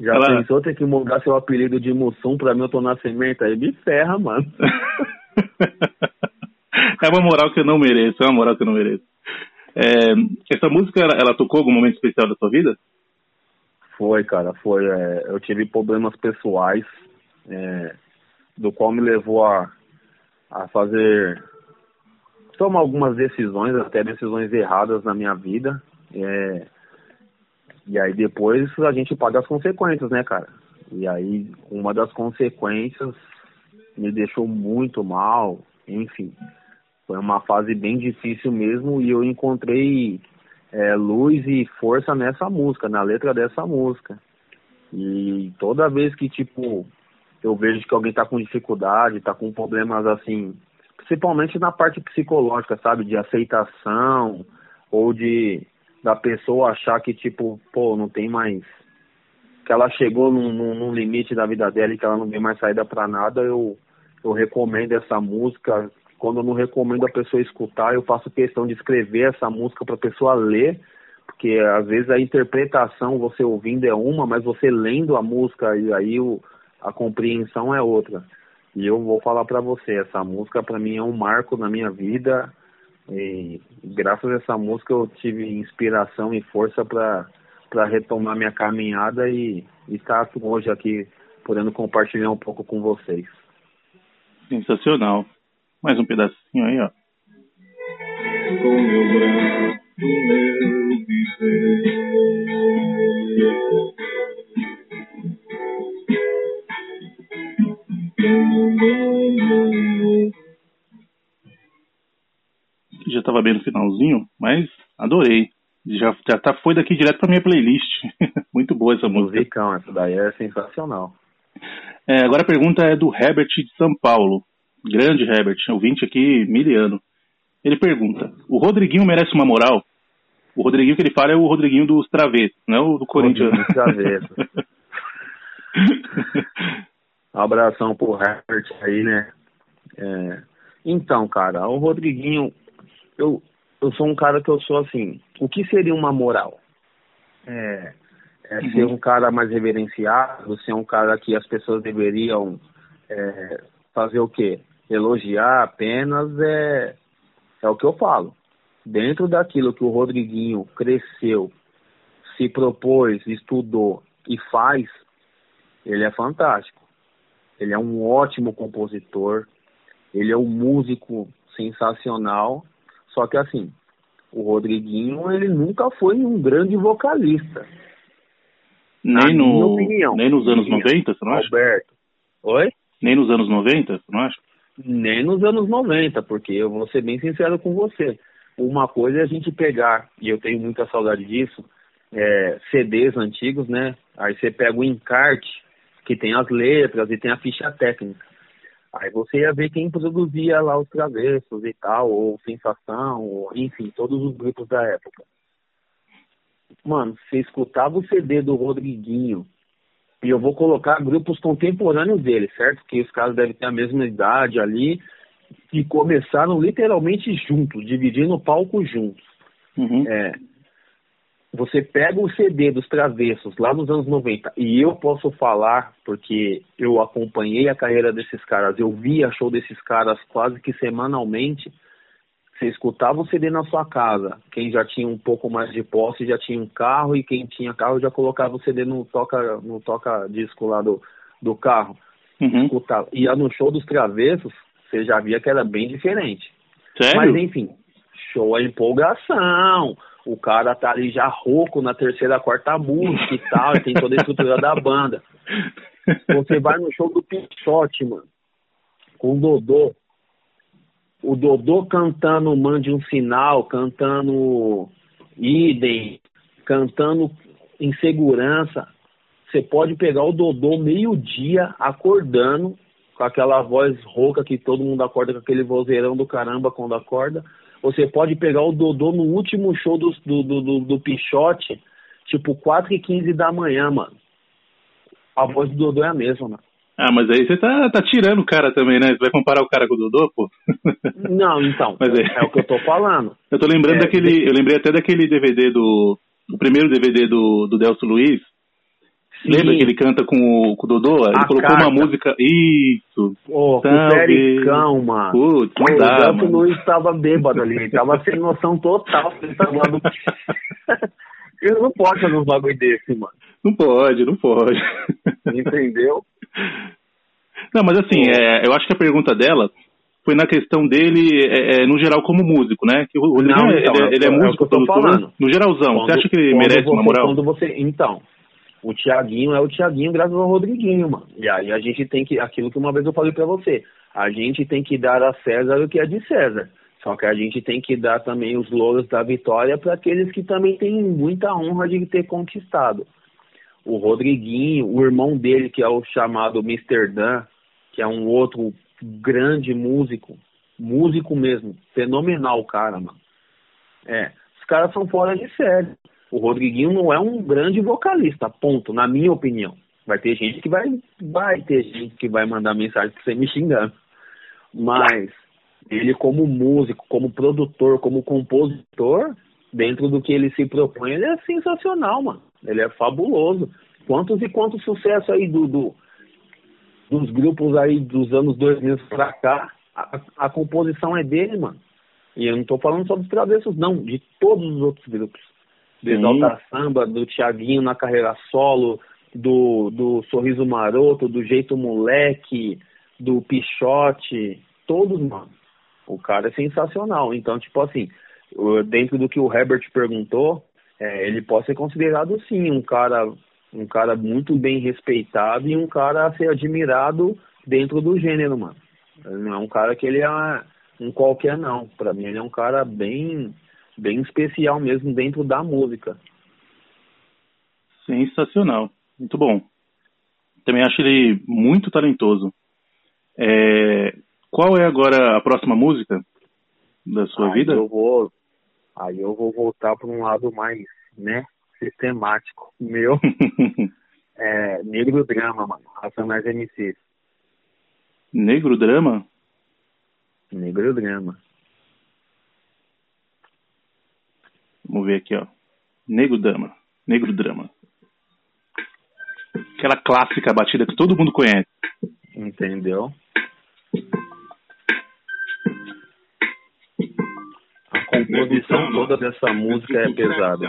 [0.00, 0.38] Já Ela...
[0.38, 3.42] pensou ter que mudar seu apelido de Mussum pra Milton Nascimento?
[3.42, 4.46] Aí me ferra, mano.
[7.02, 9.04] é uma moral que eu não mereço, é uma moral que eu não mereço.
[9.74, 10.12] É,
[10.54, 12.76] essa música, ela, ela, tocou algum momento especial da sua vida?
[13.96, 14.86] Foi, cara, foi.
[14.86, 16.84] É, eu tive problemas pessoais,
[17.48, 17.94] é,
[18.56, 19.70] do qual me levou a,
[20.50, 21.42] a fazer
[22.56, 25.82] tomar algumas decisões, até decisões erradas na minha vida.
[26.24, 26.66] É,
[27.86, 30.48] e aí depois a gente paga as consequências, né, cara?
[30.90, 33.14] E aí uma das consequências
[33.96, 36.32] me deixou muito mal, enfim.
[37.06, 40.20] Foi uma fase bem difícil mesmo e eu encontrei
[40.72, 44.18] é, luz e força nessa música, na letra dessa música.
[44.92, 46.86] E toda vez que, tipo,
[47.42, 50.54] eu vejo que alguém tá com dificuldade, tá com problemas assim,
[50.96, 53.04] principalmente na parte psicológica, sabe?
[53.04, 54.44] De aceitação
[54.90, 55.66] ou de
[56.06, 58.62] da pessoa achar que, tipo, pô, não tem mais.
[59.64, 62.38] Que ela chegou num, num, num limite da vida dela e que ela não tem
[62.38, 63.76] mais saída para nada, eu,
[64.22, 68.74] eu recomendo essa música quando eu não recomendo a pessoa escutar, eu faço questão de
[68.74, 70.80] escrever essa música para pessoa ler,
[71.26, 75.92] porque às vezes a interpretação você ouvindo é uma, mas você lendo a música e
[75.92, 76.40] aí o,
[76.80, 78.22] a compreensão é outra.
[78.76, 81.90] E eu vou falar para você, essa música para mim é um marco na minha
[81.90, 82.52] vida.
[83.10, 87.26] E graças a essa música eu tive inspiração e força para
[87.68, 91.06] para retomar minha caminhada e, e estar hoje aqui
[91.44, 93.26] podendo compartilhar um pouco com vocês.
[94.48, 95.26] Sensacional.
[95.82, 96.90] Mais um pedacinho aí, ó.
[98.62, 101.96] Com meu braço, meu viver.
[113.08, 114.68] Já estava bem no finalzinho, mas
[114.98, 115.48] adorei.
[115.86, 117.90] Já, já tá, foi daqui direto para minha playlist.
[118.52, 119.38] Muito boa essa música.
[119.38, 121.14] Musicão, essa daí é sensacional.
[122.08, 124.42] É, agora a pergunta é do Herbert de São Paulo.
[124.84, 127.00] Grande Herbert, ouvinte aqui, miliano.
[127.64, 129.82] Ele pergunta: O Rodriguinho merece uma moral?
[130.56, 133.52] O Rodriguinho que ele fala é o Rodriguinho dos Travessos, não é o do Corinthians.
[137.34, 139.32] Um abração pro Herbert aí, né?
[139.98, 140.42] É...
[140.84, 142.52] Então, cara, o Rodriguinho,
[143.18, 143.42] eu,
[143.80, 145.20] eu sou um cara que eu sou assim.
[145.40, 146.58] O que seria uma moral?
[147.46, 147.92] É,
[148.50, 148.72] é uhum.
[148.72, 152.60] ser um cara mais reverenciado, ser um cara que as pessoas deveriam
[153.08, 153.62] é,
[153.94, 154.60] fazer o quê?
[154.88, 156.96] Elogiar apenas é,
[157.62, 158.34] é o que eu falo.
[158.84, 161.50] Dentro daquilo que o Rodriguinho cresceu,
[162.36, 164.86] se propôs, estudou e faz,
[165.84, 166.82] ele é fantástico.
[167.58, 169.46] Ele é um ótimo compositor,
[170.12, 172.64] ele é um músico sensacional
[173.16, 173.72] só que assim,
[174.30, 177.66] o Rodriguinho, ele nunca foi um grande vocalista.
[179.02, 181.46] Nem, no, opinião, nem nos anos 90, você não acha?
[181.46, 181.94] Alberto.
[182.42, 182.68] Oi?
[183.00, 184.36] Nem nos anos 90, você não acha?
[184.84, 188.18] Nem nos anos 90, porque eu vou ser bem sincero com você.
[188.58, 191.64] Uma coisa é a gente pegar, e eu tenho muita saudade disso,
[192.12, 193.96] é, CDs antigos, né?
[194.18, 195.48] Aí você pega o encarte,
[196.04, 198.26] que tem as letras e tem a ficha técnica.
[199.00, 203.92] Aí você ia ver quem produzia lá os travessos e tal, ou Sensação, ou, enfim,
[203.94, 205.24] todos os grupos da época.
[206.84, 209.46] Mano, você escutava o CD do Rodriguinho,
[210.22, 212.82] e eu vou colocar grupos contemporâneos dele, certo?
[212.86, 215.00] Que os caras devem ter a mesma idade ali,
[215.72, 219.24] e começaram literalmente juntos, dividindo o palco juntos.
[219.76, 220.04] Uhum.
[220.08, 220.32] É,
[221.52, 226.62] você pega o CD dos Travessos lá nos anos 90, e eu posso falar, porque
[226.78, 231.72] eu acompanhei a carreira desses caras, eu via show desses caras quase que semanalmente.
[232.58, 234.38] Você escutava o CD na sua casa.
[234.50, 237.74] Quem já tinha um pouco mais de posse já tinha um carro, e quem tinha
[237.74, 241.02] carro já colocava o CD no toca, no toca disco lá do,
[241.42, 241.96] do carro.
[242.40, 242.64] Uhum.
[242.64, 243.08] Escutava.
[243.12, 244.52] Ia no show dos Travessos,
[244.90, 246.50] você já via que era bem diferente.
[247.00, 247.16] Sério?
[247.16, 247.68] Mas enfim,
[248.32, 253.76] show é empolgação o cara tá ali já rouco na terceira, quarta música e tal,
[253.76, 255.22] e tem toda a estrutura da banda.
[256.34, 258.26] Você vai no show do Pichote, mano,
[259.16, 259.94] com o Dodô.
[261.22, 264.88] O Dodô cantando Mande um Sinal, cantando
[265.36, 266.20] Idem,
[266.64, 267.30] cantando
[267.80, 268.88] Insegurança.
[269.50, 272.76] Você pode pegar o Dodô meio-dia acordando
[273.14, 277.44] com aquela voz rouca que todo mundo acorda com aquele vozeirão do caramba quando acorda
[277.82, 281.80] você pode pegar o Dodô no último show do, do, do, do Pichote,
[282.26, 284.16] tipo 4 e 15 da manhã, mano.
[285.34, 286.62] A voz do Dodô é a mesma, mano.
[286.98, 289.08] Ah, mas aí você tá, tá tirando o cara também, né?
[289.08, 290.48] Você vai comparar o cara com o Dodô, pô?
[291.28, 291.94] Não, então.
[292.00, 292.22] mas é...
[292.40, 293.36] é o que eu tô falando.
[293.50, 294.48] Eu tô lembrando é, daquele.
[294.48, 296.18] Eu lembrei até daquele DVD do.
[296.50, 298.40] O primeiro DVD do, do Delcio Luiz,
[299.46, 299.52] Sim.
[299.52, 301.24] Lembra que ele canta com o, com o Dodô?
[301.26, 301.86] Ele a colocou carta.
[301.86, 302.34] uma música.
[302.38, 303.36] Isso!
[303.48, 305.32] Oh, o Pericão, mano.
[305.32, 309.32] Putz, não dá, o Luiz estava bêbado ali, ele tava sem noção total.
[309.40, 310.00] Ele, tava do...
[311.62, 313.32] ele não pode fazer bagulho desse, mano.
[313.64, 314.80] Não pode, não pode.
[315.46, 316.22] Entendeu?
[317.74, 319.70] Não, mas assim, é, eu acho que a pergunta dela
[320.26, 323.06] foi na questão dele, é, é, no geral, como músico, né?
[323.08, 325.94] Que o Rodrigo, não, então, ele, é, ele é, é músico, é produtor, no geralzão.
[325.94, 327.26] Quando, você acha que ele merece você, uma moral?
[327.26, 328.20] Quando você, então,
[328.82, 331.26] o Thiaguinho é o Thiaguinho graças ao Rodriguinho, mano.
[331.36, 333.84] E aí a gente tem que, aquilo que uma vez eu falei para você,
[334.14, 336.70] a gente tem que dar a César o que é de César.
[337.02, 340.42] Só que a gente tem que dar também os louros da vitória para aqueles que
[340.42, 343.06] também têm muita honra de ter conquistado.
[343.84, 347.08] O Rodriguinho, o irmão dele, que é o chamado Mr.
[347.08, 347.44] Dan,
[347.92, 350.36] que é um outro grande músico,
[350.78, 353.18] músico mesmo, fenomenal cara, mano.
[354.06, 355.88] É, os caras são fora de série.
[356.30, 359.74] O Rodriguinho não é um grande vocalista, ponto, na minha opinião.
[360.06, 360.84] Vai ter gente que vai,
[361.20, 363.92] vai ter gente que vai mandar mensagem pra você me xingando.
[364.72, 365.30] Mas
[365.90, 369.34] ele como músico, como produtor, como compositor,
[369.72, 372.42] dentro do que ele se propõe, ele é sensacional, mano.
[372.66, 373.70] Ele é fabuloso.
[374.06, 375.94] Quantos e quantos sucessos aí do, do
[377.10, 381.78] dos grupos aí dos anos 2000 pra cá, a, a, composição é dele, mano.
[382.36, 385.40] E eu não tô falando só dos travessos, não, de todos os outros grupos.
[386.06, 389.00] Do Exalta Samba, do Tiaguinho na carreira solo,
[389.34, 392.78] do, do Sorriso Maroto, do Jeito Moleque,
[393.18, 395.50] do Pichote, todos, mano.
[396.06, 397.34] O cara é sensacional.
[397.34, 398.08] Então, tipo assim,
[398.86, 400.64] dentro do que o Herbert perguntou,
[401.00, 403.30] é, ele pode ser considerado sim um cara
[403.72, 408.76] um cara muito bem respeitado e um cara a ser admirado dentro do gênero, mano.
[409.24, 410.30] Ele não é um cara que ele é
[411.00, 411.88] um qualquer não.
[411.98, 413.54] Para mim ele é um cara bem
[413.96, 416.16] bem especial mesmo dentro da música.
[418.04, 419.60] Sensacional, muito bom.
[420.64, 422.52] Também acho ele muito talentoso.
[423.38, 424.16] É...
[424.50, 426.20] Qual é agora a próxima música
[427.04, 427.72] da sua aí vida?
[427.72, 428.32] Eu vou,
[428.96, 430.84] aí eu vou voltar para um lado mais,
[431.16, 431.44] né,
[431.78, 432.72] sistemático.
[432.80, 433.18] Meu
[434.36, 435.84] é Negro Drama, mano.
[436.00, 436.96] Racionais MCs.
[438.32, 439.26] Negro Drama?
[440.52, 441.38] Negro Drama.
[444.88, 445.46] Vamos ver aqui, ó.
[446.08, 446.74] Negro Drama.
[447.06, 447.70] Negro Drama.
[449.76, 451.68] Aquela clássica batida que todo mundo conhece.
[452.34, 453.10] Entendeu?
[457.90, 460.66] A composição toda dessa música é pesada.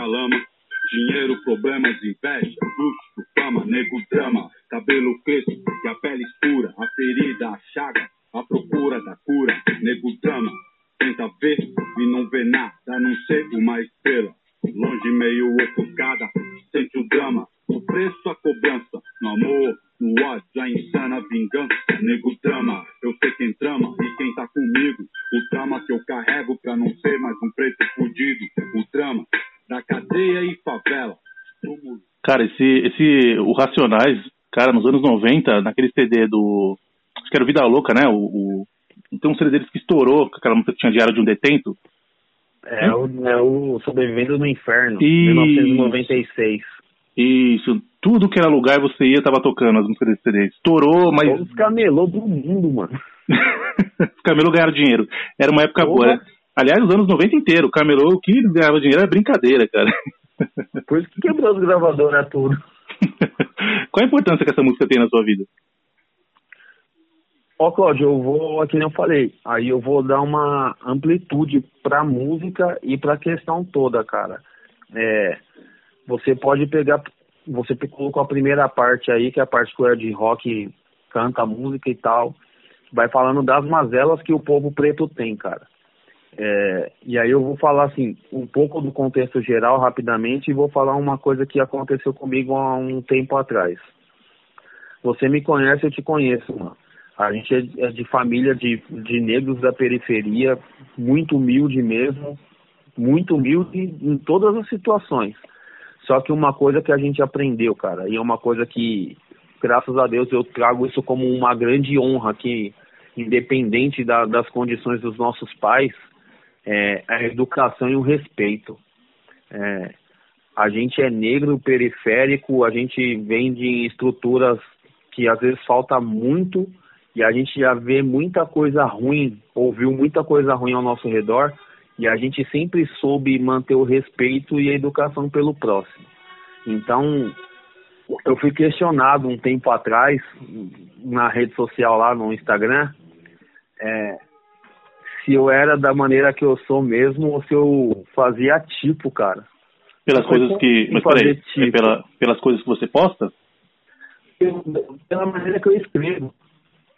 [0.90, 7.48] Dinheiro, problemas, inveja, luxo, fama, nego, drama, cabelo crespo e a pele escura, a ferida,
[7.50, 10.50] a chaga, a procura da cura, nego, drama.
[10.98, 11.58] Tenta ver
[11.98, 14.34] e não vê nada, a não ser uma estrela.
[14.64, 16.28] Longe, meio ofuscada,
[16.72, 22.36] sente o drama, o preço, a cobrança, no amor, no ódio, a insana vingança, nego,
[22.42, 22.84] drama.
[23.02, 26.88] Eu sei quem trama e quem tá comigo, o drama que eu carrego pra não
[26.96, 28.44] ser mais um preto fudido,
[28.74, 29.24] o drama
[29.68, 31.16] da cadeia e favela.
[32.22, 34.18] Cara, esse, esse, o Racionais,
[34.52, 36.76] cara, nos anos 90, naquele CD do,
[37.16, 38.66] acho que era Vida Louca, né, o, o
[39.20, 41.76] tem um CD deles que estourou, aquela música que tinha Diário de um Detento.
[42.66, 45.28] É, o, é o Sobrevivendo no Inferno, e...
[45.28, 46.62] 1996.
[47.16, 50.46] Isso, tudo que era lugar você ia tava tocando as músicas desse CD.
[50.46, 51.28] Estourou, mas.
[51.28, 52.92] Todos os camelô do mundo, mano.
[54.16, 55.08] os camelô ganharam dinheiro.
[55.40, 56.06] Era uma época boa.
[56.06, 56.20] Né?
[56.54, 59.90] Aliás, os anos 90 inteiro, o camelô, o que ganhava dinheiro era brincadeira, cara.
[60.86, 62.56] Por isso que quebrou os gravadores, né, tudo.
[63.90, 65.44] Qual a importância que essa música tem na sua vida?
[67.60, 72.78] Ó, Cláudio, eu vou, aqui eu falei, aí eu vou dar uma amplitude pra música
[72.84, 74.40] e pra questão toda, cara.
[74.94, 75.36] É,
[76.06, 77.02] você pode pegar,
[77.44, 80.72] você colocou a primeira parte aí, que é a parte que o Ed Rock
[81.10, 82.32] canta música e tal,
[82.92, 85.66] vai falando das mazelas que o povo preto tem, cara.
[86.36, 90.68] É, e aí eu vou falar assim um pouco do contexto geral rapidamente e vou
[90.68, 93.80] falar uma coisa que aconteceu comigo há um tempo atrás.
[95.02, 96.76] Você me conhece, eu te conheço, mano.
[97.18, 100.56] A gente é, é de família de, de negros da periferia,
[100.96, 102.38] muito humilde mesmo,
[102.96, 105.34] muito humilde em todas as situações.
[106.06, 109.16] Só que uma coisa que a gente aprendeu, cara, e é uma coisa que,
[109.60, 112.72] graças a Deus, eu trago isso como uma grande honra que,
[113.16, 115.92] independente da, das condições dos nossos pais,
[116.64, 118.78] é, a educação e o respeito.
[119.50, 119.94] É,
[120.56, 124.58] a gente é negro, periférico, a gente vem de estruturas
[125.12, 126.68] que às vezes falta muito
[127.14, 131.52] e a gente já vê muita coisa ruim, ouviu muita coisa ruim ao nosso redor
[131.98, 136.06] e a gente sempre soube manter o respeito e a educação pelo próximo.
[136.66, 137.32] Então,
[138.24, 140.20] eu fui questionado um tempo atrás
[141.02, 142.90] na rede social lá no Instagram
[143.80, 144.18] é,
[145.24, 149.44] se eu era da maneira que eu sou mesmo ou se eu fazia tipo, cara.
[150.04, 150.88] Pelas coisas que.
[150.90, 151.66] Mas peraí, tipo.
[151.66, 153.30] é pela, pelas coisas que você posta?
[154.40, 154.64] Eu,
[155.08, 156.34] pela maneira que eu escrevo.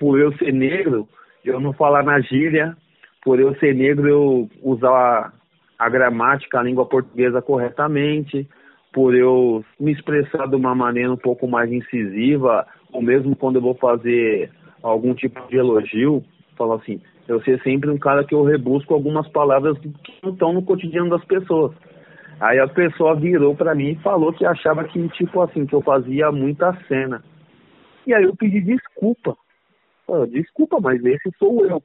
[0.01, 1.07] Por eu ser negro,
[1.45, 2.75] eu não falar na gíria.
[3.23, 5.33] Por eu ser negro, eu usar a,
[5.79, 8.49] a gramática, a língua portuguesa corretamente.
[8.95, 13.63] Por eu me expressar de uma maneira um pouco mais incisiva, ou mesmo quando eu
[13.63, 14.51] vou fazer
[14.83, 16.25] algum tipo de elogio,
[16.57, 16.99] falar assim,
[17.29, 21.11] eu ser sempre um cara que eu rebusco algumas palavras que não estão no cotidiano
[21.11, 21.73] das pessoas.
[22.41, 25.83] Aí a pessoa virou para mim e falou que achava que, tipo assim, que eu
[25.83, 27.23] fazia muita cena.
[28.07, 29.37] E aí eu pedi desculpa.
[30.27, 31.83] Desculpa, mas esse sou eu.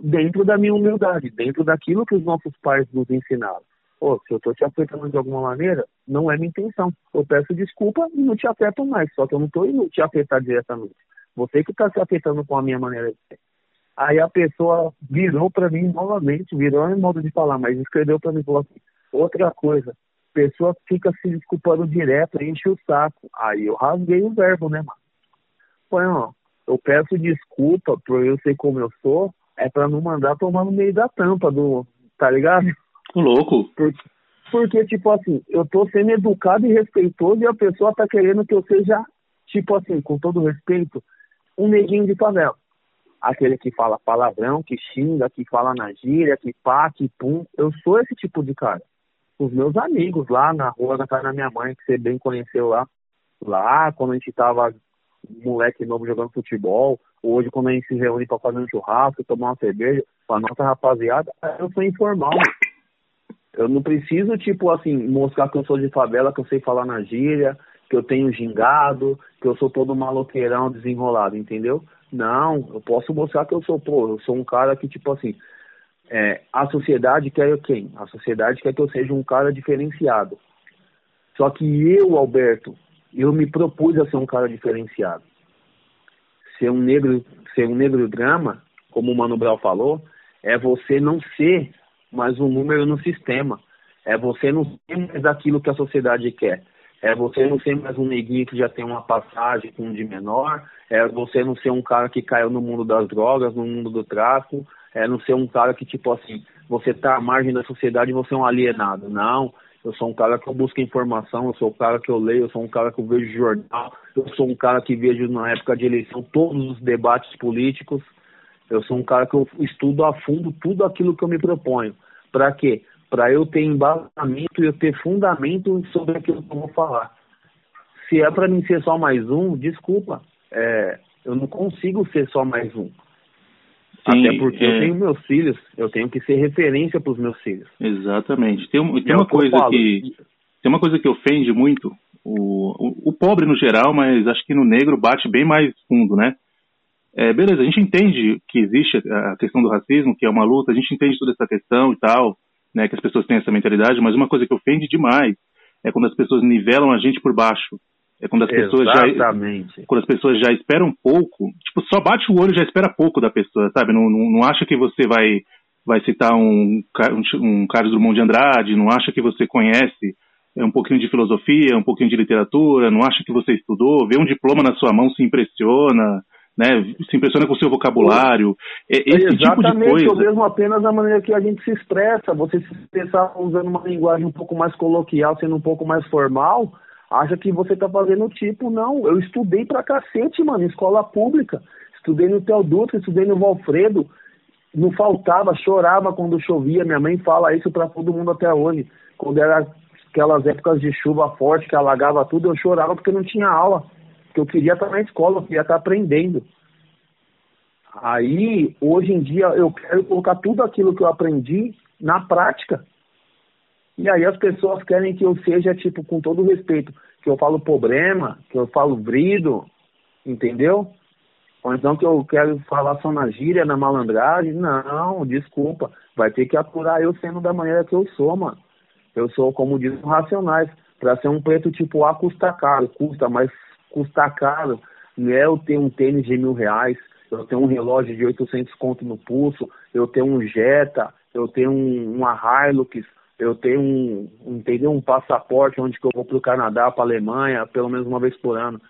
[0.00, 3.62] Dentro da minha humildade, dentro daquilo que os nossos pais nos ensinaram.
[3.98, 6.92] Pô, se eu tô te afetando de alguma maneira, não é minha intenção.
[7.12, 9.12] Eu peço desculpa e não te afeto mais.
[9.14, 10.94] Só que eu não tô indo te afetar diretamente.
[11.34, 13.38] Você que tá se afetando com a minha maneira de ser.
[13.96, 18.30] Aí a pessoa virou para mim novamente, virou em modo de falar, mas escreveu para
[18.30, 18.80] mim e falou assim,
[19.12, 19.92] outra coisa,
[20.38, 23.28] pessoa fica se desculpando direto, enche o saco.
[23.34, 25.00] Aí eu rasguei o verbo, né, mano?
[25.90, 26.30] Foi, ó,
[26.68, 30.70] eu peço desculpa por eu ser como eu sou, é para não mandar tomar no
[30.70, 31.86] meio da tampa do,
[32.16, 32.68] tá ligado?
[33.14, 33.64] Louco.
[33.74, 33.98] Porque,
[34.50, 38.54] porque, tipo assim, eu tô sendo educado e respeitoso e a pessoa tá querendo que
[38.54, 39.02] eu seja,
[39.46, 41.02] tipo assim, com todo respeito,
[41.56, 42.54] um neguinho de favela
[43.20, 47.44] aquele que fala palavrão, que xinga, que fala na gíria, que pá, que pum.
[47.56, 48.82] Eu sou esse tipo de cara.
[49.38, 52.68] Os meus amigos lá na rua da casa da minha mãe, que você bem conheceu
[52.68, 52.86] lá,
[53.40, 54.74] lá quando a gente tava
[55.42, 59.50] moleque novo jogando futebol, hoje quando a gente se reúne para fazer um churrasco, tomar
[59.50, 62.38] uma cerveja, com a nossa rapaziada, eu sou informal.
[63.54, 66.84] Eu não preciso, tipo assim, mostrar que eu sou de favela, que eu sei falar
[66.84, 67.58] na gíria,
[67.90, 71.82] que eu tenho gingado, que eu sou todo maloqueirão desenrolado, entendeu?
[72.12, 75.34] Não, eu posso mostrar que eu sou, pô, eu sou um cara que, tipo assim,
[76.10, 77.90] é, a sociedade quer quem?
[77.96, 80.38] A sociedade quer que eu seja um cara diferenciado.
[81.36, 82.74] Só que eu, Alberto,
[83.22, 85.22] eu me propus a ser um cara diferenciado.
[86.58, 87.24] Ser um negro,
[87.54, 90.02] ser um negro drama, como o Mano Brown falou,
[90.42, 91.70] é você não ser
[92.12, 93.60] mais um número no sistema.
[94.04, 96.62] É você não ser mais aquilo que a sociedade quer.
[97.00, 100.04] É você não ser mais um neguinho que já tem uma passagem com um de
[100.04, 100.68] menor.
[100.90, 104.02] É você não ser um cara que caiu no mundo das drogas, no mundo do
[104.02, 104.66] tráfico.
[104.94, 108.14] É não ser um cara que, tipo assim, você tá à margem da sociedade e
[108.14, 109.08] você é um alienado.
[109.08, 109.52] Não.
[109.84, 112.44] Eu sou um cara que eu busco informação, eu sou um cara que eu leio,
[112.44, 115.50] eu sou um cara que eu vejo jornal, eu sou um cara que vejo na
[115.52, 118.02] época de eleição todos os debates políticos.
[118.68, 121.94] Eu sou um cara que eu estudo a fundo tudo aquilo que eu me proponho.
[122.30, 122.82] Para quê?
[123.10, 127.14] para eu ter embasamento e eu ter fundamento sobre aquilo que eu vou falar.
[128.08, 132.44] Se é para mim ser só mais um, desculpa, é, eu não consigo ser só
[132.44, 132.90] mais um.
[134.10, 134.76] Sim, Até porque é...
[134.76, 137.68] eu tenho meus filhos, eu tenho que ser referência para os meus filhos.
[137.80, 138.68] Exatamente.
[138.70, 140.14] Tem, tem é uma coisa que
[140.62, 141.92] tem uma coisa que ofende muito
[142.24, 146.16] o, o, o, pobre no geral, mas acho que no negro bate bem mais fundo,
[146.16, 146.34] né?
[147.14, 150.72] É, beleza, a gente entende que existe a questão do racismo, que é uma luta,
[150.72, 152.36] a gente entende toda essa questão e tal,
[152.74, 155.36] né, que as pessoas têm essa mentalidade, mas uma coisa que ofende demais
[155.84, 157.78] é quando as pessoas nivelam a gente por baixo.
[158.20, 159.76] É quando as pessoas Exatamente.
[159.76, 162.92] já quando as pessoas já esperam pouco, tipo, só bate o olho e já espera
[162.92, 163.92] pouco da pessoa, sabe?
[163.92, 165.40] Não, não, não acha que você vai
[165.86, 170.14] vai citar um, um, um Carlos Drummond de Andrade, não acha que você conhece
[170.56, 174.18] é, um pouquinho de filosofia, um pouquinho de literatura, não acha que você estudou, vê
[174.18, 176.20] um diploma na sua mão, se impressiona,
[176.58, 176.82] né?
[177.08, 178.56] Se impressiona com o seu vocabulário.
[178.90, 180.10] É, esse Exatamente, tipo de coisa.
[180.10, 182.34] ou mesmo apenas a maneira que a gente se expressa.
[182.34, 186.72] Você se expressar usando uma linguagem um pouco mais coloquial, sendo um pouco mais formal,
[187.10, 189.06] acha que você tá fazendo tipo, não.
[189.06, 191.62] Eu estudei pra cacete, mano, escola pública.
[191.96, 194.08] Estudei no Teoduto, estudei no Valfredo.
[194.74, 196.84] Não faltava, chorava quando chovia.
[196.84, 198.86] Minha mãe fala isso para todo mundo até hoje.
[199.16, 199.66] Quando era
[200.10, 203.84] aquelas épocas de chuva forte que alagava tudo, eu chorava porque não tinha aula
[204.34, 206.42] que eu queria estar na escola, eu queria estar aprendendo.
[208.02, 212.84] Aí, hoje em dia, eu quero colocar tudo aquilo que eu aprendi na prática.
[213.98, 217.58] E aí as pessoas querem que eu seja, tipo, com todo respeito, que eu falo
[217.58, 219.66] problema, que eu falo brido,
[220.24, 220.86] entendeu?
[221.64, 224.52] Ou então que eu quero falar só na gíria, na malandragem.
[224.52, 225.90] Não, desculpa.
[226.16, 228.56] Vai ter que aturar eu sendo da maneira que eu sou, mano.
[229.16, 230.70] Eu sou, como dizem Racionais,
[231.00, 233.50] para ser um preto tipo A custa caro, custa, mas
[233.90, 234.80] custa caro.
[235.16, 236.96] Não é eu ter um tênis de mil reais,
[237.30, 241.72] eu tenho um relógio de 800 conto no pulso, eu tenho um Jetta, eu tenho
[241.72, 242.38] um, uma
[242.70, 243.04] Hilux,
[243.38, 244.90] eu tenho um, entendeu?
[244.90, 248.18] um passaporte onde que eu vou para o Canadá, para a Alemanha, pelo menos uma
[248.18, 248.80] vez por ano.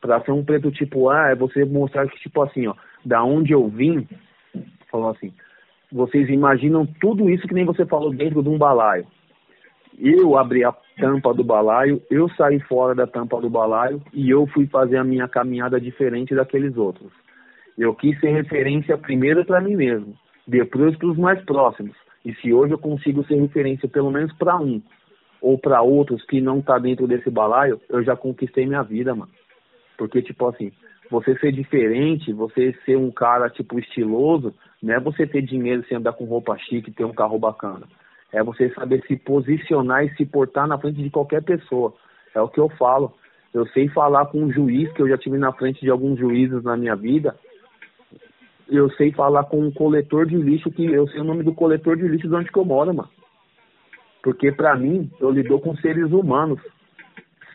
[0.00, 2.74] Para ser um preto tipo A, é você mostrar que, tipo assim, ó,
[3.04, 4.06] da onde eu vim,
[4.90, 5.32] falou assim,
[5.90, 9.06] vocês imaginam tudo isso que nem você falou dentro de um balaio.
[9.98, 14.46] Eu abri a tampa do balaio, eu saí fora da tampa do balaio e eu
[14.48, 17.10] fui fazer a minha caminhada diferente daqueles outros.
[17.78, 20.14] Eu quis ser referência primeiro para mim mesmo,
[20.46, 21.96] depois para os mais próximos.
[22.26, 24.82] E se hoje eu consigo ser referência pelo menos para um
[25.40, 29.30] ou para outros que não tá dentro desse balaio, eu já conquistei minha vida, mano.
[29.96, 30.72] Porque tipo assim,
[31.08, 35.98] você ser diferente, você ser um cara tipo estiloso, não é você ter dinheiro sem
[35.98, 37.86] andar com roupa chique, ter um carro bacana.
[38.32, 41.94] É você saber se posicionar e se portar na frente de qualquer pessoa.
[42.34, 43.14] É o que eu falo.
[43.54, 46.64] Eu sei falar com um juiz, que eu já tive na frente de alguns juízes
[46.64, 47.36] na minha vida.
[48.68, 51.96] Eu sei falar com um coletor de lixo, que eu sei o nome do coletor
[51.96, 53.08] de lixo de onde que eu moro, mano.
[54.22, 56.60] Porque para mim, eu lido com seres humanos.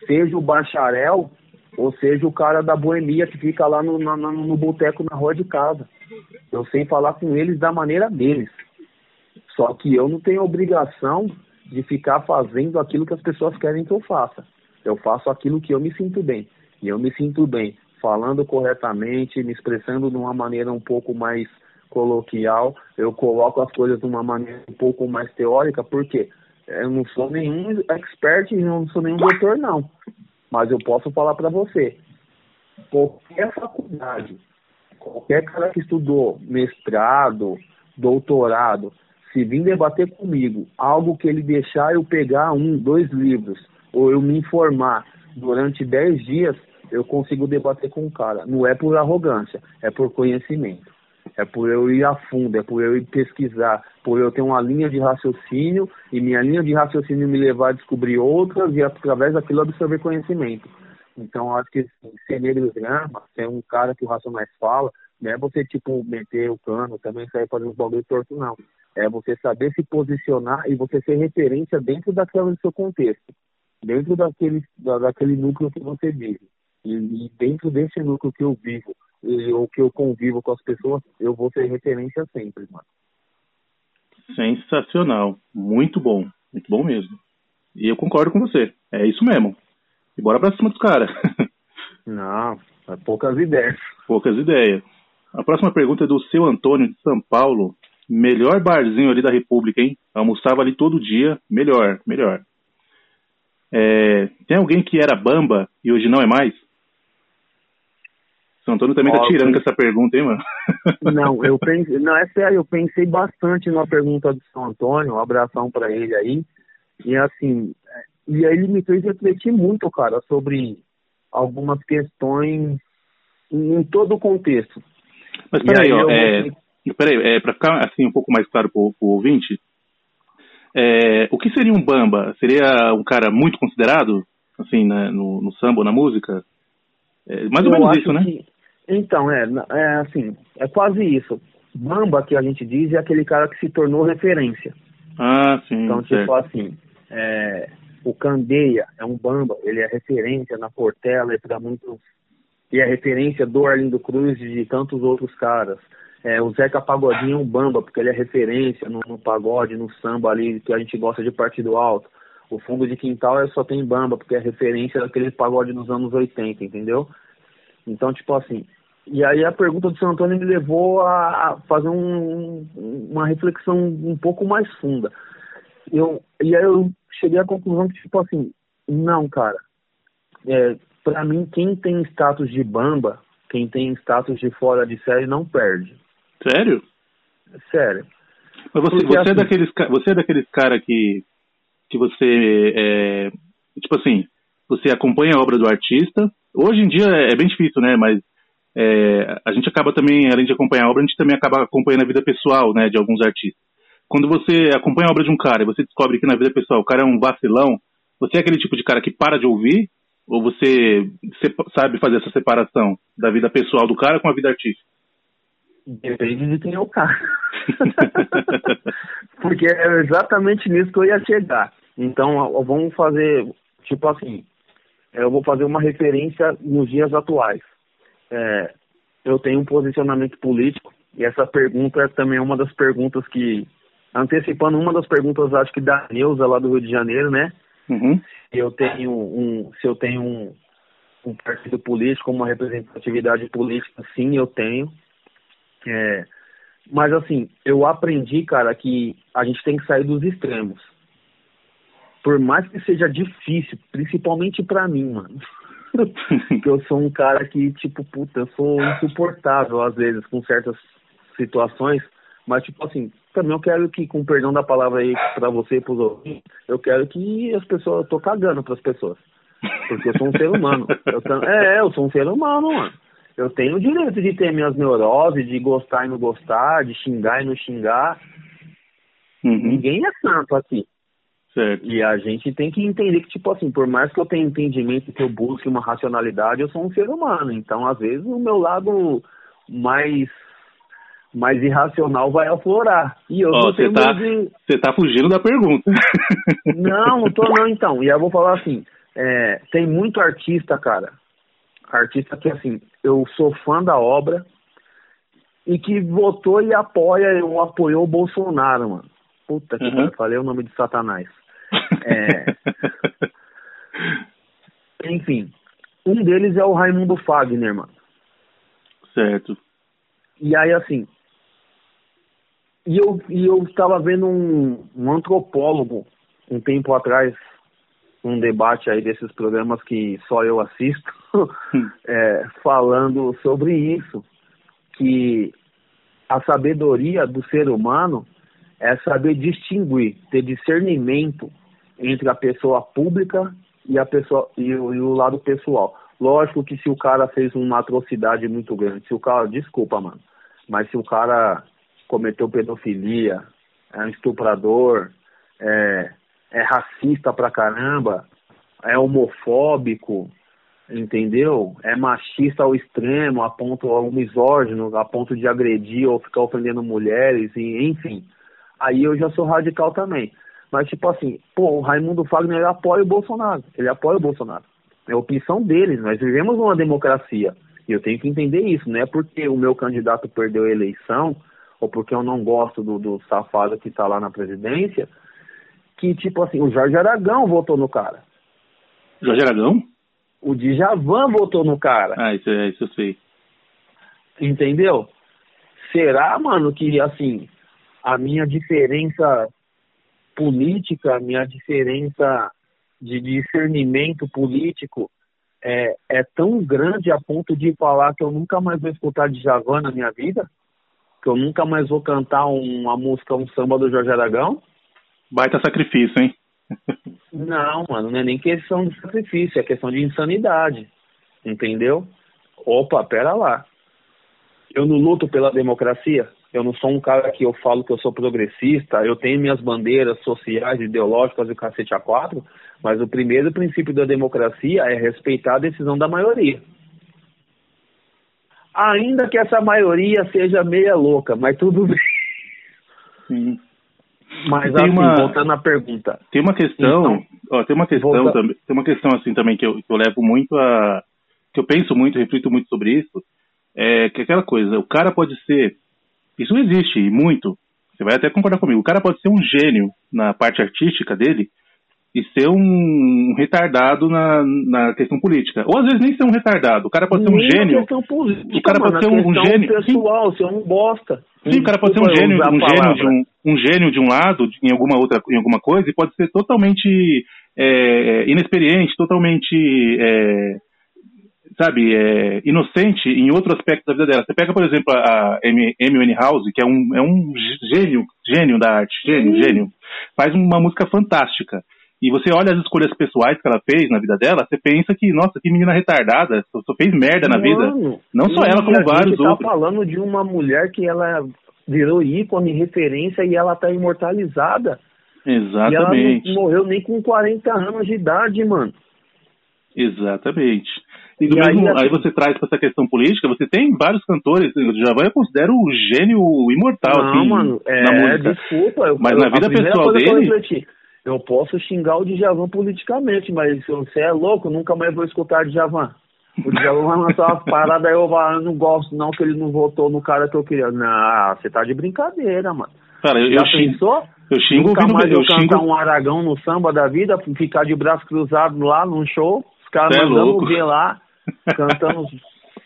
[0.08, 1.30] Seja o bacharel,
[1.78, 5.36] ou seja o cara da boemia que fica lá no, no, no boteco na rua
[5.36, 5.88] de casa.
[6.52, 8.50] Eu sei falar com eles da maneira deles.
[9.56, 11.28] Só que eu não tenho obrigação
[11.66, 14.46] de ficar fazendo aquilo que as pessoas querem que eu faça.
[14.84, 16.48] Eu faço aquilo que eu me sinto bem.
[16.82, 21.48] E eu me sinto bem falando corretamente, me expressando de uma maneira um pouco mais
[21.90, 22.76] coloquial.
[22.98, 26.30] Eu coloco as coisas de uma maneira um pouco mais teórica, porque
[26.68, 29.90] eu não sou nenhum expert não sou nenhum doutor, não.
[30.50, 31.98] Mas eu posso falar para você.
[32.90, 34.38] Qualquer faculdade,
[35.00, 37.58] qualquer cara que estudou mestrado,
[37.96, 38.92] doutorado,
[39.32, 43.60] se vir debater comigo algo que ele deixar eu pegar um, dois livros,
[43.94, 45.06] ou eu me informar
[45.36, 46.56] durante dez dias,
[46.92, 48.46] eu consigo debater com o cara.
[48.46, 50.92] Não é por arrogância, é por conhecimento.
[51.38, 54.60] É por eu ir a fundo, é por eu ir pesquisar, por eu ter uma
[54.60, 59.34] linha de raciocínio e minha linha de raciocínio me levar a descobrir outras e através
[59.34, 60.68] daquilo absorver conhecimento.
[61.18, 64.92] Então, acho que assim, ser negro drama, ser um cara que o Racionais fala,
[65.22, 68.58] não é você, tipo, meter o cano, também sair fazendo uns bagulho torto, não.
[68.96, 73.34] É você saber se posicionar e você ser referência dentro daquele seu contexto,
[73.84, 76.42] dentro daquele, da, daquele núcleo que você vive.
[76.84, 80.62] E, e, dentro desse núcleo que eu vivo, e, ou que eu convivo com as
[80.64, 82.86] pessoas, eu vou ser referência sempre, mano.
[84.36, 85.38] Sensacional.
[85.54, 86.28] Muito bom.
[86.52, 87.18] Muito bom mesmo.
[87.76, 88.74] E eu concordo com você.
[88.92, 89.56] É isso mesmo.
[90.18, 91.10] E bora pra cima dos caras.
[92.06, 92.60] Não,
[92.90, 93.78] é poucas ideias.
[94.08, 94.84] Poucas ideias.
[95.34, 97.76] A próxima pergunta é do seu Antônio de São Paulo.
[98.10, 99.98] Melhor barzinho ali da República, hein?
[100.14, 101.40] Almoçava ali todo dia.
[101.50, 102.42] Melhor, melhor.
[103.72, 106.54] É, tem alguém que era bamba e hoje não é mais?
[108.64, 110.44] São Antônio também tá tirando com essa pergunta, hein, mano?
[111.04, 115.20] Não, eu pensei, não, é sério, eu pensei bastante na pergunta do São Antônio, um
[115.20, 116.44] abração para ele aí.
[117.04, 117.74] E assim,
[118.28, 120.78] e aí ele me fez refletir muito, cara, sobre
[121.32, 122.80] algumas questões
[123.52, 124.82] em todo o contexto.
[125.52, 126.96] Mas peraí, ó, é, vou...
[126.96, 129.60] peraí, é, para ficar assim um pouco mais claro para o ouvinte,
[130.76, 132.36] é, o que seria um bamba?
[132.40, 134.24] Seria um cara muito considerado,
[134.60, 136.44] assim, né, no, no samba ou na música?
[137.28, 138.24] É, mais ou menos isso, né?
[138.24, 138.46] Que,
[138.88, 141.40] então, é, é assim, é quase isso.
[141.74, 144.74] Bamba, que a gente diz, é aquele cara que se tornou referência.
[145.18, 145.86] Ah, sim.
[145.86, 146.34] Então, tipo certo.
[146.34, 146.78] assim,
[147.10, 147.70] é,
[148.04, 152.00] o Candeia é um bamba, ele é referência na Portela e para muitos.
[152.72, 155.78] E é referência do Arlindo Cruz e de tantos outros caras.
[156.24, 159.92] É, o Zeca Pagodinho é um bamba, porque ele é referência no, no, pagode, no
[159.96, 162.08] samba ali, que a gente gosta de partido alto.
[162.50, 166.64] O fundo de quintal só tem bamba, porque é referência daquele pagode dos anos 80,
[166.64, 167.08] entendeu?
[167.88, 168.66] Então, tipo assim,
[169.08, 172.68] e aí a pergunta do São Antônio me levou a fazer um,
[173.10, 175.12] uma reflexão um pouco mais funda.
[175.92, 178.52] Eu, e aí eu cheguei à conclusão que, tipo assim,
[178.88, 179.58] não, cara.
[180.48, 185.26] É, para mim, quem tem status de bamba, quem tem status de fora de série,
[185.26, 185.96] não perde.
[186.48, 186.82] Sério?
[187.70, 188.06] Sério.
[188.74, 191.24] Mas você, você, é assim, é daqueles, você é daqueles cara que,
[191.90, 193.32] que você, é,
[193.82, 194.26] tipo assim,
[194.72, 196.32] você acompanha a obra do artista.
[196.56, 197.98] Hoje em dia é bem difícil, né?
[197.98, 198.20] Mas
[198.76, 202.04] é, a gente acaba também, além de acompanhar a obra, a gente também acaba acompanhando
[202.04, 203.62] a vida pessoal, né, de alguns artistas.
[204.08, 206.80] Quando você acompanha a obra de um cara e você descobre que na vida pessoal
[206.80, 207.78] o cara é um vacilão,
[208.18, 209.90] você é aquele tipo de cara que para de ouvir?
[210.26, 211.10] Ou você
[211.78, 214.86] sabe fazer essa separação da vida pessoal do cara com a vida artística?
[215.86, 217.20] Depende de quem é o cara.
[219.42, 221.74] Porque é exatamente nisso que eu ia chegar.
[221.98, 223.46] Então, vamos fazer,
[223.84, 224.46] tipo assim,
[225.14, 227.62] eu vou fazer uma referência nos dias atuais
[228.32, 228.74] é,
[229.26, 233.68] eu tenho um posicionamento político e essa pergunta é também uma das perguntas que,
[234.16, 237.52] antecipando uma das perguntas, acho que da Neuza lá do Rio de Janeiro, né?
[237.90, 238.20] Uhum.
[238.52, 240.56] Eu tenho um, se eu tenho um,
[241.26, 244.90] um partido político, uma representatividade política, sim, eu tenho.
[245.86, 246.26] É,
[246.90, 250.82] mas assim, eu aprendi, cara, que a gente tem que sair dos extremos.
[252.24, 255.40] Por mais que seja difícil, principalmente para mim, mano.
[256.62, 260.76] que eu sou um cara que, tipo, puta, eu sou insuportável às vezes com certas
[261.36, 262.02] situações,
[262.48, 265.82] mas, tipo assim, também eu quero que, com perdão da palavra aí pra você e
[265.82, 269.18] pros ouvintes, eu quero que as pessoas, eu tô cagando pras pessoas.
[269.88, 270.88] Porque eu sou um ser humano.
[271.06, 272.94] Eu, é, eu sou um ser humano, mano.
[273.38, 277.42] Eu tenho o direito de ter minhas neuroses, de gostar e não gostar, de xingar
[277.42, 278.20] e não xingar.
[279.44, 279.58] Uhum.
[279.58, 280.86] Ninguém é santo aqui.
[281.54, 281.86] Certo.
[281.86, 285.12] E a gente tem que entender que, tipo assim, por mais que eu tenha entendimento
[285.12, 287.52] que eu busque uma racionalidade, eu sou um ser humano.
[287.52, 289.22] Então, às vezes, o meu lado
[289.70, 290.30] mais
[291.34, 293.18] mais irracional vai aflorar.
[293.30, 294.50] E eu oh, você tá, de...
[294.82, 295.84] tá fugindo da pergunta.
[296.76, 298.04] Não, não tô não, então.
[298.04, 301.14] E eu vou falar assim, é, tem muito artista, cara.
[301.90, 304.46] Artista que, assim, eu sou fã da obra,
[305.66, 309.10] e que votou e apoia ou apoiou o Bolsonaro, mano.
[309.48, 310.12] Puta que uhum.
[310.12, 311.28] falei o nome de Satanás.
[312.04, 312.56] É...
[315.10, 315.52] Enfim,
[316.06, 317.92] um deles é o Raimundo Fagner, mano.
[319.14, 319.58] Certo.
[320.40, 321.08] E aí, assim,
[322.86, 326.06] e eu, e eu estava vendo um, um antropólogo
[326.50, 327.34] um tempo atrás,
[328.24, 331.12] um debate aí desses programas que só eu assisto,
[332.08, 334.24] é, falando sobre isso,
[334.98, 335.54] que
[336.28, 338.26] a sabedoria do ser humano
[338.80, 341.52] é saber distinguir, ter discernimento
[342.02, 343.54] entre a pessoa pública
[343.88, 345.96] e a pessoa e o, e o lado pessoal.
[346.20, 350.20] Lógico que se o cara fez uma atrocidade muito grande, se o cara, desculpa, mano,
[350.68, 351.64] mas se o cara
[352.08, 353.42] cometeu pedofilia,
[353.94, 355.10] é um estuprador,
[355.60, 356.12] é,
[356.52, 358.26] é racista pra caramba,
[358.84, 360.30] é homofóbico,
[360.90, 361.76] entendeu?
[361.84, 366.84] É machista ao extremo, a ponto ao misógino, a ponto de agredir ou ficar ofendendo
[366.84, 368.24] mulheres, e, enfim.
[368.80, 370.32] Aí eu já sou radical também.
[370.72, 374.64] Mas tipo assim, pô, o Raimundo Fagner apoia o Bolsonaro, ele apoia o Bolsonaro.
[375.08, 377.54] É a opção deles, nós vivemos numa democracia.
[377.88, 381.36] E eu tenho que entender isso, não é porque o meu candidato perdeu a eleição,
[381.80, 385.10] ou porque eu não gosto do, do safado que está lá na presidência,
[385.98, 388.24] que tipo assim, o Jorge Aragão votou no cara.
[389.22, 389.84] Jorge Aragão?
[390.42, 392.16] O Djavan votou no cara.
[392.18, 393.18] Ah, isso, é, isso eu sei.
[394.40, 395.08] Entendeu?
[395.92, 397.48] Será, mano, que assim,
[398.04, 399.50] a minha diferença
[400.36, 402.52] política, minha diferença
[403.02, 405.10] de discernimento político
[405.64, 409.82] é, é tão grande a ponto de falar que eu nunca mais vou escutar Djavan
[409.82, 410.50] na minha vida?
[411.22, 414.62] Que eu nunca mais vou cantar uma música, um samba do Jorge Aragão?
[415.32, 416.34] Baita sacrifício, hein?
[417.32, 420.90] Não, mano, não é nem questão de sacrifício, é questão de insanidade.
[421.46, 422.08] Entendeu?
[422.66, 423.66] Opa, pera lá.
[424.74, 426.30] Eu não luto pela democracia?
[426.54, 429.62] Eu não sou um cara que eu falo que eu sou progressista, eu tenho minhas
[429.62, 432.44] bandeiras sociais, ideológicas e cacete a quatro,
[432.84, 436.62] mas o primeiro princípio da democracia é respeitar a decisão da maioria.
[438.74, 441.98] Ainda que essa maioria seja meia louca, mas tudo bem.
[443.28, 443.60] Sim.
[444.50, 446.20] Mas tem assim, uma, voltando à pergunta.
[446.32, 448.32] Tem uma questão, então, ó, tem uma questão volta...
[448.32, 451.04] também, tem uma questão assim também que eu, que eu levo muito a
[451.54, 453.22] que eu penso muito, reflito muito sobre isso,
[453.76, 455.76] é que é aquela coisa, o cara pode ser
[456.38, 457.58] isso existe e muito.
[457.96, 458.80] Você vai até concordar comigo.
[458.80, 461.50] O cara pode ser um gênio na parte artística dele
[462.14, 465.64] e ser um retardado na, na questão política.
[465.66, 466.88] Ou às vezes nem ser um retardado.
[466.88, 467.86] O cara pode ser um gênio.
[468.08, 469.68] Política, o cara mano, pode ser um, um gênio.
[469.68, 471.24] pessoal, ser um bosta.
[471.50, 474.08] Sim, o cara pode ser um gênio, um gênio de um, um gênio de um
[474.08, 477.26] lado, em alguma outra, em alguma coisa, e pode ser totalmente
[477.58, 479.56] é, inexperiente, totalmente
[480.00, 480.58] é,
[481.62, 484.24] sabe, é, inocente em outro aspecto da vida dela.
[484.26, 487.34] Você pega, por exemplo, a Amy, House, que é um, é um
[487.74, 489.42] gênio, gênio da arte, gênio, uhum.
[489.42, 489.68] gênio.
[490.16, 491.62] Faz uma música fantástica.
[492.02, 495.14] E você olha as escolhas pessoais que ela fez na vida dela, você pensa que,
[495.14, 497.72] nossa, que menina retardada, só fez merda na vida.
[498.12, 499.40] Não só ela, como vários tá outros.
[499.40, 501.24] tá falando de uma mulher que ela
[501.68, 504.80] virou ícone, referência e ela tá imortalizada.
[505.24, 506.28] Exatamente.
[506.28, 508.74] E ela não morreu nem com 40 anos de idade, mano.
[509.76, 510.70] Exatamente.
[511.22, 514.52] E, e mesmo, aí, aí, você traz para essa questão política, você tem vários cantores,
[514.56, 516.20] o Djavan eu considero o gênio
[516.52, 518.34] imortal, não, assim, mano, é, na música.
[518.34, 518.88] desculpa.
[518.88, 520.66] Eu, mas na vida pessoal dele...
[521.04, 525.46] Eu, posso xingar o Djavan politicamente, mas se você é louco, nunca mais vou escutar
[525.46, 525.92] o Djavan.
[526.44, 529.52] O Djavan vai lançar uma parada, aí eu, eu não gosto não que ele não
[529.52, 530.72] votou no cara que eu queria.
[530.72, 532.72] Não, você tá de brincadeira, mano.
[533.04, 534.04] Cara, eu, Já eu pensou?
[534.30, 535.66] Eu xingo Nunca mais eu, eu cantar xingo...
[535.66, 539.98] um aragão no samba da vida, ficar de braço cruzado lá num show, os caras
[539.98, 541.00] é mandando ver lá,
[541.56, 542.06] cantando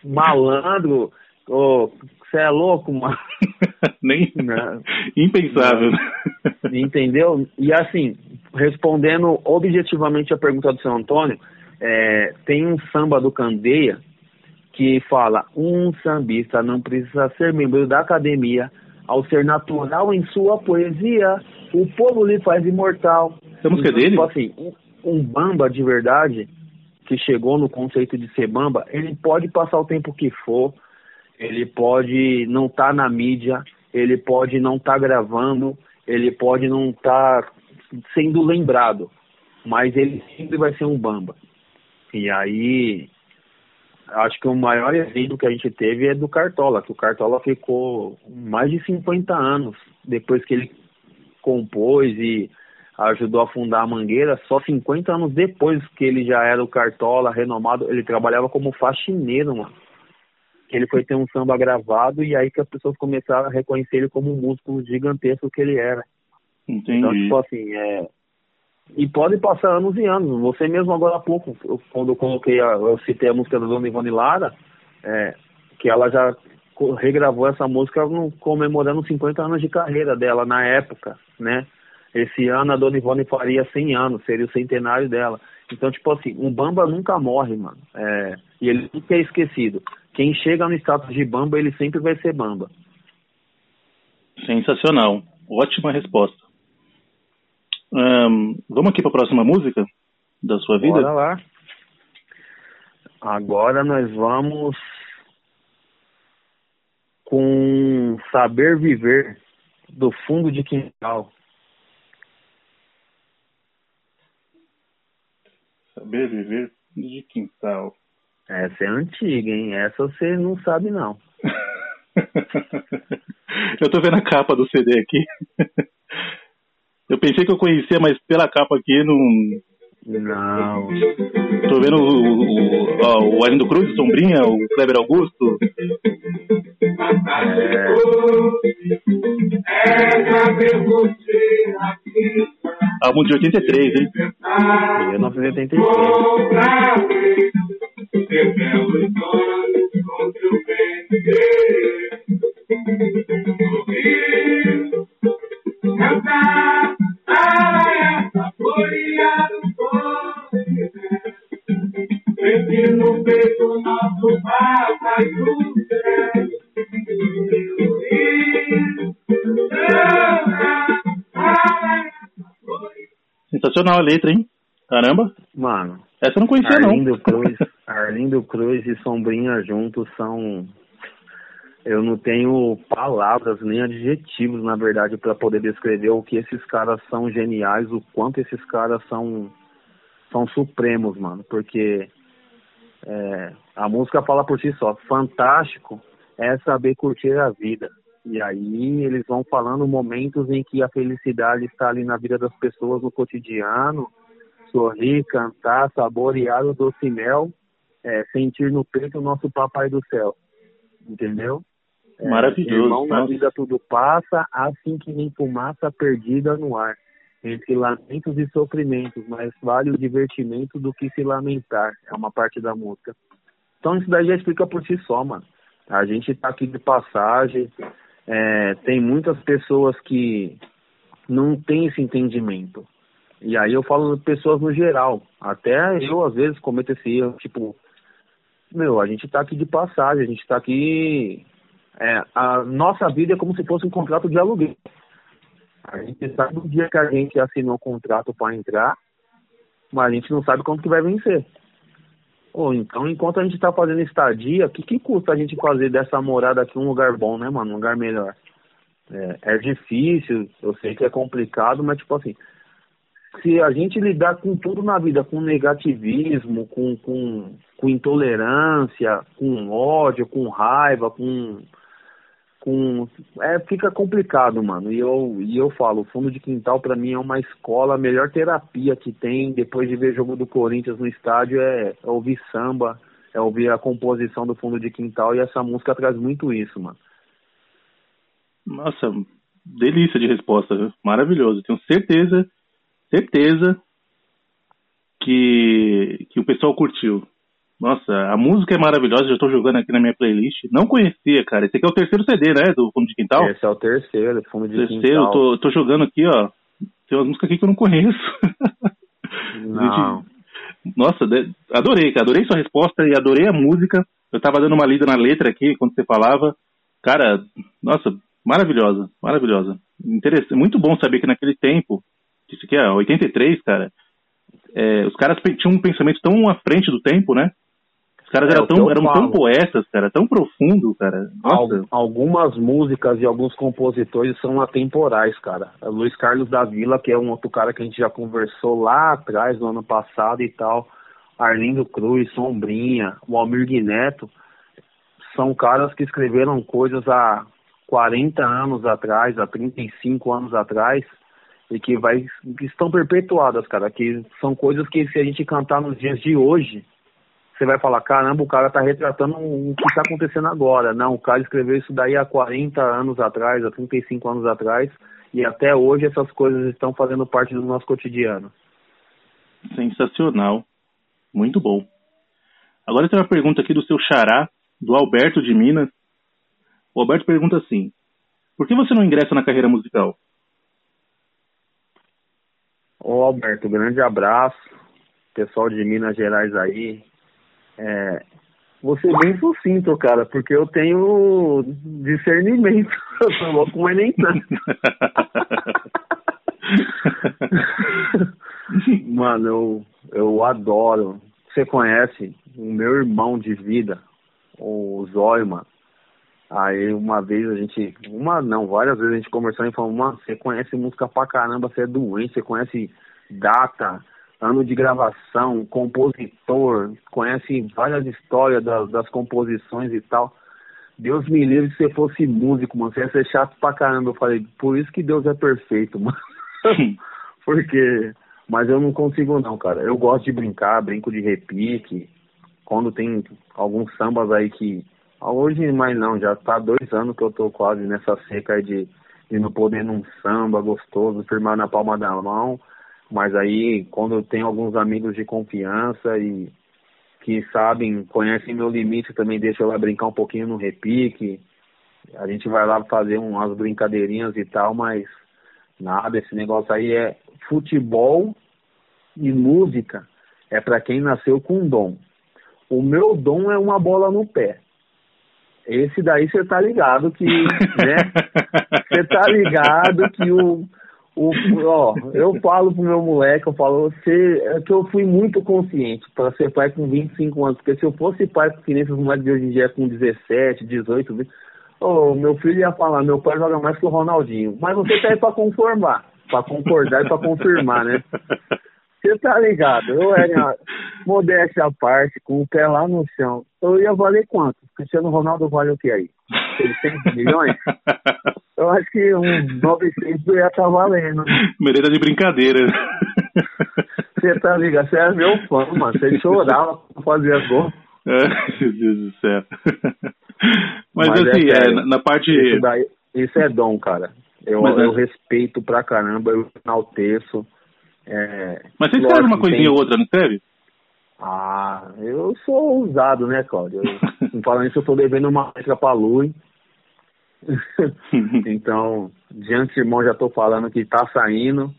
[0.04, 1.12] malandro.
[1.48, 3.18] Você oh, é louco, mano.
[4.02, 4.32] Nem.
[4.36, 4.82] Não.
[5.16, 5.92] Impensável.
[5.92, 6.76] Não.
[6.76, 7.48] Entendeu?
[7.58, 8.16] E assim,
[8.54, 11.40] respondendo objetivamente a pergunta do seu Antônio,
[11.80, 14.00] é, tem um samba do Candeia
[14.74, 18.72] que fala: um sambista não precisa ser membro da academia
[19.08, 21.40] ao ser natural em sua poesia,
[21.74, 23.38] o povo lhe faz imortal.
[23.60, 24.12] Essa música então, dele?
[24.12, 24.74] Tipo assim, um,
[25.04, 26.48] um bamba de verdade,
[27.06, 30.74] que chegou no conceito de ser bamba, ele pode passar o tempo que for,
[31.40, 33.64] ele pode não estar tá na mídia,
[33.94, 35.78] ele pode não estar tá gravando,
[36.08, 37.52] ele pode não estar tá
[38.14, 39.10] sendo lembrado,
[39.66, 41.36] mas ele sempre vai ser um bamba.
[42.14, 43.10] E aí
[44.08, 47.40] acho que o maior exemplo que a gente teve é do Cartola, que o Cartola
[47.40, 50.72] ficou mais de 50 anos depois que ele
[51.42, 52.50] compôs e
[52.98, 57.32] ajudou a fundar a Mangueira, só 50 anos depois que ele já era o Cartola
[57.32, 59.74] renomado, ele trabalhava como faxineiro, mano.
[60.72, 64.10] ele foi ter um samba gravado e aí que as pessoas começaram a reconhecer ele
[64.10, 66.04] como um músico gigantesco que ele era.
[66.68, 67.00] Entendi.
[67.00, 68.08] Então, tipo assim, é...
[68.96, 70.40] E pode passar anos e anos.
[70.42, 73.66] Você mesmo agora há pouco, eu, quando eu coloquei, a, eu citei a música da
[73.66, 74.54] Dona Ivone Lara,
[75.04, 75.34] é,
[75.80, 76.36] que ela já
[77.00, 78.02] regravou essa música
[78.40, 81.66] comemorando 50 anos de carreira dela na época, né?
[82.16, 85.38] Esse ano a Dona Ivone faria 100 anos, seria o centenário dela.
[85.70, 87.78] Então, tipo assim, um Bamba nunca morre, mano.
[87.94, 89.84] É, e ele nunca é esquecido.
[90.14, 92.72] Quem chega no status de Bamba, ele sempre vai ser Bamba.
[94.46, 95.24] Sensacional.
[95.50, 96.42] Ótima resposta.
[97.92, 99.86] Um, vamos aqui para a próxima música
[100.42, 100.94] da sua vida?
[100.94, 101.42] Bora lá.
[103.20, 104.78] Agora nós vamos
[107.26, 109.38] com Saber Viver,
[109.90, 111.32] do fundo de quintal.
[115.98, 117.96] Saber Viver de quintal.
[118.50, 119.74] Essa é antiga, hein?
[119.74, 121.18] Essa você não sabe, não.
[123.82, 125.26] eu tô vendo a capa do CD aqui.
[127.10, 129.18] eu pensei que eu conhecia, mas pela capa aqui não,
[130.06, 130.88] não.
[131.68, 132.52] Tô vendo o, o,
[133.02, 135.58] o, o Arlindo Cruz, Sombrinha, o Kleber Augusto.
[137.58, 137.94] É.
[143.02, 144.08] Álbum de 83, hein?
[145.12, 145.82] 1983.
[155.98, 156.96] Cantar
[157.28, 157.82] a
[158.26, 158.54] essa
[162.46, 165.34] No peito nosso passa e
[173.50, 174.48] Sensacional a letra, hein?
[174.88, 175.34] Caramba.
[175.56, 176.04] Mano.
[176.22, 177.18] Essa eu não conhecia, Arlindo não.
[177.18, 177.58] Cruz,
[177.88, 180.68] Arlindo Cruz e Sombrinha juntos são.
[181.84, 187.02] Eu não tenho palavras nem adjetivos, na verdade, para poder descrever o que esses caras
[187.10, 189.52] são geniais, o quanto esses caras são
[190.32, 192.08] são supremos, mano, porque
[193.06, 194.96] é, a música fala por si só.
[195.08, 196.02] Fantástico
[196.38, 197.90] é saber curtir a vida.
[198.26, 202.54] E aí eles vão falando momentos em que a felicidade está ali na vida das
[202.58, 204.08] pessoas no cotidiano,
[204.72, 207.52] sorrir, cantar, saborear o doce mel,
[208.04, 210.36] é, sentir no peito o nosso papai do céu.
[211.08, 211.62] Entendeu?
[212.20, 212.84] É, Maravilhoso.
[212.84, 216.96] Irmão, na vida tudo passa, assim que nem fumaça perdida no ar
[217.46, 221.94] entre lamentos e sofrimentos, mas vale o divertimento do que se lamentar.
[222.12, 223.16] É uma parte da música.
[223.80, 225.44] Então isso daí já explica por si só, mano.
[225.88, 227.72] A gente tá aqui de passagem,
[228.26, 230.58] é, tem muitas pessoas que
[231.30, 232.86] não têm esse entendimento.
[233.40, 235.22] E aí eu falo de pessoas no geral.
[235.40, 237.76] Até eu, às vezes, cometo esse erro, tipo,
[238.74, 241.46] meu, a gente tá aqui de passagem, a gente tá aqui.
[242.00, 244.76] É, a nossa vida é como se fosse um contrato de aluguel.
[245.88, 248.98] A gente sabe o dia que a gente assinou o contrato para entrar,
[249.92, 251.46] mas a gente não sabe quanto que vai vencer.
[252.54, 255.90] Ou então, enquanto a gente está fazendo estadia, o que, que custa a gente fazer
[255.90, 257.72] dessa morada aqui um lugar bom, né, mano?
[257.72, 258.34] Um lugar melhor.
[259.12, 262.34] É, é difícil, eu sei que é complicado, mas tipo assim,
[263.42, 269.70] se a gente lidar com tudo na vida, com negativismo, com, com, com intolerância, com
[269.70, 271.62] ódio, com raiva, com
[272.66, 273.08] com
[273.42, 274.92] é fica complicado, mano.
[274.92, 277.98] E eu e eu falo, o fundo de quintal para mim é uma escola, a
[277.98, 282.42] melhor terapia que tem depois de ver jogo do Corinthians no estádio é, é ouvir
[282.52, 283.00] samba,
[283.32, 286.98] é ouvir a composição do fundo de quintal e essa música traz muito isso, mano.
[288.66, 289.14] Nossa,
[289.64, 290.92] delícia de resposta, viu?
[291.04, 291.62] maravilhoso.
[291.62, 292.50] Tenho certeza,
[293.12, 293.80] certeza
[295.22, 297.28] que que o pessoal curtiu.
[297.80, 300.64] Nossa, a música é maravilhosa, já estou jogando aqui na minha playlist.
[300.72, 301.66] Não conhecia, cara.
[301.66, 302.74] Esse aqui é o terceiro CD, né?
[302.76, 303.50] Do Fundo de Quintal?
[303.50, 305.32] Esse é o terceiro, Fundo de terceiro, Quintal.
[305.32, 306.50] Tô, tô jogando aqui, ó.
[307.08, 308.18] Tem umas músicas aqui que eu não conheço.
[309.66, 310.24] Não.
[310.96, 311.26] Nossa,
[311.74, 312.24] adorei, cara.
[312.24, 314.06] Adorei sua resposta e adorei a música.
[314.32, 316.56] Eu tava dando uma lida na letra aqui quando você falava.
[317.02, 317.44] Cara,
[317.82, 318.12] nossa,
[318.44, 319.78] maravilhosa, maravilhosa.
[320.04, 322.04] Interessante, muito bom saber que naquele tempo,
[322.52, 323.92] isso aqui é 83, cara,
[324.76, 327.52] é, os caras tinham um pensamento tão à frente do tempo, né?
[328.36, 331.30] Caras É, eram, tão, eram tão poetas, cara, tão profundo, cara.
[331.44, 335.72] Nossa, Al- algumas músicas e alguns compositores são atemporais, cara.
[335.82, 338.82] É Luiz Carlos da Vila, que é um outro cara que a gente já conversou
[338.82, 340.88] lá atrás, no ano passado e tal.
[341.38, 344.30] Arlindo Cruz, Sombrinha, o Almir Neto,
[345.36, 347.46] são caras que escreveram coisas há
[347.88, 351.04] 40 anos atrás, há 35 anos atrás,
[351.70, 352.26] e que, vai,
[352.58, 353.90] que estão perpetuadas, cara.
[353.90, 356.86] Que são coisas que se a gente cantar nos dias de hoje,
[357.58, 360.94] você vai falar, caramba, o cara tá retratando o que está acontecendo agora.
[360.94, 364.92] Não, o cara escreveu isso daí há 40 anos atrás, há 35 anos atrás,
[365.34, 368.52] e até hoje essas coisas estão fazendo parte do nosso cotidiano.
[369.74, 370.66] Sensacional.
[371.34, 371.86] Muito bom.
[372.86, 374.50] Agora tem uma pergunta aqui do seu xará,
[374.80, 375.90] do Alberto de Minas.
[376.94, 377.92] O Alberto pergunta assim:
[378.58, 380.18] Por que você não ingressa na carreira musical?
[383.00, 384.58] Ô Alberto, grande abraço.
[385.34, 387.04] Pessoal de Minas Gerais aí,
[387.78, 388.24] é,
[388.82, 391.64] vou ser bem sucinto, cara, porque eu tenho
[392.04, 392.92] discernimento.
[393.22, 394.46] Eu sou louco, mas nem tanto.
[399.06, 401.22] Mano, eu, eu adoro.
[401.54, 404.00] Você conhece o meu irmão de vida,
[404.60, 405.66] o Zóio, mano.
[406.50, 410.20] Aí uma vez a gente, uma não, várias vezes a gente conversou e falou, mano,
[410.26, 412.92] você conhece música pra caramba, você é doente, você conhece
[413.30, 414.04] data,
[414.42, 420.36] ano de gravação, compositor, conhece várias histórias das, das composições e tal.
[420.98, 422.94] Deus me livre se você fosse músico, mano.
[422.94, 424.12] Você ia ser chato pra caramba.
[424.12, 426.18] Eu falei, por isso que Deus é perfeito, mano.
[427.46, 428.14] Porque.
[428.48, 429.82] Mas eu não consigo não, cara.
[429.82, 432.08] Eu gosto de brincar, brinco de repique.
[432.64, 433.24] Quando tem
[433.56, 434.86] alguns sambas aí que.
[435.20, 438.88] Hoje mais não, já tá dois anos que eu tô quase nessa seca aí de,
[439.32, 442.60] de não poder num samba gostoso, firmar na palma da mão.
[443.12, 446.50] Mas aí, quando eu tenho alguns amigos de confiança e
[447.22, 451.40] que sabem, conhecem meu limite, também deixo eu lá brincar um pouquinho no repique.
[452.18, 455.06] A gente vai lá fazer umas brincadeirinhas e tal, mas
[455.80, 457.18] nada, esse negócio aí é
[457.48, 458.36] futebol
[459.18, 460.08] e música.
[460.52, 461.98] É para quem nasceu com dom.
[462.70, 464.60] O meu dom é uma bola no pé.
[465.68, 467.98] Esse daí você tá ligado que, né?
[468.88, 470.64] Você tá ligado que o
[471.16, 471.32] o,
[471.66, 476.06] ó, eu falo pro meu moleque, eu falo, você, é que eu fui muito consciente
[476.14, 479.32] para ser pai com 25 anos, porque se eu fosse pai com crianças moleques de
[479.32, 481.30] hoje em dia com 17, 18, 20,
[481.80, 484.58] oh, meu filho ia falar, meu pai joga mais que o Ronaldinho.
[484.60, 488.04] Mas você tá aí pra conformar, pra concordar e pra confirmar, né?
[489.02, 489.90] Você tá ligado?
[489.90, 490.56] Eu era
[491.06, 493.44] modéstia à parte, com o pé lá no chão.
[493.62, 494.58] Eu ia valer quanto?
[494.76, 496.10] Cristiano Ronaldo vale o que aí?
[496.58, 497.56] 600 milhões?
[498.58, 501.24] Eu acho que um 900 ia estar tá valendo.
[501.60, 502.66] Merenda de brincadeira.
[504.18, 504.90] Você tá ligado?
[504.90, 506.00] Você é meu fã, mano.
[506.00, 507.72] Você chorava pra fazer gol.
[508.08, 509.44] É, meu Deus do céu.
[510.96, 512.32] Mas, Mas assim, é, é, na parte.
[512.32, 514.12] Isso, daí, isso é dom, cara.
[514.46, 514.96] Eu, Mas, eu é...
[514.96, 517.46] respeito pra caramba, eu enalteço.
[518.06, 519.70] É, Mas você escreve uma coisinha tem...
[519.70, 520.42] ou outra, não escreve?
[521.20, 523.82] Ah, eu sou ousado, né, Cláudio?
[523.84, 526.34] Eu, falando isso, eu tô devendo uma letra pra Lui.
[528.46, 531.74] então, de antemão já tô falando que tá saindo.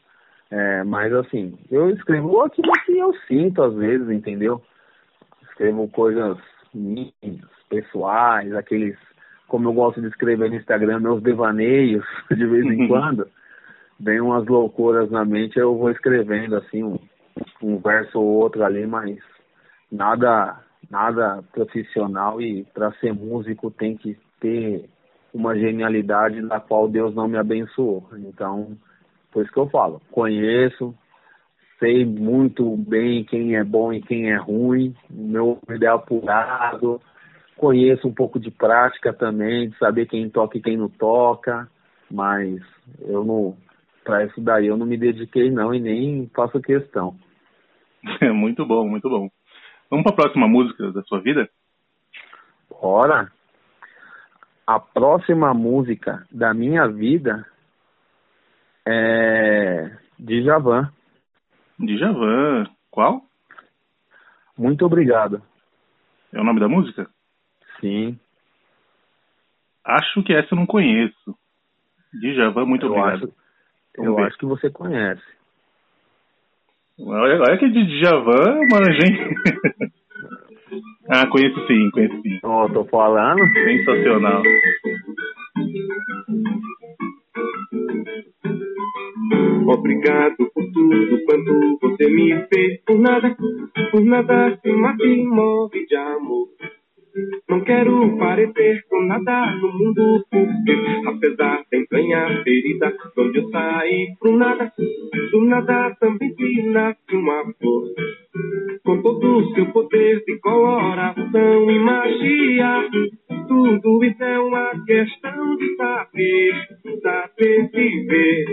[0.51, 4.63] É, mas assim, eu escrevo aquilo que eu sinto às vezes, entendeu?
[5.43, 6.39] Escrevo coisas
[6.73, 7.13] minhas,
[7.69, 8.97] pessoais, aqueles,
[9.49, 13.27] como eu gosto de escrever no Instagram, meus devaneios, de vez em quando.
[13.99, 16.99] Vem umas loucuras na mente, eu vou escrevendo assim um,
[17.67, 19.19] um verso ou outro ali, mas
[19.91, 24.89] nada nada profissional e para ser músico tem que ter
[25.35, 28.09] uma genialidade na qual Deus não me abençoou.
[28.19, 28.77] Então,
[29.33, 30.95] por isso que eu falo, conheço,
[31.81, 37.01] sei muito bem quem é bom e quem é ruim, meu ideal apurado,
[37.57, 41.69] conheço um pouco de prática também, de saber quem toca e quem não toca,
[42.09, 42.61] mas
[43.01, 43.57] eu não,
[44.05, 47.17] para isso daí eu não me dediquei não e nem faço questão.
[48.35, 49.29] muito bom, muito bom.
[49.91, 51.49] Vamos para a próxima música da sua vida?
[52.69, 53.31] Bora.
[54.67, 57.47] A próxima música da minha vida
[58.85, 60.91] é Djavan.
[61.79, 62.67] Djavan.
[62.91, 63.23] Qual?
[64.59, 65.43] Muito obrigado.
[66.33, 67.09] É o nome da música?
[67.81, 68.19] Sim.
[69.85, 71.39] Acho que essa eu não conheço.
[72.13, 73.25] Djavan, muito eu obrigado.
[73.25, 73.35] Acho,
[73.95, 75.36] eu acho que você conhece.
[76.99, 79.35] Olha, olha que de Djavan, hein?
[81.11, 82.39] ah, conheço sim, conheço sim.
[82.43, 83.43] Oh, tô falando.
[83.53, 84.43] Sensacional.
[89.67, 92.81] Obrigado por tudo quanto você me fez.
[92.87, 93.37] Por nada,
[93.91, 96.49] por nada se mata e morre de amor.
[97.49, 100.77] Não quero parecer com nada no mundo, porque
[101.07, 104.73] apesar da entranha ferida, onde eu saí pro nada,
[105.33, 107.85] do nada também se nasce uma flor.
[108.85, 112.89] Com todo o seu poder de coloração e magia,
[113.49, 116.53] tudo isso é uma questão de saber,
[117.03, 118.45] saber viver.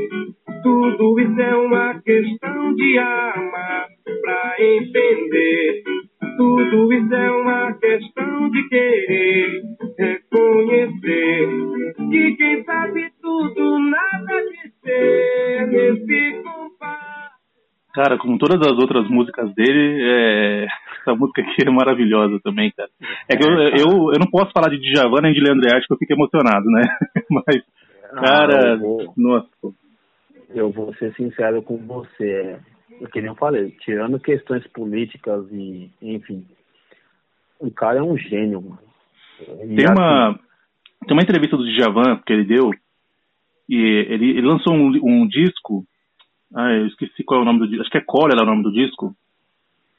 [0.64, 3.88] Tudo isso é uma questão de amar
[4.22, 5.84] pra entender.
[6.38, 9.62] Tudo isso é uma questão de querer
[9.98, 11.48] reconhecer
[12.10, 17.24] que quem sabe tudo nada de ser nesse compás.
[17.94, 20.66] Cara, como todas as outras músicas dele, é...
[21.02, 22.90] essa música aqui é maravilhosa também, cara.
[23.30, 25.94] É que eu, eu, eu não posso falar de Djavan nem de Leandro Arte que
[25.94, 26.82] eu fico emocionado, né?
[27.30, 27.64] Mas,
[28.16, 29.48] cara, ah, eu vou, nossa.
[30.56, 32.58] Eu vou ser sincero com você.
[33.02, 36.46] É, que nem eu falei, tirando questões políticas e, enfim,
[37.60, 38.80] o cara é um gênio, mano.
[39.40, 40.40] tem uma, assim,
[41.08, 42.72] tem uma entrevista do Djavan que ele deu,
[43.70, 45.86] e ele, ele lançou um, um disco
[46.56, 47.82] ah, eu esqueci qual é o nome do disco.
[47.82, 49.16] Acho que é Cólera é o nome do disco.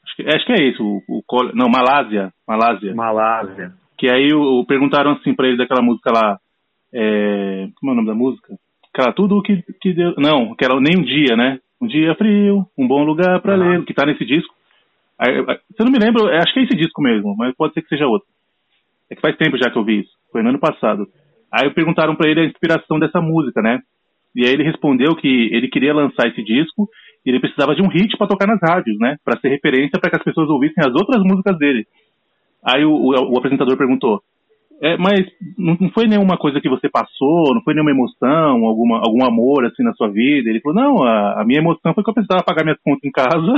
[0.03, 1.53] Acho que, acho que é isso, o, o Cólera.
[1.53, 2.31] Não, Malásia.
[2.47, 2.95] Malásia.
[2.95, 3.73] Malásia.
[3.97, 6.39] Que aí o, o perguntaram assim pra ele daquela música lá.
[6.93, 8.57] É, como é o nome da música?
[8.93, 10.15] Aquela tudo que, que deu.
[10.17, 11.59] Não, aquela nem um dia, né?
[11.81, 13.59] Um dia frio, um bom lugar pra uhum.
[13.59, 14.53] ler, que tá nesse disco.
[15.19, 18.07] Eu não me lembro, acho que é esse disco mesmo, mas pode ser que seja
[18.07, 18.27] outro.
[19.09, 20.11] É que faz tempo já que eu vi isso.
[20.31, 21.07] Foi no ano passado.
[21.51, 23.79] Aí perguntaram para ele a inspiração dessa música, né?
[24.35, 26.89] E aí ele respondeu que ele queria lançar esse disco
[27.25, 29.15] e ele precisava de um hit para tocar nas rádios, né?
[29.23, 31.87] Para ser referência para que as pessoas ouvissem as outras músicas dele.
[32.63, 34.21] Aí o, o, o apresentador perguntou:
[34.81, 35.25] é, mas
[35.57, 39.83] não foi nenhuma coisa que você passou, não foi nenhuma emoção, alguma, algum amor assim
[39.83, 40.49] na sua vida?
[40.49, 43.11] Ele falou: não, a, a minha emoção foi que eu precisava pagar minhas contas em
[43.11, 43.53] casa,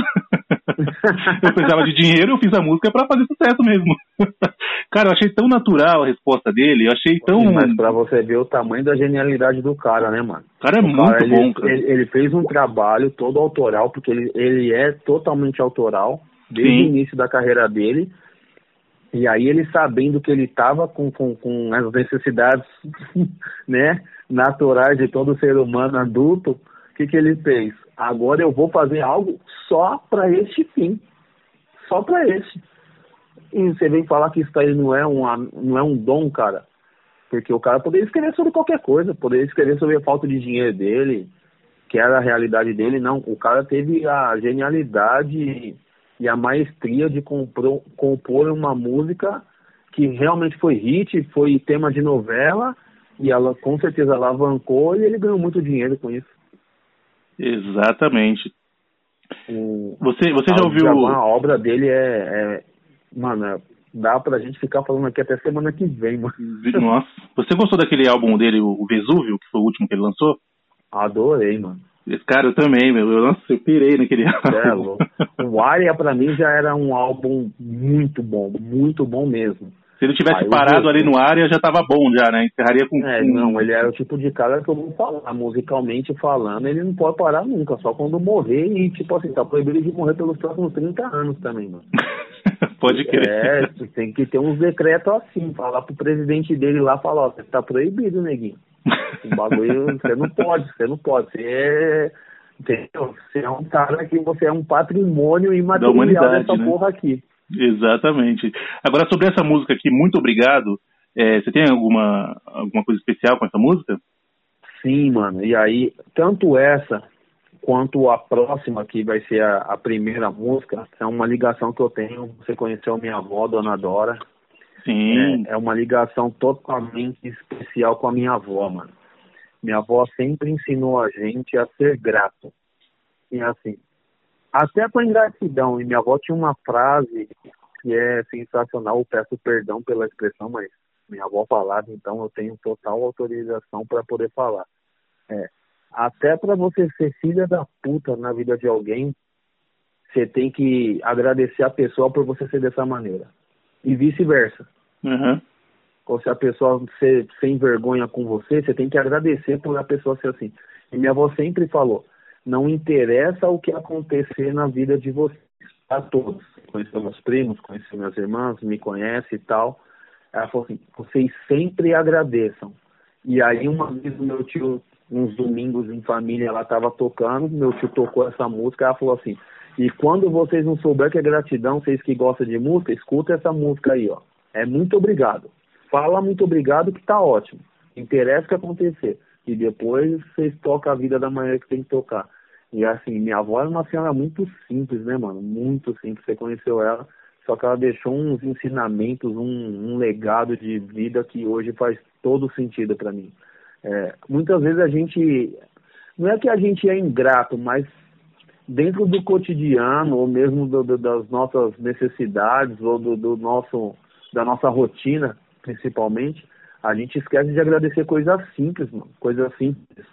[1.42, 3.96] eu precisava de dinheiro, eu fiz a música para fazer sucesso mesmo.
[4.92, 7.52] cara, eu achei tão natural a resposta dele, eu achei tão.
[7.52, 10.44] Mas pra você ver o tamanho da genialidade do cara, né, mano?
[10.58, 11.72] O cara é o muito cara, bom, cara.
[11.72, 16.84] Ele, ele, fez um trabalho todo autoral, porque ele, ele é totalmente autoral, desde Sim.
[16.84, 18.08] o início da carreira dele
[19.12, 22.66] e aí ele sabendo que ele estava com, com, com as necessidades
[23.66, 27.74] né, naturais de todo ser humano adulto, o que, que ele fez?
[27.96, 31.00] Agora eu vou fazer algo só para este fim.
[31.88, 32.62] Só para este.
[33.52, 36.64] E você vem falar que isso aí não é, um, não é um dom, cara.
[37.30, 40.72] Porque o cara poderia escrever sobre qualquer coisa, poderia escrever sobre a falta de dinheiro
[40.76, 41.28] dele,
[41.88, 43.00] que era a realidade dele.
[43.00, 45.76] Não, o cara teve a genialidade
[46.20, 49.42] e a maestria de compor, compor uma música
[49.92, 52.76] que realmente foi hit, foi tema de novela,
[53.18, 56.28] e ela com certeza alavancou e ele ganhou muito dinheiro com isso.
[57.38, 58.52] Exatamente.
[59.48, 61.06] O, você, você já ouviu.
[61.06, 62.64] A obra dele é, é.
[63.14, 63.60] Mano, é,
[63.92, 66.34] dá pra gente ficar falando aqui até semana que vem, mano.
[66.80, 67.08] Nossa.
[67.36, 70.38] Você gostou daquele álbum dele, o Vesúvio, que foi o último que ele lançou?
[70.90, 71.80] Adorei, mano.
[72.26, 73.10] Cara, eu também, meu.
[73.10, 74.96] Eu, nossa, eu pirei naquele é, álbum.
[75.44, 79.72] o Aria, pra mim, já era um álbum muito bom, muito bom mesmo.
[79.98, 82.46] Se ele tivesse Aí parado ali no área, já tava bom já, né?
[82.46, 83.04] Encerraria com...
[83.04, 86.84] É, não, ele era o tipo de cara que eu vou falar, musicalmente falando, ele
[86.84, 90.38] não pode parar nunca, só quando morrer e, tipo assim, tá proibido de morrer pelos
[90.38, 91.82] próximos 30 anos também, mano.
[92.80, 93.28] pode crer.
[93.28, 97.42] É, tem que ter uns decretos assim, falar pro presidente dele lá, falar, ó, você
[97.42, 98.56] tá proibido, neguinho.
[99.24, 101.30] O bagulho, você não pode, você não pode.
[101.32, 102.12] Você é,
[102.60, 103.14] entendeu?
[103.32, 106.64] Você é um cara que você é um patrimônio imaterial dessa né?
[106.64, 107.22] porra aqui.
[107.52, 108.52] Exatamente.
[108.86, 110.78] Agora, sobre essa música aqui, muito obrigado.
[111.16, 113.98] É, você tem alguma, alguma coisa especial com essa música?
[114.82, 115.44] Sim, mano.
[115.44, 117.02] E aí, tanto essa
[117.68, 121.90] quanto a próxima, que vai ser a, a primeira música, é uma ligação que eu
[121.90, 122.28] tenho.
[122.38, 124.18] Você conheceu minha avó, Dona Dora.
[124.84, 125.44] Sim.
[125.46, 128.90] É, é uma ligação totalmente especial com a minha avó, mano.
[129.62, 132.50] Minha avó sempre ensinou a gente a ser grato.
[133.30, 133.76] E assim,
[134.50, 135.78] até com ingratidão.
[135.78, 137.28] E minha avó tinha uma frase
[137.82, 139.00] que é sensacional.
[139.00, 140.70] Eu peço perdão pela expressão, mas
[141.06, 144.64] minha avó falava, então eu tenho total autorização para poder falar.
[145.28, 145.50] É,
[145.92, 149.14] até para você ser filha da puta na vida de alguém,
[150.12, 153.26] você tem que agradecer a pessoa por você ser dessa maneira.
[153.84, 154.66] E vice-versa.
[155.02, 155.40] Uhum.
[156.06, 159.84] Ou se a pessoa ser sem vergonha com você, você tem que agradecer por a
[159.84, 160.52] pessoa ser assim.
[160.90, 162.04] E minha avó sempre falou:
[162.44, 165.38] não interessa o que acontecer na vida de vocês,
[165.88, 166.42] a todos.
[166.72, 169.80] Conheceu meus primos, conheceu minhas irmãs, me conhece e tal.
[170.32, 172.72] Ela falou assim: vocês sempre agradeçam.
[173.24, 177.72] E aí, uma vez, o meu tio, uns domingos em família, ela estava tocando, meu
[177.74, 179.36] tio tocou essa música, ela falou assim:
[179.78, 183.52] e quando vocês não souberem que é gratidão, vocês que gostam de música, escuta essa
[183.52, 184.20] música aí, ó.
[184.52, 185.48] É muito obrigado.
[185.88, 187.60] Fala muito obrigado que tá ótimo.
[187.96, 189.18] Interessa o que acontecer.
[189.46, 192.28] E depois vocês tocam a vida da maneira que tem que tocar.
[192.72, 195.40] E assim, minha avó era uma senhora muito simples, né, mano?
[195.40, 196.24] Muito simples.
[196.24, 197.06] Você conheceu ela.
[197.46, 202.52] Só que ela deixou uns ensinamentos, um, um legado de vida que hoje faz todo
[202.52, 203.32] sentido para mim.
[203.82, 205.56] É, muitas vezes a gente.
[206.16, 207.86] Não é que a gente é ingrato, mas
[208.66, 213.94] dentro do cotidiano, ou mesmo do, do, das nossas necessidades, ou do, do, nosso,
[214.32, 216.46] da nossa rotina, principalmente,
[216.82, 220.06] a gente esquece de agradecer coisas simples, mano, coisas simples.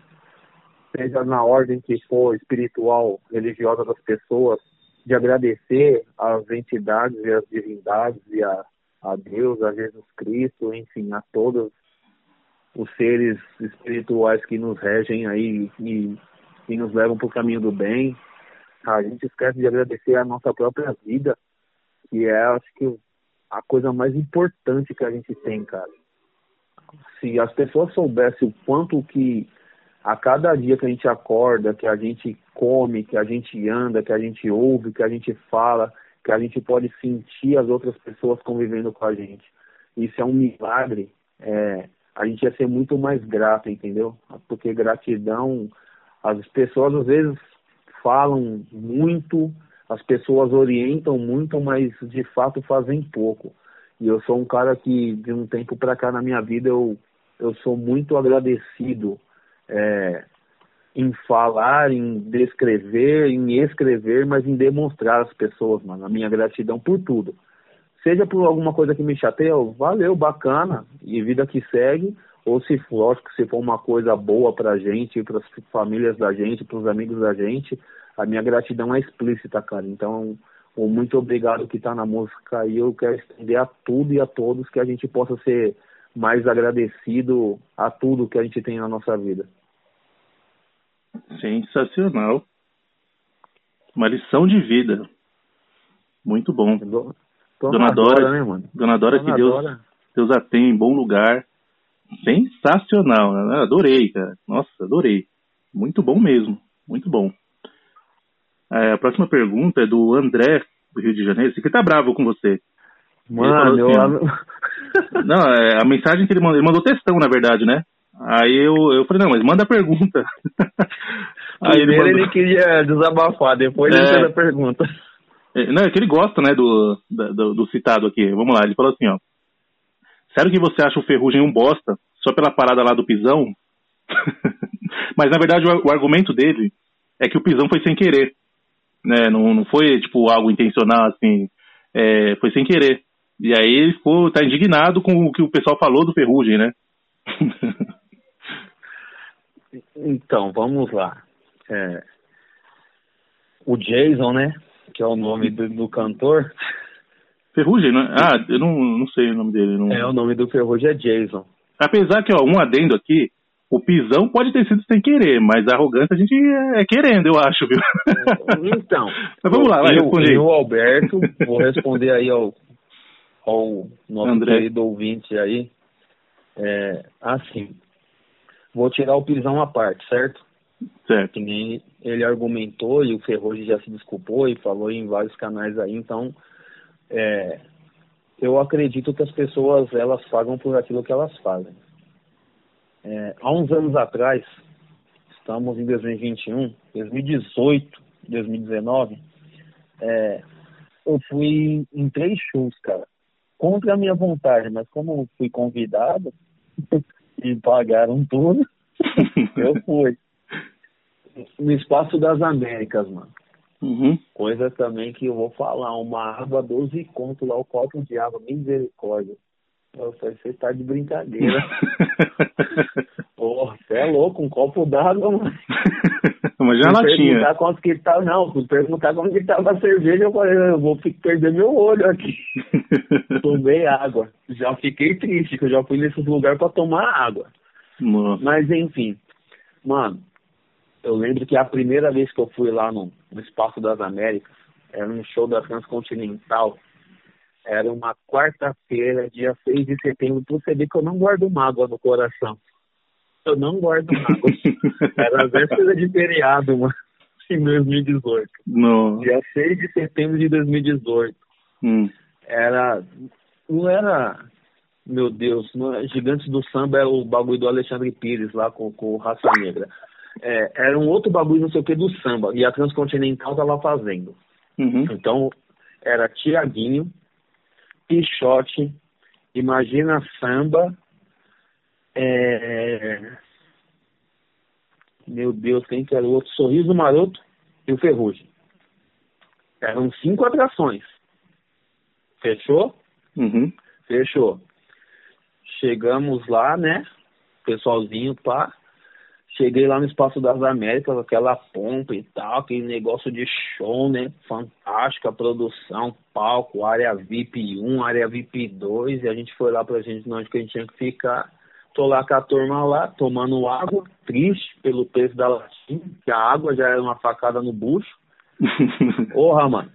[0.95, 4.59] Seja na ordem que for espiritual, religiosa das pessoas,
[5.05, 8.63] de agradecer às entidades e às divindades e a,
[9.01, 11.71] a Deus, a Jesus Cristo, enfim, a todos
[12.76, 16.18] os seres espirituais que nos regem aí e,
[16.68, 18.15] e nos levam para o caminho do bem.
[18.85, 21.38] A gente esquece de agradecer a nossa própria vida,
[22.10, 22.99] que é, acho que,
[23.49, 25.89] a coisa mais importante que a gente tem, cara.
[27.19, 29.47] Se as pessoas soubessem o quanto que
[30.03, 34.03] a cada dia que a gente acorda, que a gente come, que a gente anda,
[34.03, 35.91] que a gente ouve, que a gente fala,
[36.23, 39.43] que a gente pode sentir as outras pessoas convivendo com a gente.
[39.95, 41.11] Isso é um milagre.
[41.39, 44.15] É, a gente ia ser muito mais grato, entendeu?
[44.47, 45.69] Porque gratidão,
[46.23, 47.37] as pessoas às vezes
[48.01, 49.51] falam muito,
[49.89, 53.53] as pessoas orientam muito, mas de fato fazem pouco.
[53.99, 56.97] E eu sou um cara que de um tempo para cá na minha vida eu
[57.37, 59.19] eu sou muito agradecido
[59.67, 60.23] é,
[60.95, 66.79] em falar, em descrever, em escrever, mas em demonstrar às pessoas, mano, a minha gratidão
[66.79, 67.35] por tudo
[68.06, 72.15] seja por alguma coisa que me chateia, valeu, bacana, e vida que segue,
[72.45, 76.32] ou se for, lógico, se for uma coisa boa pra gente, para as famílias da
[76.32, 77.80] gente, para os amigos da gente,
[78.15, 79.88] a minha gratidão é explícita, cara.
[79.88, 80.38] Então,
[80.76, 84.27] o muito obrigado que tá na música aí, eu quero estender a tudo e a
[84.27, 85.76] todos que a gente possa ser
[86.15, 89.49] mais agradecido a tudo que a gente tem na nossa vida.
[91.41, 92.44] Sensacional.
[93.95, 95.10] Uma lição de vida.
[96.23, 96.77] Muito bom.
[97.61, 98.64] Dona, Dora, Dora, né, mano?
[98.73, 99.80] Dona Dora, Dona que Deus, Dora.
[100.15, 101.45] Deus a tem em bom lugar.
[102.23, 103.61] Sensacional, né?
[103.64, 104.36] Adorei, cara.
[104.48, 105.26] Nossa, adorei.
[105.73, 106.57] Muito bom mesmo.
[106.88, 107.32] Muito bom.
[108.72, 110.64] É, a próxima pergunta é do André,
[110.94, 111.52] do Rio de Janeiro.
[111.52, 112.60] Esse aqui tá bravo com você.
[113.30, 114.22] Mano, assim, eu...
[115.26, 117.84] Não, é, a mensagem que ele mandou, ele mandou textão, na verdade, né?
[118.19, 120.23] Aí eu, eu falei, não, mas manda a pergunta.
[121.61, 122.07] Aí ele, mandou...
[122.07, 123.98] ele queria desabafar, depois é...
[123.98, 124.86] ele fez a pergunta.
[125.56, 128.30] É, não, é que ele gosta, né, do, do, do, citado aqui.
[128.32, 129.18] Vamos lá, ele falou assim, ó.
[130.38, 133.53] Sério que você acha o Ferrugem um bosta só pela parada lá do pisão?
[135.18, 136.73] Mas na verdade o, o, argumento dele
[137.19, 138.34] é que o pisão foi sem querer.
[139.03, 139.30] Né?
[139.32, 141.49] Não, não foi tipo algo intencional, assim.
[141.94, 143.02] É, foi sem querer.
[143.40, 146.73] E aí ele ficou, tá indignado com o que o pessoal falou do Ferrugem, né?
[149.95, 151.23] então, vamos lá.
[151.69, 152.03] É,
[153.65, 154.53] o Jason, né?
[154.95, 156.51] Que é o nome do, do cantor.
[157.53, 158.15] Ferrugem, né?
[158.17, 159.77] Ah, eu não, não sei o nome dele.
[159.77, 159.91] Não...
[159.91, 161.45] É, o nome do Ferrugem é Jason.
[161.77, 163.30] Apesar que, ó, um adendo aqui,
[163.69, 166.34] o pisão pode ter sido sem querer, mas a arrogância a gente
[166.76, 167.77] é querendo, eu acho, viu?
[168.77, 169.07] Então.
[169.43, 170.35] mas vamos lá, vai eu, responder.
[170.35, 172.53] Eu, Alberto, vou responder aí ao,
[173.45, 174.53] ao nosso André.
[174.53, 175.69] querido ouvinte aí.
[176.57, 177.76] É, assim,
[178.73, 180.44] vou tirar o pisão à parte, certo?
[181.07, 181.39] Certo.
[181.39, 186.34] Ele argumentou e o Ferrugem já se desculpou e falou em vários canais aí, então
[187.10, 187.60] é,
[188.39, 191.73] eu acredito que as pessoas elas pagam por aquilo que elas fazem.
[193.03, 194.43] É, há uns anos atrás,
[195.38, 199.18] estamos em 2021, 2018, 2019,
[200.02, 200.43] é,
[201.06, 203.07] eu fui em três shows, cara,
[203.57, 206.34] contra a minha vontade, mas como fui convidado
[207.43, 208.68] e pagaram tudo,
[209.56, 210.18] eu fui
[211.59, 213.31] no Espaço das Américas, mano.
[213.81, 214.17] Uhum.
[214.33, 218.41] Coisa também que eu vou falar, uma água 12 conto lá, o copo de água,
[218.47, 219.35] misericórdia.
[220.19, 221.63] Falei, você tá de brincadeira.
[223.35, 225.53] Porra, você é louco, um copo d'água, mano.
[226.59, 227.17] Mas já latinha.
[227.17, 230.79] perguntar quanto que tá, não, se perguntar como que tava a cerveja, eu falei, eu
[230.79, 232.35] vou perder meu olho aqui.
[233.41, 234.29] Tomei água.
[234.49, 237.47] Já fiquei triste, que eu já fui nesses lugares pra tomar água.
[237.99, 238.43] Nossa.
[238.43, 239.15] Mas enfim,
[239.85, 240.19] mano,
[241.06, 244.52] eu lembro que a primeira vez que eu fui lá no, no Espaço das Américas,
[244.91, 246.77] era um show da Transcontinental,
[247.64, 251.88] era uma quarta-feira, dia 6 de setembro, pra você ver que eu não guardo mágoa
[251.88, 252.57] no coração.
[253.45, 254.52] Eu não guardo mágoa.
[255.18, 256.94] era a véspera de feriado, mano,
[257.52, 258.49] em 2018.
[258.65, 259.19] Não.
[259.19, 261.36] Dia 6 de setembro de 2018.
[261.84, 262.10] Hum.
[262.48, 263.03] Era.
[263.69, 264.40] Não era.
[265.06, 269.18] Meu Deus, não, Gigantes do Samba é o bagulho do Alexandre Pires lá com, com
[269.18, 269.88] Raça Negra
[270.41, 272.51] é, era um outro bagulho, não sei o que, do samba.
[272.53, 274.35] E a Transcontinental tava fazendo.
[274.77, 275.03] Uhum.
[275.11, 275.49] Então,
[276.03, 277.11] era Tiaguinho,
[278.07, 278.93] Pichote,
[279.55, 280.93] Imagina Samba,
[282.13, 283.37] é...
[285.25, 286.51] meu Deus, quem que era o outro?
[286.51, 287.39] Sorriso Maroto
[287.87, 288.49] e o Ferrugem.
[289.81, 291.03] Eram cinco atrações.
[292.41, 292.99] Fechou?
[293.37, 293.71] Uhum.
[294.07, 294.59] Fechou.
[295.79, 297.05] Chegamos lá, né?
[297.65, 298.73] Pessoalzinho, pá.
[299.57, 303.45] Cheguei lá no Espaço das Américas, aquela pompa e tal, aquele negócio de
[303.77, 304.30] show, né?
[304.48, 310.02] Fantástica produção, palco, área VIP 1, área VIP 2, e a gente foi lá pra
[310.02, 311.49] gente onde que a gente tinha que ficar.
[311.94, 316.38] Tô lá com a turma lá, tomando água, triste pelo preço da latinha, que a
[316.38, 318.14] água já era uma facada no bucho.
[319.32, 319.90] Porra, mano,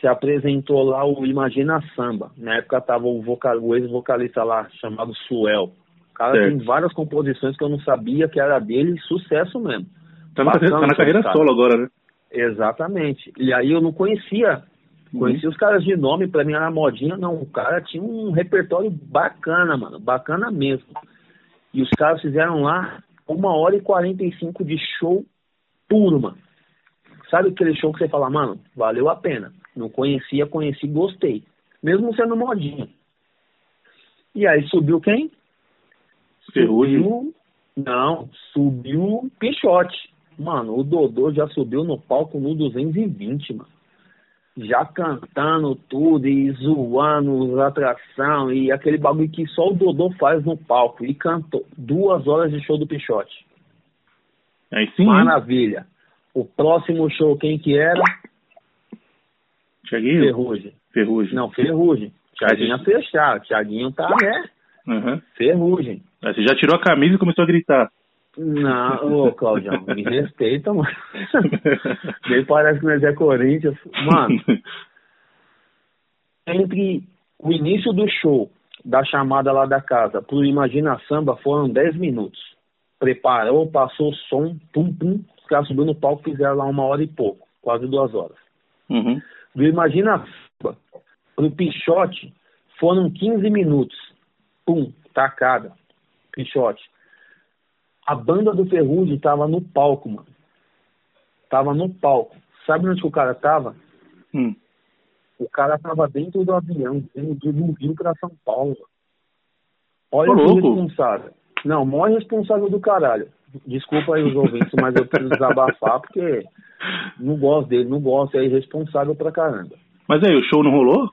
[0.00, 2.32] se apresentou lá o Imagina Samba.
[2.36, 5.72] Na época tava o, vocal, o ex-vocalista lá, chamado Suel.
[6.14, 6.48] O cara Certo.
[6.58, 9.86] tem várias composições que eu não sabia que era dele, sucesso mesmo.
[10.36, 11.36] Tá na, carreira- tá na carreira cara.
[11.36, 11.88] solo agora, né?
[12.30, 13.32] Exatamente.
[13.36, 14.62] E aí eu não conhecia.
[15.16, 17.34] Conhecia os caras de nome, pra mim era modinha, não.
[17.34, 19.98] O cara tinha um repertório bacana, mano.
[19.98, 20.86] Bacana mesmo.
[21.72, 25.24] E os caras fizeram lá uma hora e 45 de show
[25.88, 26.38] puro, mano.
[27.30, 29.52] Sabe aquele show que você fala, mano, valeu a pena.
[29.74, 31.42] Não conhecia, conheci, gostei.
[31.82, 32.88] Mesmo sendo modinha.
[34.34, 35.30] E aí subiu quem?
[36.52, 37.02] Ferrugem.
[37.02, 37.34] Subiu,
[37.76, 39.96] não, subiu o Pichote.
[40.38, 43.74] Mano, o Dodô já subiu no palco no 220, mano.
[44.56, 50.44] Já cantando tudo e zoando a atração e aquele bagulho que só o Dodô faz
[50.44, 51.04] no palco.
[51.04, 53.44] E cantou duas horas de show do Pichote.
[54.72, 55.08] Aí sim, hein?
[55.08, 55.86] Maravilha.
[56.32, 58.02] O próximo show, quem que era?
[59.86, 60.22] Tiaguinho?
[60.22, 60.72] Ferrugem.
[60.92, 61.34] Ferrugem.
[61.34, 62.12] Não, Ferrugem.
[62.36, 63.40] Tiaguinho ia fechar.
[63.40, 64.44] Tiaguinho tá, né?
[64.86, 65.20] Uhum.
[65.36, 66.02] Ferrugem.
[66.32, 67.90] Você já tirou a camisa e começou a gritar.
[68.36, 70.88] Não, ô Claudião, me respeita, mano.
[72.28, 73.76] Nem parece que nós é Corinthians.
[74.10, 74.40] Mano,
[76.46, 77.04] entre
[77.38, 78.50] o início do show,
[78.84, 82.40] da chamada lá da casa, pro Imagina Samba, foram 10 minutos.
[82.98, 87.02] Preparou, passou o som, pum, pum, os caras subiram no palco, fizeram lá uma hora
[87.02, 88.36] e pouco, quase duas horas.
[88.88, 89.20] Uhum.
[89.54, 90.76] Do Imagina Samba
[91.36, 92.32] pro Pichote,
[92.78, 93.96] foram 15 minutos.
[94.66, 95.72] Pum, tacada.
[96.34, 96.82] Pichote.
[98.06, 100.26] A banda do Ferrugem tava no palco, mano.
[101.48, 102.36] Tava no palco.
[102.66, 103.74] Sabe onde que o cara tava?
[104.34, 104.54] Hum.
[105.38, 108.70] O cara tava dentro do avião, indo do Rio pra São Paulo.
[108.70, 108.88] mano.
[110.12, 110.74] Olha Ô, que louco.
[110.74, 111.30] responsável.
[111.64, 113.28] Não, maior responsável do caralho.
[113.66, 116.44] Desculpa aí os ouvintes, mas eu preciso desabafar porque
[117.18, 119.76] não gosto dele, não gosto, é irresponsável pra caramba.
[120.08, 121.10] Mas aí, o show não rolou?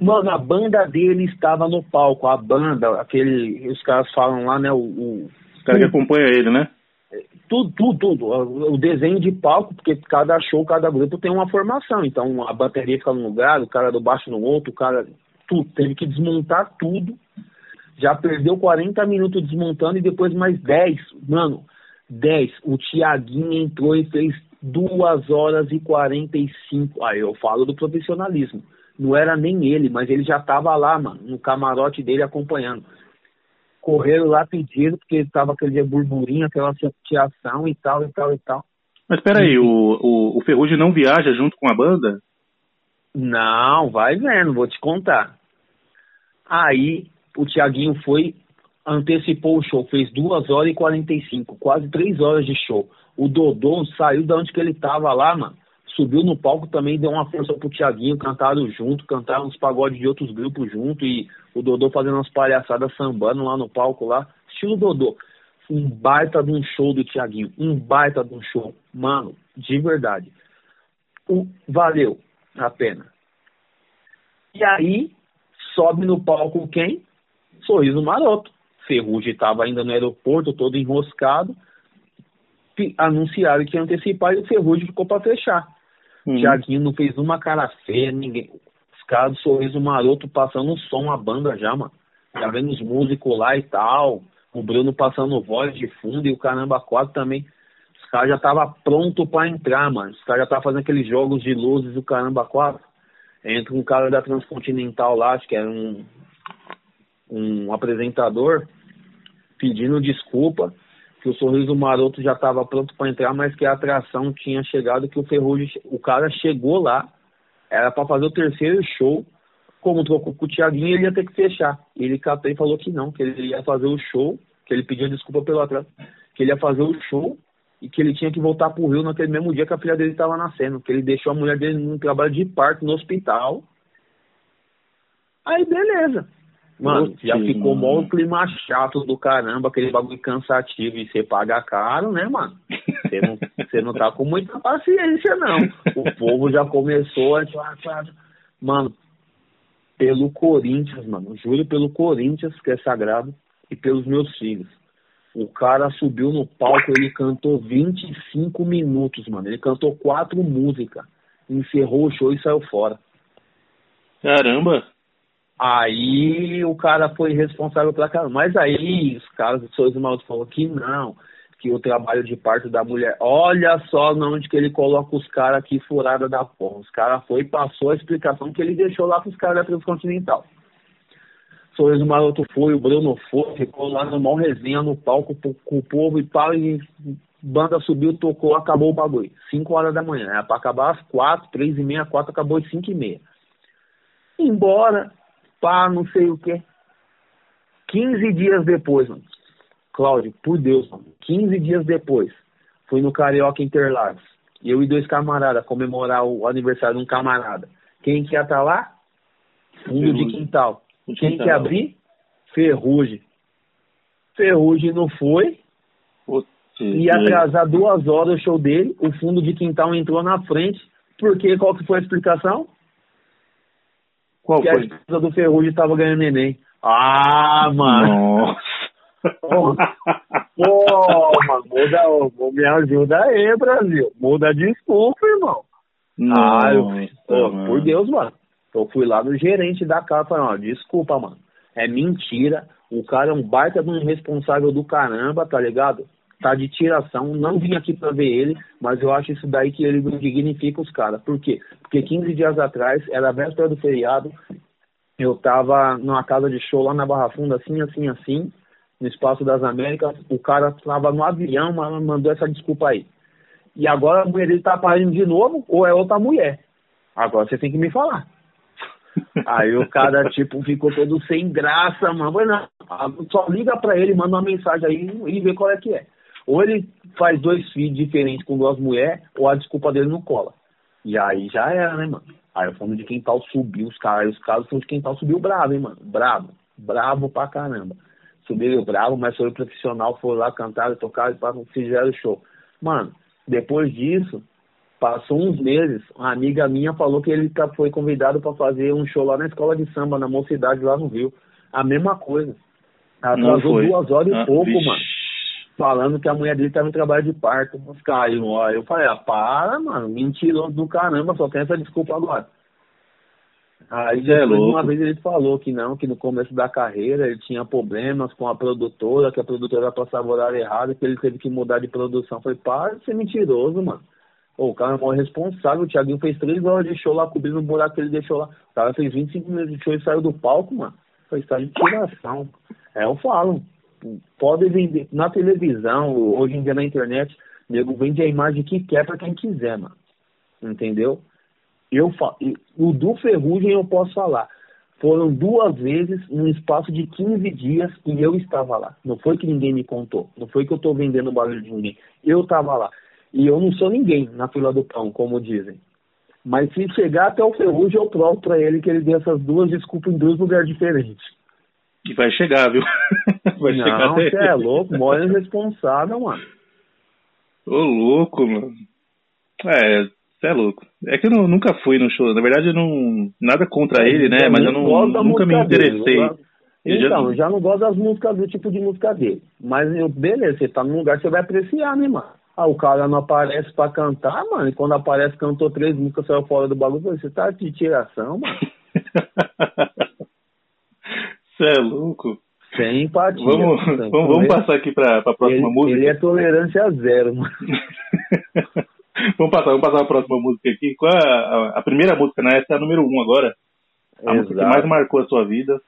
[0.00, 4.72] Mano, a banda dele estava no palco, a banda, aquele, os caras falam lá, né,
[4.72, 6.68] o, o Os caras que acompanham ele, né?
[7.50, 8.26] tudo, tudo, tudo.
[8.72, 12.04] O desenho de palco, porque cada show, cada grupo tem uma formação.
[12.04, 15.04] Então a bateria fica num lugar, o cara do baixo no outro, o cara.
[15.48, 15.68] Tudo.
[15.74, 17.18] Teve que desmontar tudo.
[17.98, 20.96] Já perdeu 40 minutos desmontando e depois mais 10.
[21.28, 21.64] Mano,
[22.08, 22.52] 10.
[22.62, 24.32] O Tiaguinho entrou e fez
[24.62, 27.04] 2 horas e 45.
[27.04, 28.62] Aí eu falo do profissionalismo.
[29.00, 32.84] Não era nem ele, mas ele já tava lá, mano, no camarote dele acompanhando
[33.80, 38.64] correram lá pedindo, porque tava aquele burburinho, aquela chateação e tal, e tal, e tal.
[39.08, 42.20] Mas peraí, o, o, o Ferrugem não viaja junto com a banda?
[43.14, 45.36] Não, vai vendo, vou te contar.
[46.48, 47.06] Aí
[47.36, 48.34] o Tiaguinho foi,
[48.86, 52.88] antecipou o show, fez 2 horas e 45, quase 3 horas de show.
[53.16, 55.56] O Dodô saiu de onde que ele tava lá, mano.
[55.96, 60.06] Subiu no palco também, deu uma força pro Tiaguinho, cantaram junto, cantaram uns pagodes de
[60.06, 64.26] outros grupos junto e o Dodô fazendo umas palhaçadas sambando lá no palco lá.
[64.48, 65.16] Estilo Dodô.
[65.68, 68.74] Um baita de um show do Tiaguinho, um baita de um show.
[68.92, 70.32] Mano, de verdade.
[71.28, 72.18] O, valeu
[72.56, 73.06] a pena.
[74.54, 75.12] E aí,
[75.74, 77.02] sobe no palco quem?
[77.62, 78.50] Sorriso Maroto.
[78.86, 81.54] Ferrugem estava ainda no aeroporto, todo enroscado.
[82.96, 85.68] Anunciaram que ia antecipar e o Ferrugem ficou para fechar.
[86.26, 86.36] Uhum.
[86.38, 88.50] Tiaguinho não fez uma cara feia, ninguém.
[88.92, 91.92] Os caras do Sorriso Maroto passando som, a banda já, mano.
[92.34, 94.22] Já vendo os músicos lá e tal.
[94.52, 97.44] O Bruno passando voz de fundo e o Caramba 4 também.
[97.96, 100.10] Os caras já estavam pronto para entrar, mano.
[100.10, 102.80] Os caras já estavam fazendo aqueles jogos de luzes do Caramba 4.
[103.44, 106.04] Entra um cara da Transcontinental lá, acho que era um,
[107.30, 108.66] um apresentador,
[109.58, 110.74] pedindo desculpa
[111.20, 115.08] que o Sorriso Maroto já estava pronto para entrar, mas que a atração tinha chegado,
[115.08, 117.08] que o Ferrugem, o cara chegou lá,
[117.70, 119.24] era para fazer o terceiro show,
[119.80, 121.78] como trocou com o Thiaguinho, ele ia ter que fechar.
[121.96, 125.08] Ele catou e falou que não, que ele ia fazer o show, que ele pediu
[125.08, 125.86] desculpa pelo atraso,
[126.34, 127.38] que ele ia fazer o show
[127.80, 130.12] e que ele tinha que voltar pro Rio naquele mesmo dia que a filha dele
[130.12, 133.62] estava nascendo, que ele deixou a mulher dele num trabalho de parto no hospital.
[135.46, 136.28] Aí beleza.
[136.80, 142.10] Mano, já ficou mó clima chato do caramba, aquele bagulho cansativo e você paga caro,
[142.10, 142.56] né, mano?
[143.04, 145.58] Você não, você não tá com muita paciência, não.
[145.96, 147.44] O povo já começou a.
[148.60, 148.92] Mano,
[149.98, 151.36] pelo Corinthians, mano.
[151.36, 153.34] Juro pelo Corinthians, que é sagrado,
[153.70, 154.68] e pelos meus filhos.
[155.34, 159.48] O cara subiu no palco, ele cantou 25 minutos, mano.
[159.48, 161.04] Ele cantou quatro músicas,
[161.48, 162.98] encerrou o show e saiu fora.
[164.22, 164.84] Caramba!
[165.62, 168.30] Aí o cara foi responsável pela cara.
[168.30, 171.14] Mas aí os caras do Seus Malditos falou que não,
[171.58, 173.14] que o trabalho de parto da mulher.
[173.20, 176.78] Olha só onde que ele coloca os caras aqui furada da porra.
[176.78, 180.46] Os caras foi e passou a explicação que ele deixou lá pros caras da Transcontinental.
[181.76, 185.82] Sorriso Maroto foi, o Bruno foi, ficou lá no maior resenha no palco com o
[185.82, 186.80] povo e tal, e
[187.42, 189.30] banda subiu, tocou, acabou o bagulho.
[189.50, 190.26] 5 horas da manhã.
[190.30, 193.20] Era pra acabar às 4, 3 e meia, 4, acabou às 5 e meia.
[194.38, 195.12] Embora,
[195.60, 196.62] pá, não sei o que.
[197.88, 199.22] 15 dias depois, mano.
[199.92, 201.04] Cláudio, por Deus, mano.
[201.20, 202.32] 15 dias depois,
[202.88, 204.22] fui no Carioca Interlagos.
[204.62, 207.68] Eu e dois camaradas comemorar o aniversário de um camarada.
[208.02, 208.92] Quem que ia estar tá lá?
[209.86, 210.82] Fundo de quintal.
[211.16, 211.96] Quem que abrir?
[212.54, 213.22] Ferrugem.
[214.36, 215.58] Ferrugem não foi.
[216.80, 218.94] Ia atrasar duas horas o show dele.
[219.00, 220.80] O fundo de quintal entrou na frente.
[221.18, 222.68] Porque qual que foi a explicação?
[224.50, 224.80] Qual que foi?
[224.80, 226.58] a esposa do Ferrugem estava ganhando neném.
[226.82, 228.46] Ah, mano.
[228.46, 228.60] Nossa.
[230.56, 234.10] Pô, mano, muda, me ajuda aí, Brasil.
[234.18, 235.62] Muda desculpa, irmão.
[236.32, 236.84] ah, eu,
[237.28, 238.32] pô, por Deus, mano.
[238.74, 241.36] Eu fui lá no gerente da casa e falei, ó, desculpa, mano.
[241.76, 242.66] É mentira.
[242.90, 246.06] O cara é um baita de um irresponsável do caramba, tá ligado?
[246.40, 247.34] Tá de tiração.
[247.34, 250.90] Não vim aqui pra ver ele, mas eu acho isso daí que ele dignifica os
[250.90, 251.20] caras.
[251.22, 251.60] Por quê?
[251.82, 254.32] Porque 15 dias atrás, era a véspera do feriado,
[255.18, 258.52] eu tava numa casa de show lá na Barra Funda, assim, assim, assim,
[258.98, 260.16] no Espaço das Américas.
[260.30, 263.04] O cara tava no avião, mas mandou essa desculpa aí.
[263.76, 266.60] E agora a mulher dele tá parindo de novo, ou é outra mulher.
[267.14, 268.26] Agora você tem que me falar.
[269.46, 272.32] Aí o cara, tipo, ficou todo sem graça, mano.
[272.46, 272.68] Não,
[273.30, 276.06] só liga pra ele, manda uma mensagem aí e vê qual é que é.
[276.50, 280.52] Ou ele faz dois filhos diferentes com duas mulheres, ou a desculpa dele não cola.
[281.04, 282.24] E aí já era, né, mano?
[282.54, 285.38] Aí o fundo de quintal subiu, os caras, os caras, o fundo de quintal subiu
[285.38, 285.98] bravo, hein, mano?
[286.00, 286.48] Bravo.
[286.76, 287.94] Bravo pra caramba.
[288.46, 291.38] Subiu bravo, mas foi profissional, foi lá cantar, tocar e
[291.72, 292.42] fizeram o show.
[292.82, 293.12] Mano,
[293.46, 294.42] depois disso,
[295.00, 299.24] Passou uns meses, uma amiga minha falou que ele foi convidado para fazer um show
[299.24, 301.32] lá na escola de samba, na mocidade lá no Rio.
[301.72, 302.54] A mesma coisa.
[303.22, 304.84] Atrasou duas horas ah, e pouco, vixe.
[304.84, 305.00] mano.
[305.80, 307.80] Falando que a mulher dele estava em trabalho de parto.
[307.86, 308.68] Mas caiu, ó.
[308.68, 310.10] Eu falei, ah, para, mano.
[310.10, 312.46] Mentiroso do caramba, só tem essa desculpa agora.
[313.90, 317.64] Aí é uma vez ele falou que não, que no começo da carreira ele tinha
[317.64, 321.48] problemas com a produtora, que a produtora passava o horário errado, que ele teve que
[321.48, 322.36] mudar de produção.
[322.36, 324.02] Eu falei, para de ser mentiroso, mano.
[324.58, 325.84] Pô, o cara é maior responsável.
[325.84, 328.50] O Thiaguinho fez três horas de show lá, cobrindo o buraco que ele deixou lá.
[328.70, 330.92] O cara fez 25 minutos de show e saiu do palco, mano.
[331.30, 332.46] Foi estar de tiração.
[332.94, 333.62] É, eu falo.
[334.38, 335.08] Pode vender.
[335.12, 337.36] Na televisão, hoje em dia na internet,
[337.68, 339.96] nego vende a imagem que quer pra quem quiser, mano.
[340.62, 341.20] Entendeu?
[341.90, 342.36] Eu falo.
[342.76, 344.48] O do Ferrugem eu posso falar.
[345.00, 348.96] Foram duas vezes num espaço de 15 dias e eu estava lá.
[349.02, 350.28] Não foi que ninguém me contou.
[350.36, 351.96] Não foi que eu tô vendendo barulho de ninguém.
[352.22, 352.90] Eu estava lá.
[353.32, 355.80] E eu não sou ninguém na fila do pão, como dizem.
[356.44, 359.70] Mas se chegar até o ferrugem, eu provo para ele que ele deu essas duas
[359.70, 361.24] desculpas em dois lugares diferentes.
[362.06, 362.82] E vai chegar, viu?
[363.60, 366.42] Vai não, chegar você é louco, mora irresponsável, mano.
[367.66, 368.72] Ô, louco, mano.
[369.66, 370.86] É, você é louco.
[371.06, 372.32] É que eu não, nunca fui no show.
[372.34, 373.30] Na verdade, eu não.
[373.40, 374.48] Nada contra ele, né?
[374.48, 376.16] Mas eu não, nunca me interessei.
[376.16, 376.30] Dele,
[376.86, 377.44] então, eu já...
[377.44, 379.42] já não gosto das músicas do tipo de música dele.
[379.60, 382.30] Mas eu, beleza, você tá num lugar que você vai apreciar, né, mano?
[382.56, 384.68] Ah, o cara não aparece pra cantar, mano.
[384.68, 387.02] E quando aparece, cantou três músicas, saiu fora do bagulho.
[387.02, 388.58] Você tá de tiração, mano.
[391.60, 392.38] Você é louco.
[392.74, 393.44] Sem empatia.
[393.44, 395.98] Vamos, vamos, vamos passar aqui pra, pra próxima ele, música.
[395.98, 397.52] Ele é tolerância zero, mano.
[399.36, 400.94] vamos passar, vamos passar pra próxima música aqui.
[400.96, 402.60] Qual é a, a primeira música, né?
[402.60, 403.54] Essa é a número um agora.
[404.26, 404.36] A Exato.
[404.36, 405.80] música que mais marcou a sua vida.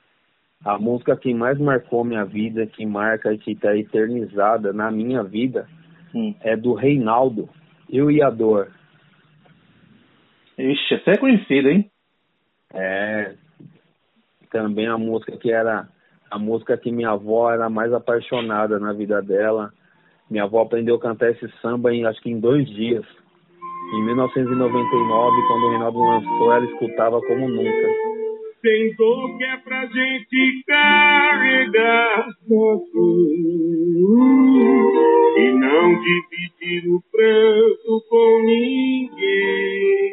[0.62, 5.22] A música que mais marcou minha vida, que marca e que tá eternizada na minha
[5.22, 5.66] vida,
[6.14, 6.34] Hum.
[6.42, 7.48] É do Reinaldo,
[7.88, 8.70] Eu e a Dor.
[10.58, 11.90] Ixi, essa é conhecida, hein?
[12.74, 13.34] É.
[14.52, 15.88] Também a música que era
[16.30, 19.72] a música que minha avó era mais apaixonada na vida dela.
[20.30, 23.04] Minha avó aprendeu a cantar esse samba em acho que em dois dias.
[23.94, 27.88] Em 1999, quando o Reinaldo lançou, ela escutava como nunca.
[28.62, 32.28] Tem dor que é pra gente carregar
[35.36, 40.12] e não dividir o pranto com ninguém.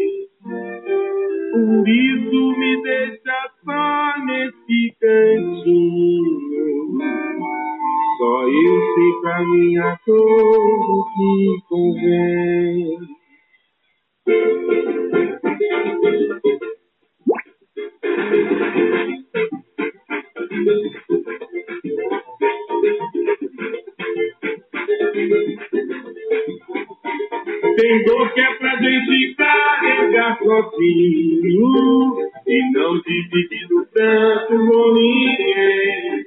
[1.53, 6.49] Por isso me deixa só nesse cantinho.
[8.17, 12.99] Só eu sei caminhar todo que convém.
[27.77, 36.25] Tem dor que é pra gente carregar sozinho e não dividir tanto com ninguém.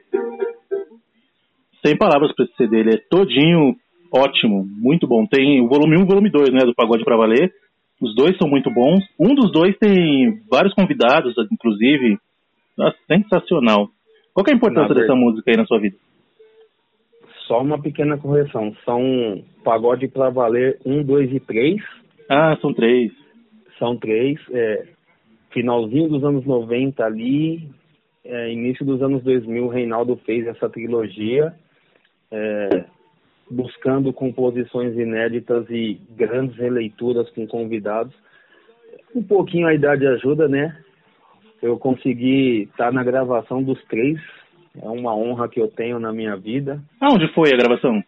[1.84, 3.74] Sem palavras pra esse CD, ele é todinho
[4.14, 5.26] ótimo, muito bom.
[5.26, 7.52] Tem o volume 1 e o volume 2, né, do Pagode pra Valer.
[8.00, 9.04] Os dois são muito bons.
[9.18, 12.18] Um dos dois tem vários convidados, inclusive.
[12.76, 13.88] Nossa, sensacional.
[14.34, 15.96] Qual é a importância dessa música aí na sua vida?
[17.46, 18.74] Só uma pequena correção.
[18.84, 21.82] São Pagode pra Valer 1, 2 e 3.
[22.28, 23.12] Ah, são três.
[23.78, 24.38] São três.
[24.50, 24.86] É,
[25.52, 27.68] finalzinho dos anos 90 ali,
[28.24, 31.54] é, início dos anos 2000, o Reinaldo fez essa trilogia,
[32.30, 32.84] é,
[33.50, 38.14] buscando composições inéditas e grandes releituras com convidados.
[39.14, 40.76] Um pouquinho a idade ajuda, né?
[41.60, 44.18] Eu consegui estar na gravação dos três,
[44.80, 46.80] é uma honra que eu tenho na minha vida.
[47.00, 48.02] Aonde foi a gravação?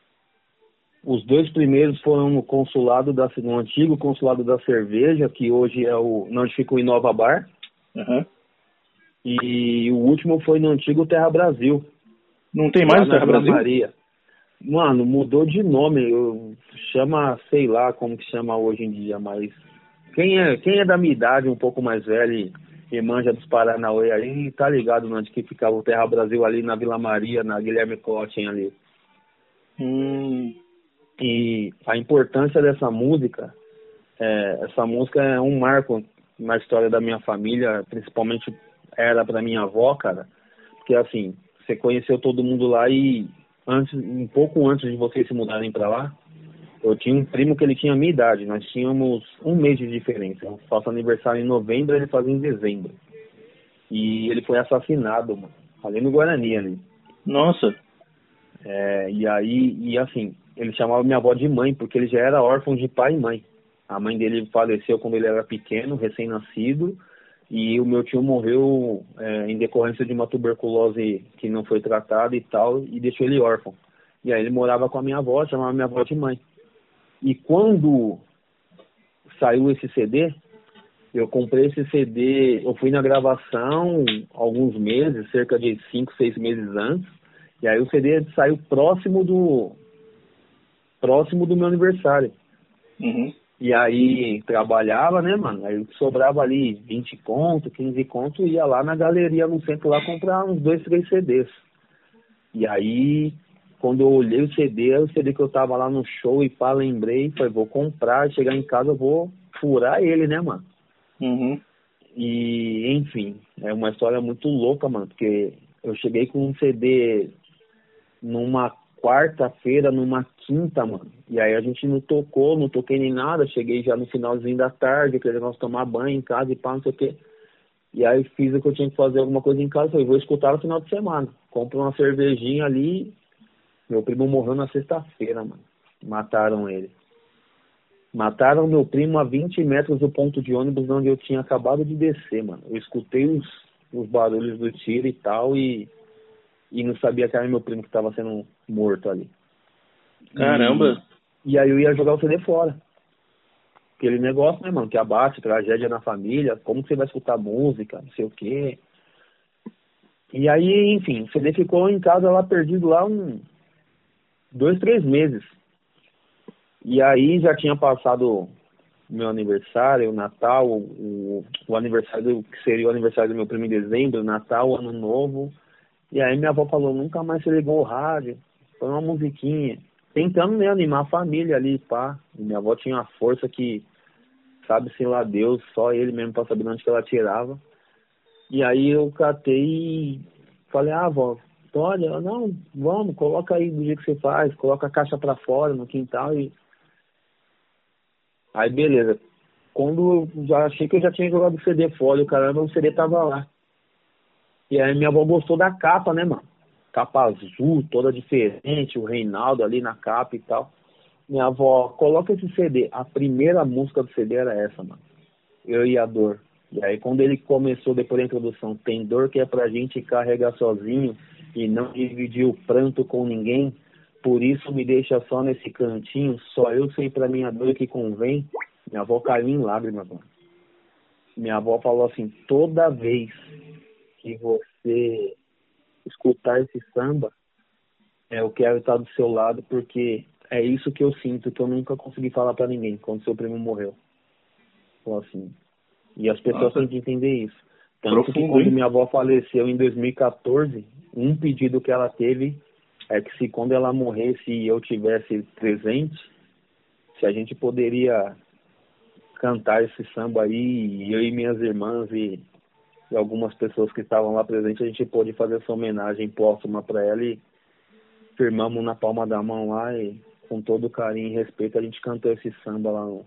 [1.06, 5.94] Os dois primeiros foram no consulado da, no antigo consulado da cerveja, que hoje é
[5.94, 7.48] o onde fica o Inova Bar.
[7.94, 8.24] Uhum.
[9.24, 11.84] E o último foi no antigo Terra Brasil.
[12.52, 13.52] Não tem mais Terra Brasil?
[13.52, 13.92] Maria.
[14.62, 16.10] Mano, mudou de nome.
[16.10, 16.54] Eu,
[16.92, 19.50] chama, sei lá como que chama hoje em dia, mas
[20.14, 22.52] quem é, quem é da minha idade, um pouco mais velho e,
[22.92, 26.76] e manja dos Paranauê aí, tá ligado onde que ficava o Terra Brasil ali na
[26.76, 28.72] Vila Maria, na Guilherme Cotting ali.
[29.78, 30.54] Hum,
[31.20, 33.54] E a importância dessa música,
[34.18, 36.02] é, essa música é um marco
[36.38, 38.52] na história da minha família, principalmente
[38.96, 40.26] era para minha avó, cara,
[40.76, 41.34] porque assim,
[41.64, 43.26] você conheceu todo mundo lá e
[43.66, 46.12] antes, um pouco antes de vocês se mudarem para lá,
[46.82, 49.86] eu tinha um primo que ele tinha a minha idade, nós tínhamos um mês de
[49.86, 50.44] diferença.
[50.44, 52.92] Eu faço aniversário em novembro, ele fazia em dezembro.
[53.90, 56.78] E ele foi assassinado, mano, ali no Guarani ali.
[57.24, 57.74] nossa.
[58.66, 62.42] É, e aí, e assim, ele chamava minha avó de mãe, porque ele já era
[62.42, 63.44] órfão de pai e mãe.
[63.88, 66.96] A mãe dele faleceu quando ele era pequeno, recém-nascido,
[67.50, 72.34] e o meu tio morreu é, em decorrência de uma tuberculose que não foi tratada
[72.34, 73.74] e tal, e deixou ele órfão.
[74.24, 76.38] E aí ele morava com a minha avó, chamava minha avó de mãe.
[77.22, 78.18] E quando
[79.38, 80.32] saiu esse CD,
[81.12, 86.68] eu comprei esse CD, eu fui na gravação alguns meses, cerca de cinco, seis meses
[86.74, 87.08] antes,
[87.62, 89.72] e aí o CD saiu próximo do
[91.04, 92.32] próximo do meu aniversário.
[92.98, 93.30] Uhum.
[93.60, 95.66] E aí trabalhava, né, mano?
[95.66, 100.46] Aí sobrava ali 20 conto, 15 conto, ia lá na galeria no centro lá comprar
[100.46, 101.48] uns dois, três CDs.
[102.54, 103.34] E aí,
[103.80, 106.48] quando eu olhei o CD, era o CD que eu tava lá no show e
[106.48, 110.64] pá, lembrei, falei, vou comprar, chegar em casa eu vou furar ele, né, mano?
[111.20, 111.60] Uhum.
[112.16, 115.52] E, enfim, é uma história muito louca, mano, porque
[115.82, 117.28] eu cheguei com um CD
[118.22, 118.72] numa
[119.04, 121.12] quarta-feira, numa quinta, mano.
[121.28, 123.46] E aí a gente não tocou, não toquei nem nada.
[123.46, 126.82] Cheguei já no finalzinho da tarde, aquele de tomar banho em casa e pá, não
[126.82, 127.16] sei o quê.
[127.92, 129.90] E aí fiz o que eu tinha que fazer alguma coisa em casa.
[129.90, 131.28] Falei, vou escutar no final de semana.
[131.50, 133.12] Compro uma cervejinha ali.
[133.90, 135.60] Meu primo morreu na sexta-feira, mano.
[136.02, 136.90] Mataram ele.
[138.12, 141.94] Mataram meu primo a 20 metros do ponto de ônibus onde eu tinha acabado de
[141.94, 142.62] descer, mano.
[142.70, 143.46] Eu escutei os,
[143.92, 145.88] os barulhos do tiro e tal e,
[146.74, 149.30] e não sabia que era meu primo que estava sendo morto ali.
[150.34, 151.00] Caramba.
[151.46, 152.76] E aí eu ia jogar o CD fora.
[153.96, 158.02] Aquele negócio, né, mano, que abate, tragédia na família, como que você vai escutar música,
[158.02, 158.76] não sei o quê.
[160.32, 163.40] E aí, enfim, o CD ficou em casa lá perdido lá um
[164.50, 165.44] dois, três meses.
[166.84, 168.48] E aí já tinha passado
[169.08, 173.68] meu aniversário, o Natal, o, o aniversário, que seria o aniversário do meu primo em
[173.68, 175.52] dezembro, Natal, Ano Novo.
[176.10, 178.38] E aí minha avó falou, nunca mais você ligou o rádio,
[178.78, 179.78] foi uma musiquinha.
[180.12, 182.18] Tentando né, animar a família ali, pá.
[182.38, 183.84] E minha avó tinha uma força que,
[184.66, 187.58] sabe-se lá Deus, só ele mesmo pra saber onde que ela tirava.
[188.50, 190.20] E aí eu catei e
[190.70, 191.36] falei, ah, avó,
[191.74, 195.34] olha, ela, não, vamos, coloca aí do jeito que você faz, coloca a caixa pra
[195.36, 196.52] fora no quintal e.
[198.52, 199.18] Aí beleza.
[199.72, 202.70] Quando eu já achei que eu já tinha jogado o CD fora, o caramba, o
[202.70, 203.46] CD tava lá.
[204.74, 206.42] E aí minha avó gostou da capa, né, mano?
[206.92, 210.72] Capa azul, toda diferente, o Reinaldo ali na capa e tal.
[211.28, 212.88] Minha avó, coloca esse CD.
[212.90, 214.98] A primeira música do CD era essa, mano.
[215.64, 216.40] Eu e a dor.
[216.72, 220.50] E aí quando ele começou depois da introdução, tem dor que é pra gente carregar
[220.56, 221.16] sozinho
[221.54, 223.72] e não dividir o pranto com ninguém.
[224.24, 228.44] Por isso me deixa só nesse cantinho, só eu sei pra minha dor que convém.
[228.90, 230.24] Minha avó caiu em lágrimas, mano.
[231.36, 233.30] Minha avó falou assim, toda vez
[234.24, 235.36] que você
[236.06, 237.30] escutar esse samba,
[238.30, 241.66] é, eu quero estar do seu lado porque é isso que eu sinto, que eu
[241.66, 243.94] nunca consegui falar para ninguém quando seu primo morreu.
[245.04, 245.54] Falou assim.
[246.16, 246.80] E as pessoas Nossa.
[246.80, 247.56] têm que entender isso.
[248.00, 248.72] Tanto Profundo, que quando hein?
[248.72, 252.56] minha avó faleceu em 2014, um pedido que ela teve
[253.10, 256.18] é que se quando ela morresse e eu tivesse presente,
[257.20, 258.34] se a gente poderia
[259.34, 262.40] cantar esse samba aí, eu e minhas irmãs e,
[263.14, 267.00] e algumas pessoas que estavam lá presentes, a gente pôde fazer essa homenagem póstuma para
[267.04, 267.38] ela e
[268.36, 272.32] firmamos na palma da mão lá e com todo carinho e respeito a gente cantou
[272.32, 273.24] esse samba lá no,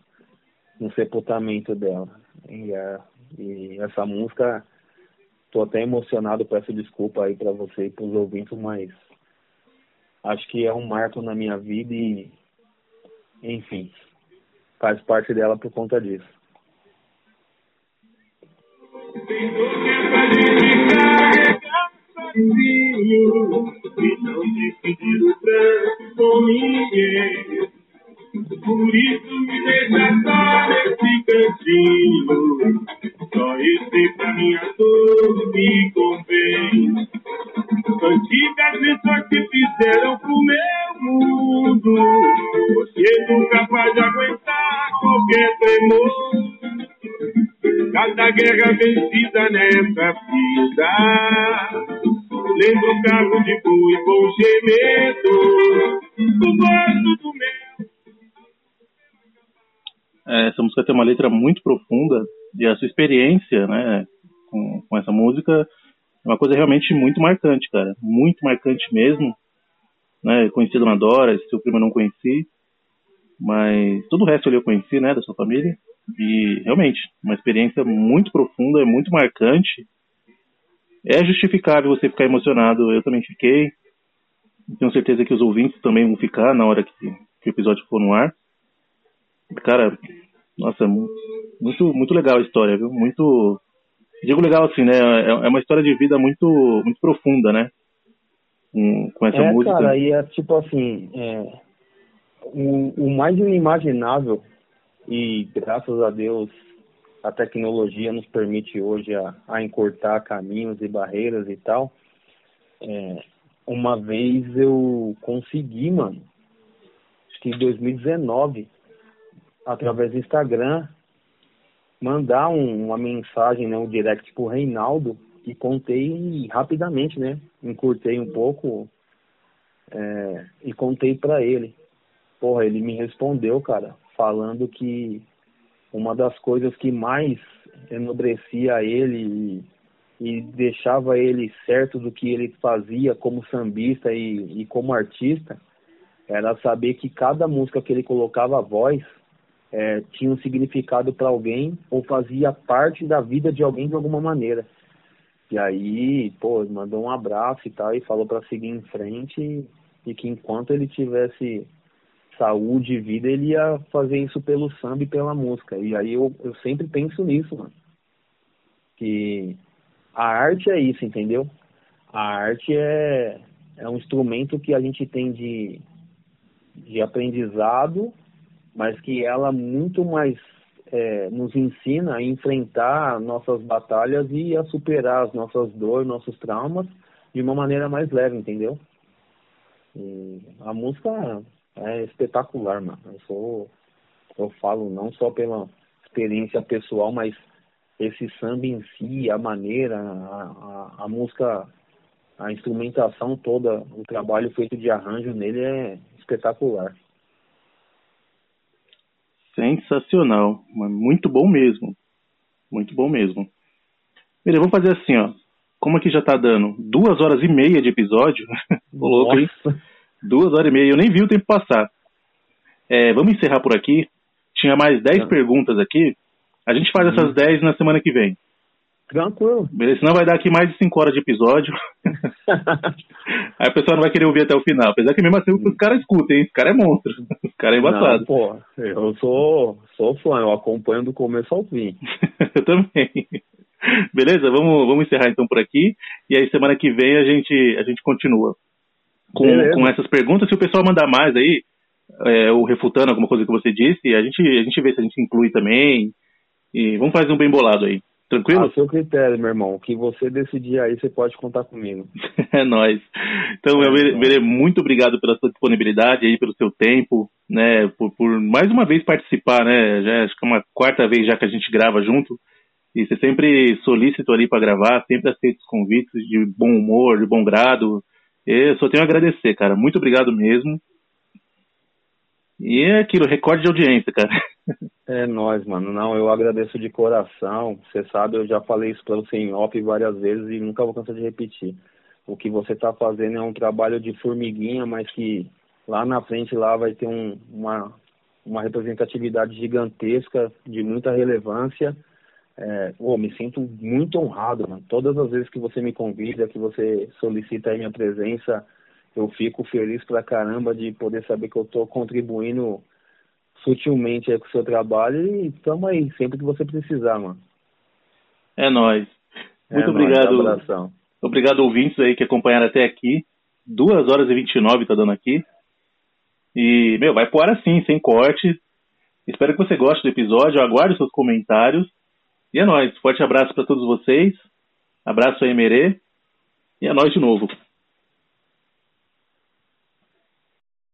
[0.77, 2.09] no sepultamento dela.
[2.49, 2.73] E,
[3.39, 4.61] e essa música,
[5.51, 8.91] tô até emocionado, peço desculpa aí para você e para os ouvintes, mas
[10.21, 12.29] acho que é um marco na minha vida e,
[13.41, 13.89] enfim,
[14.81, 16.36] faz parte dela por conta disso.
[42.75, 46.46] Você nunca pode aguentar qualquer tremor.
[47.97, 50.89] Cada guerra vencida nessa vida.
[52.55, 55.33] Lembro o carro de boi com gemedo.
[56.15, 57.57] O gosto do meu.
[60.27, 62.23] É, essa música tem uma letra muito profunda
[62.59, 64.05] e a sua experiência, né,
[64.51, 65.67] com, com essa música
[66.23, 69.35] é uma coisa realmente muito marcante, cara, muito marcante mesmo,
[70.23, 72.45] né, conheci a Dona Dora, seu primo eu não conheci,
[73.39, 75.75] mas todo o resto ali eu conheci, né, da sua família,
[76.17, 79.85] e realmente, uma experiência muito profunda, muito marcante,
[81.05, 83.71] é justificável você ficar emocionado, eu também fiquei,
[84.79, 86.91] tenho certeza que os ouvintes também vão ficar na hora que,
[87.41, 88.33] que o episódio for no ar,
[89.63, 89.97] Cara,
[90.57, 92.89] nossa, muito, muito legal a história, viu?
[92.89, 93.59] Muito.
[94.23, 94.97] Digo legal assim, né?
[94.97, 96.47] É, é uma história de vida muito,
[96.83, 97.69] muito profunda, né?
[98.71, 99.73] Com, com essa é, música.
[99.73, 101.59] Cara, e é tipo assim, é,
[102.43, 104.41] o, o mais inimaginável,
[105.07, 106.49] e graças a Deus
[107.23, 111.91] a tecnologia nos permite hoje a, a encurtar caminhos e barreiras e tal.
[112.81, 113.23] É,
[113.65, 116.21] uma vez eu consegui, mano,
[117.29, 118.67] acho que em 2019,
[119.65, 120.87] através do Instagram,
[121.99, 127.39] mandar um, uma mensagem, né, um direct pro Reinaldo e contei rapidamente, né?
[127.63, 128.87] Encurtei um pouco
[129.91, 131.75] é, e contei para ele.
[132.39, 135.21] Porra, ele me respondeu, cara, falando que
[135.93, 137.39] uma das coisas que mais
[137.89, 139.63] enobrecia ele
[140.19, 145.59] e, e deixava ele certo do que ele fazia como sambista e, e como artista
[146.27, 149.01] era saber que cada música que ele colocava a voz
[149.71, 154.19] é, tinha um significado para alguém ou fazia parte da vida de alguém de alguma
[154.19, 154.65] maneira.
[155.49, 159.65] E aí, pô, mandou um abraço e tal, e falou para seguir em frente e,
[160.05, 161.65] e, que enquanto ele tivesse
[162.37, 165.77] saúde e vida, ele ia fazer isso pelo samba e pela música.
[165.77, 167.73] E aí eu, eu sempre penso nisso, mano.
[168.95, 169.55] Que
[170.13, 171.49] a arte é isso, entendeu?
[172.11, 173.39] A arte é,
[173.77, 175.79] é um instrumento que a gente tem de,
[176.75, 178.13] de aprendizado
[178.77, 180.37] mas que ela muito mais
[180.91, 186.85] é, nos ensina a enfrentar nossas batalhas e a superar as nossas dores, nossos traumas
[187.33, 188.77] de uma maneira mais leve, entendeu?
[189.95, 191.41] E a música
[191.85, 192.99] é espetacular, mano.
[193.05, 193.69] Eu sou,
[194.37, 195.67] eu falo não só pela
[196.05, 197.35] experiência pessoal, mas
[197.99, 201.67] esse samba em si, a maneira, a, a, a música,
[202.37, 206.95] a instrumentação toda, o trabalho feito de arranjo nele é espetacular.
[209.55, 210.63] Sensacional.
[210.69, 211.95] Muito bom mesmo.
[212.71, 213.49] Muito bom mesmo.
[214.45, 215.33] Beleza, vamos fazer assim, ó.
[215.79, 218.45] Como aqui já tá dando duas horas e meia de episódio.
[218.93, 219.49] louco, hein?
[220.23, 220.89] Duas horas e meia.
[220.89, 221.89] Eu nem vi o tempo passar.
[222.89, 224.07] É, vamos encerrar por aqui.
[224.55, 226.15] Tinha mais dez perguntas aqui.
[226.67, 227.13] A gente faz uhum.
[227.13, 228.37] essas dez na semana que vem.
[229.07, 229.69] Tranquilo.
[229.71, 231.73] Beleza, senão vai dar aqui mais de 5 horas de episódio.
[233.57, 234.91] Aí a pessoa não vai querer ouvir até o final.
[234.91, 236.43] Apesar que mesmo assim os caras escutem, hein?
[236.43, 237.13] Esse cara é monstro.
[237.43, 238.19] Esse cara é embaçado.
[238.19, 241.95] Não, pô, eu sou, sou fã, eu acompanho do começo ao fim.
[242.53, 243.09] eu também.
[244.13, 244.51] Beleza?
[244.51, 245.95] Vamos, vamos encerrar então por aqui.
[246.29, 248.55] E aí semana que vem a gente, a gente continua
[249.33, 250.47] com, com essas perguntas.
[250.49, 251.63] Se o pessoal mandar mais aí,
[252.25, 255.03] é, ou refutando alguma coisa que você disse, a gente, a gente vê se a
[255.03, 256.11] gente inclui também.
[256.73, 258.01] E vamos fazer um bem bolado aí.
[258.29, 258.65] Tranquilo?
[258.65, 259.73] A seu critério, meu irmão.
[259.73, 262.07] O que você decidir aí, você pode contar comigo.
[262.51, 263.01] é nóis.
[263.57, 267.87] Então, é, meu Verê, muito obrigado pela sua disponibilidade aí, pelo seu tempo, né?
[267.97, 270.03] Por, por mais uma vez participar, né?
[270.03, 272.37] Já acho que é uma quarta vez já que a gente grava junto.
[272.93, 277.25] E você sempre solícito ali para gravar, sempre aceita os convites de bom humor, de
[277.25, 278.03] bom grado.
[278.47, 279.75] Eu só tenho a agradecer, cara.
[279.75, 280.79] Muito obrigado mesmo.
[282.57, 284.29] E é aquilo, recorde de audiência, cara.
[285.09, 285.93] É nós, mano.
[285.93, 287.79] Não, eu agradeço de coração.
[287.89, 290.93] Você sabe, eu já falei isso para você em off várias vezes e nunca vou
[290.93, 291.73] cansar de repetir.
[292.25, 295.49] O que você está fazendo é um trabalho de formiguinha, mas que
[295.87, 297.93] lá na frente lá vai ter um, uma,
[298.45, 301.95] uma representatividade gigantesca, de muita relevância.
[302.59, 304.83] É, oh, me sinto muito honrado, mano.
[304.89, 308.65] Todas as vezes que você me convida, que você solicita a minha presença,
[309.15, 312.81] eu fico feliz pra caramba de poder saber que eu estou contribuindo
[313.63, 317.37] sutilmente aí com o seu trabalho e estamos aí, sempre que você precisar, mano.
[318.55, 319.07] É nóis.
[319.69, 320.43] É Muito é obrigado.
[320.43, 323.23] Nóis, obrigado, ouvintes aí que acompanharam até aqui.
[323.65, 325.43] Duas horas e 29 tá dando aqui.
[326.55, 328.59] E, meu, vai pro ar assim, sem corte.
[329.27, 330.61] Espero que você goste do episódio.
[330.61, 331.87] Aguarde seus comentários.
[332.53, 332.97] E é nóis.
[332.99, 334.33] Forte abraço para todos vocês.
[335.05, 335.99] Abraço aí, Merê.
[336.81, 337.47] E é nóis de novo.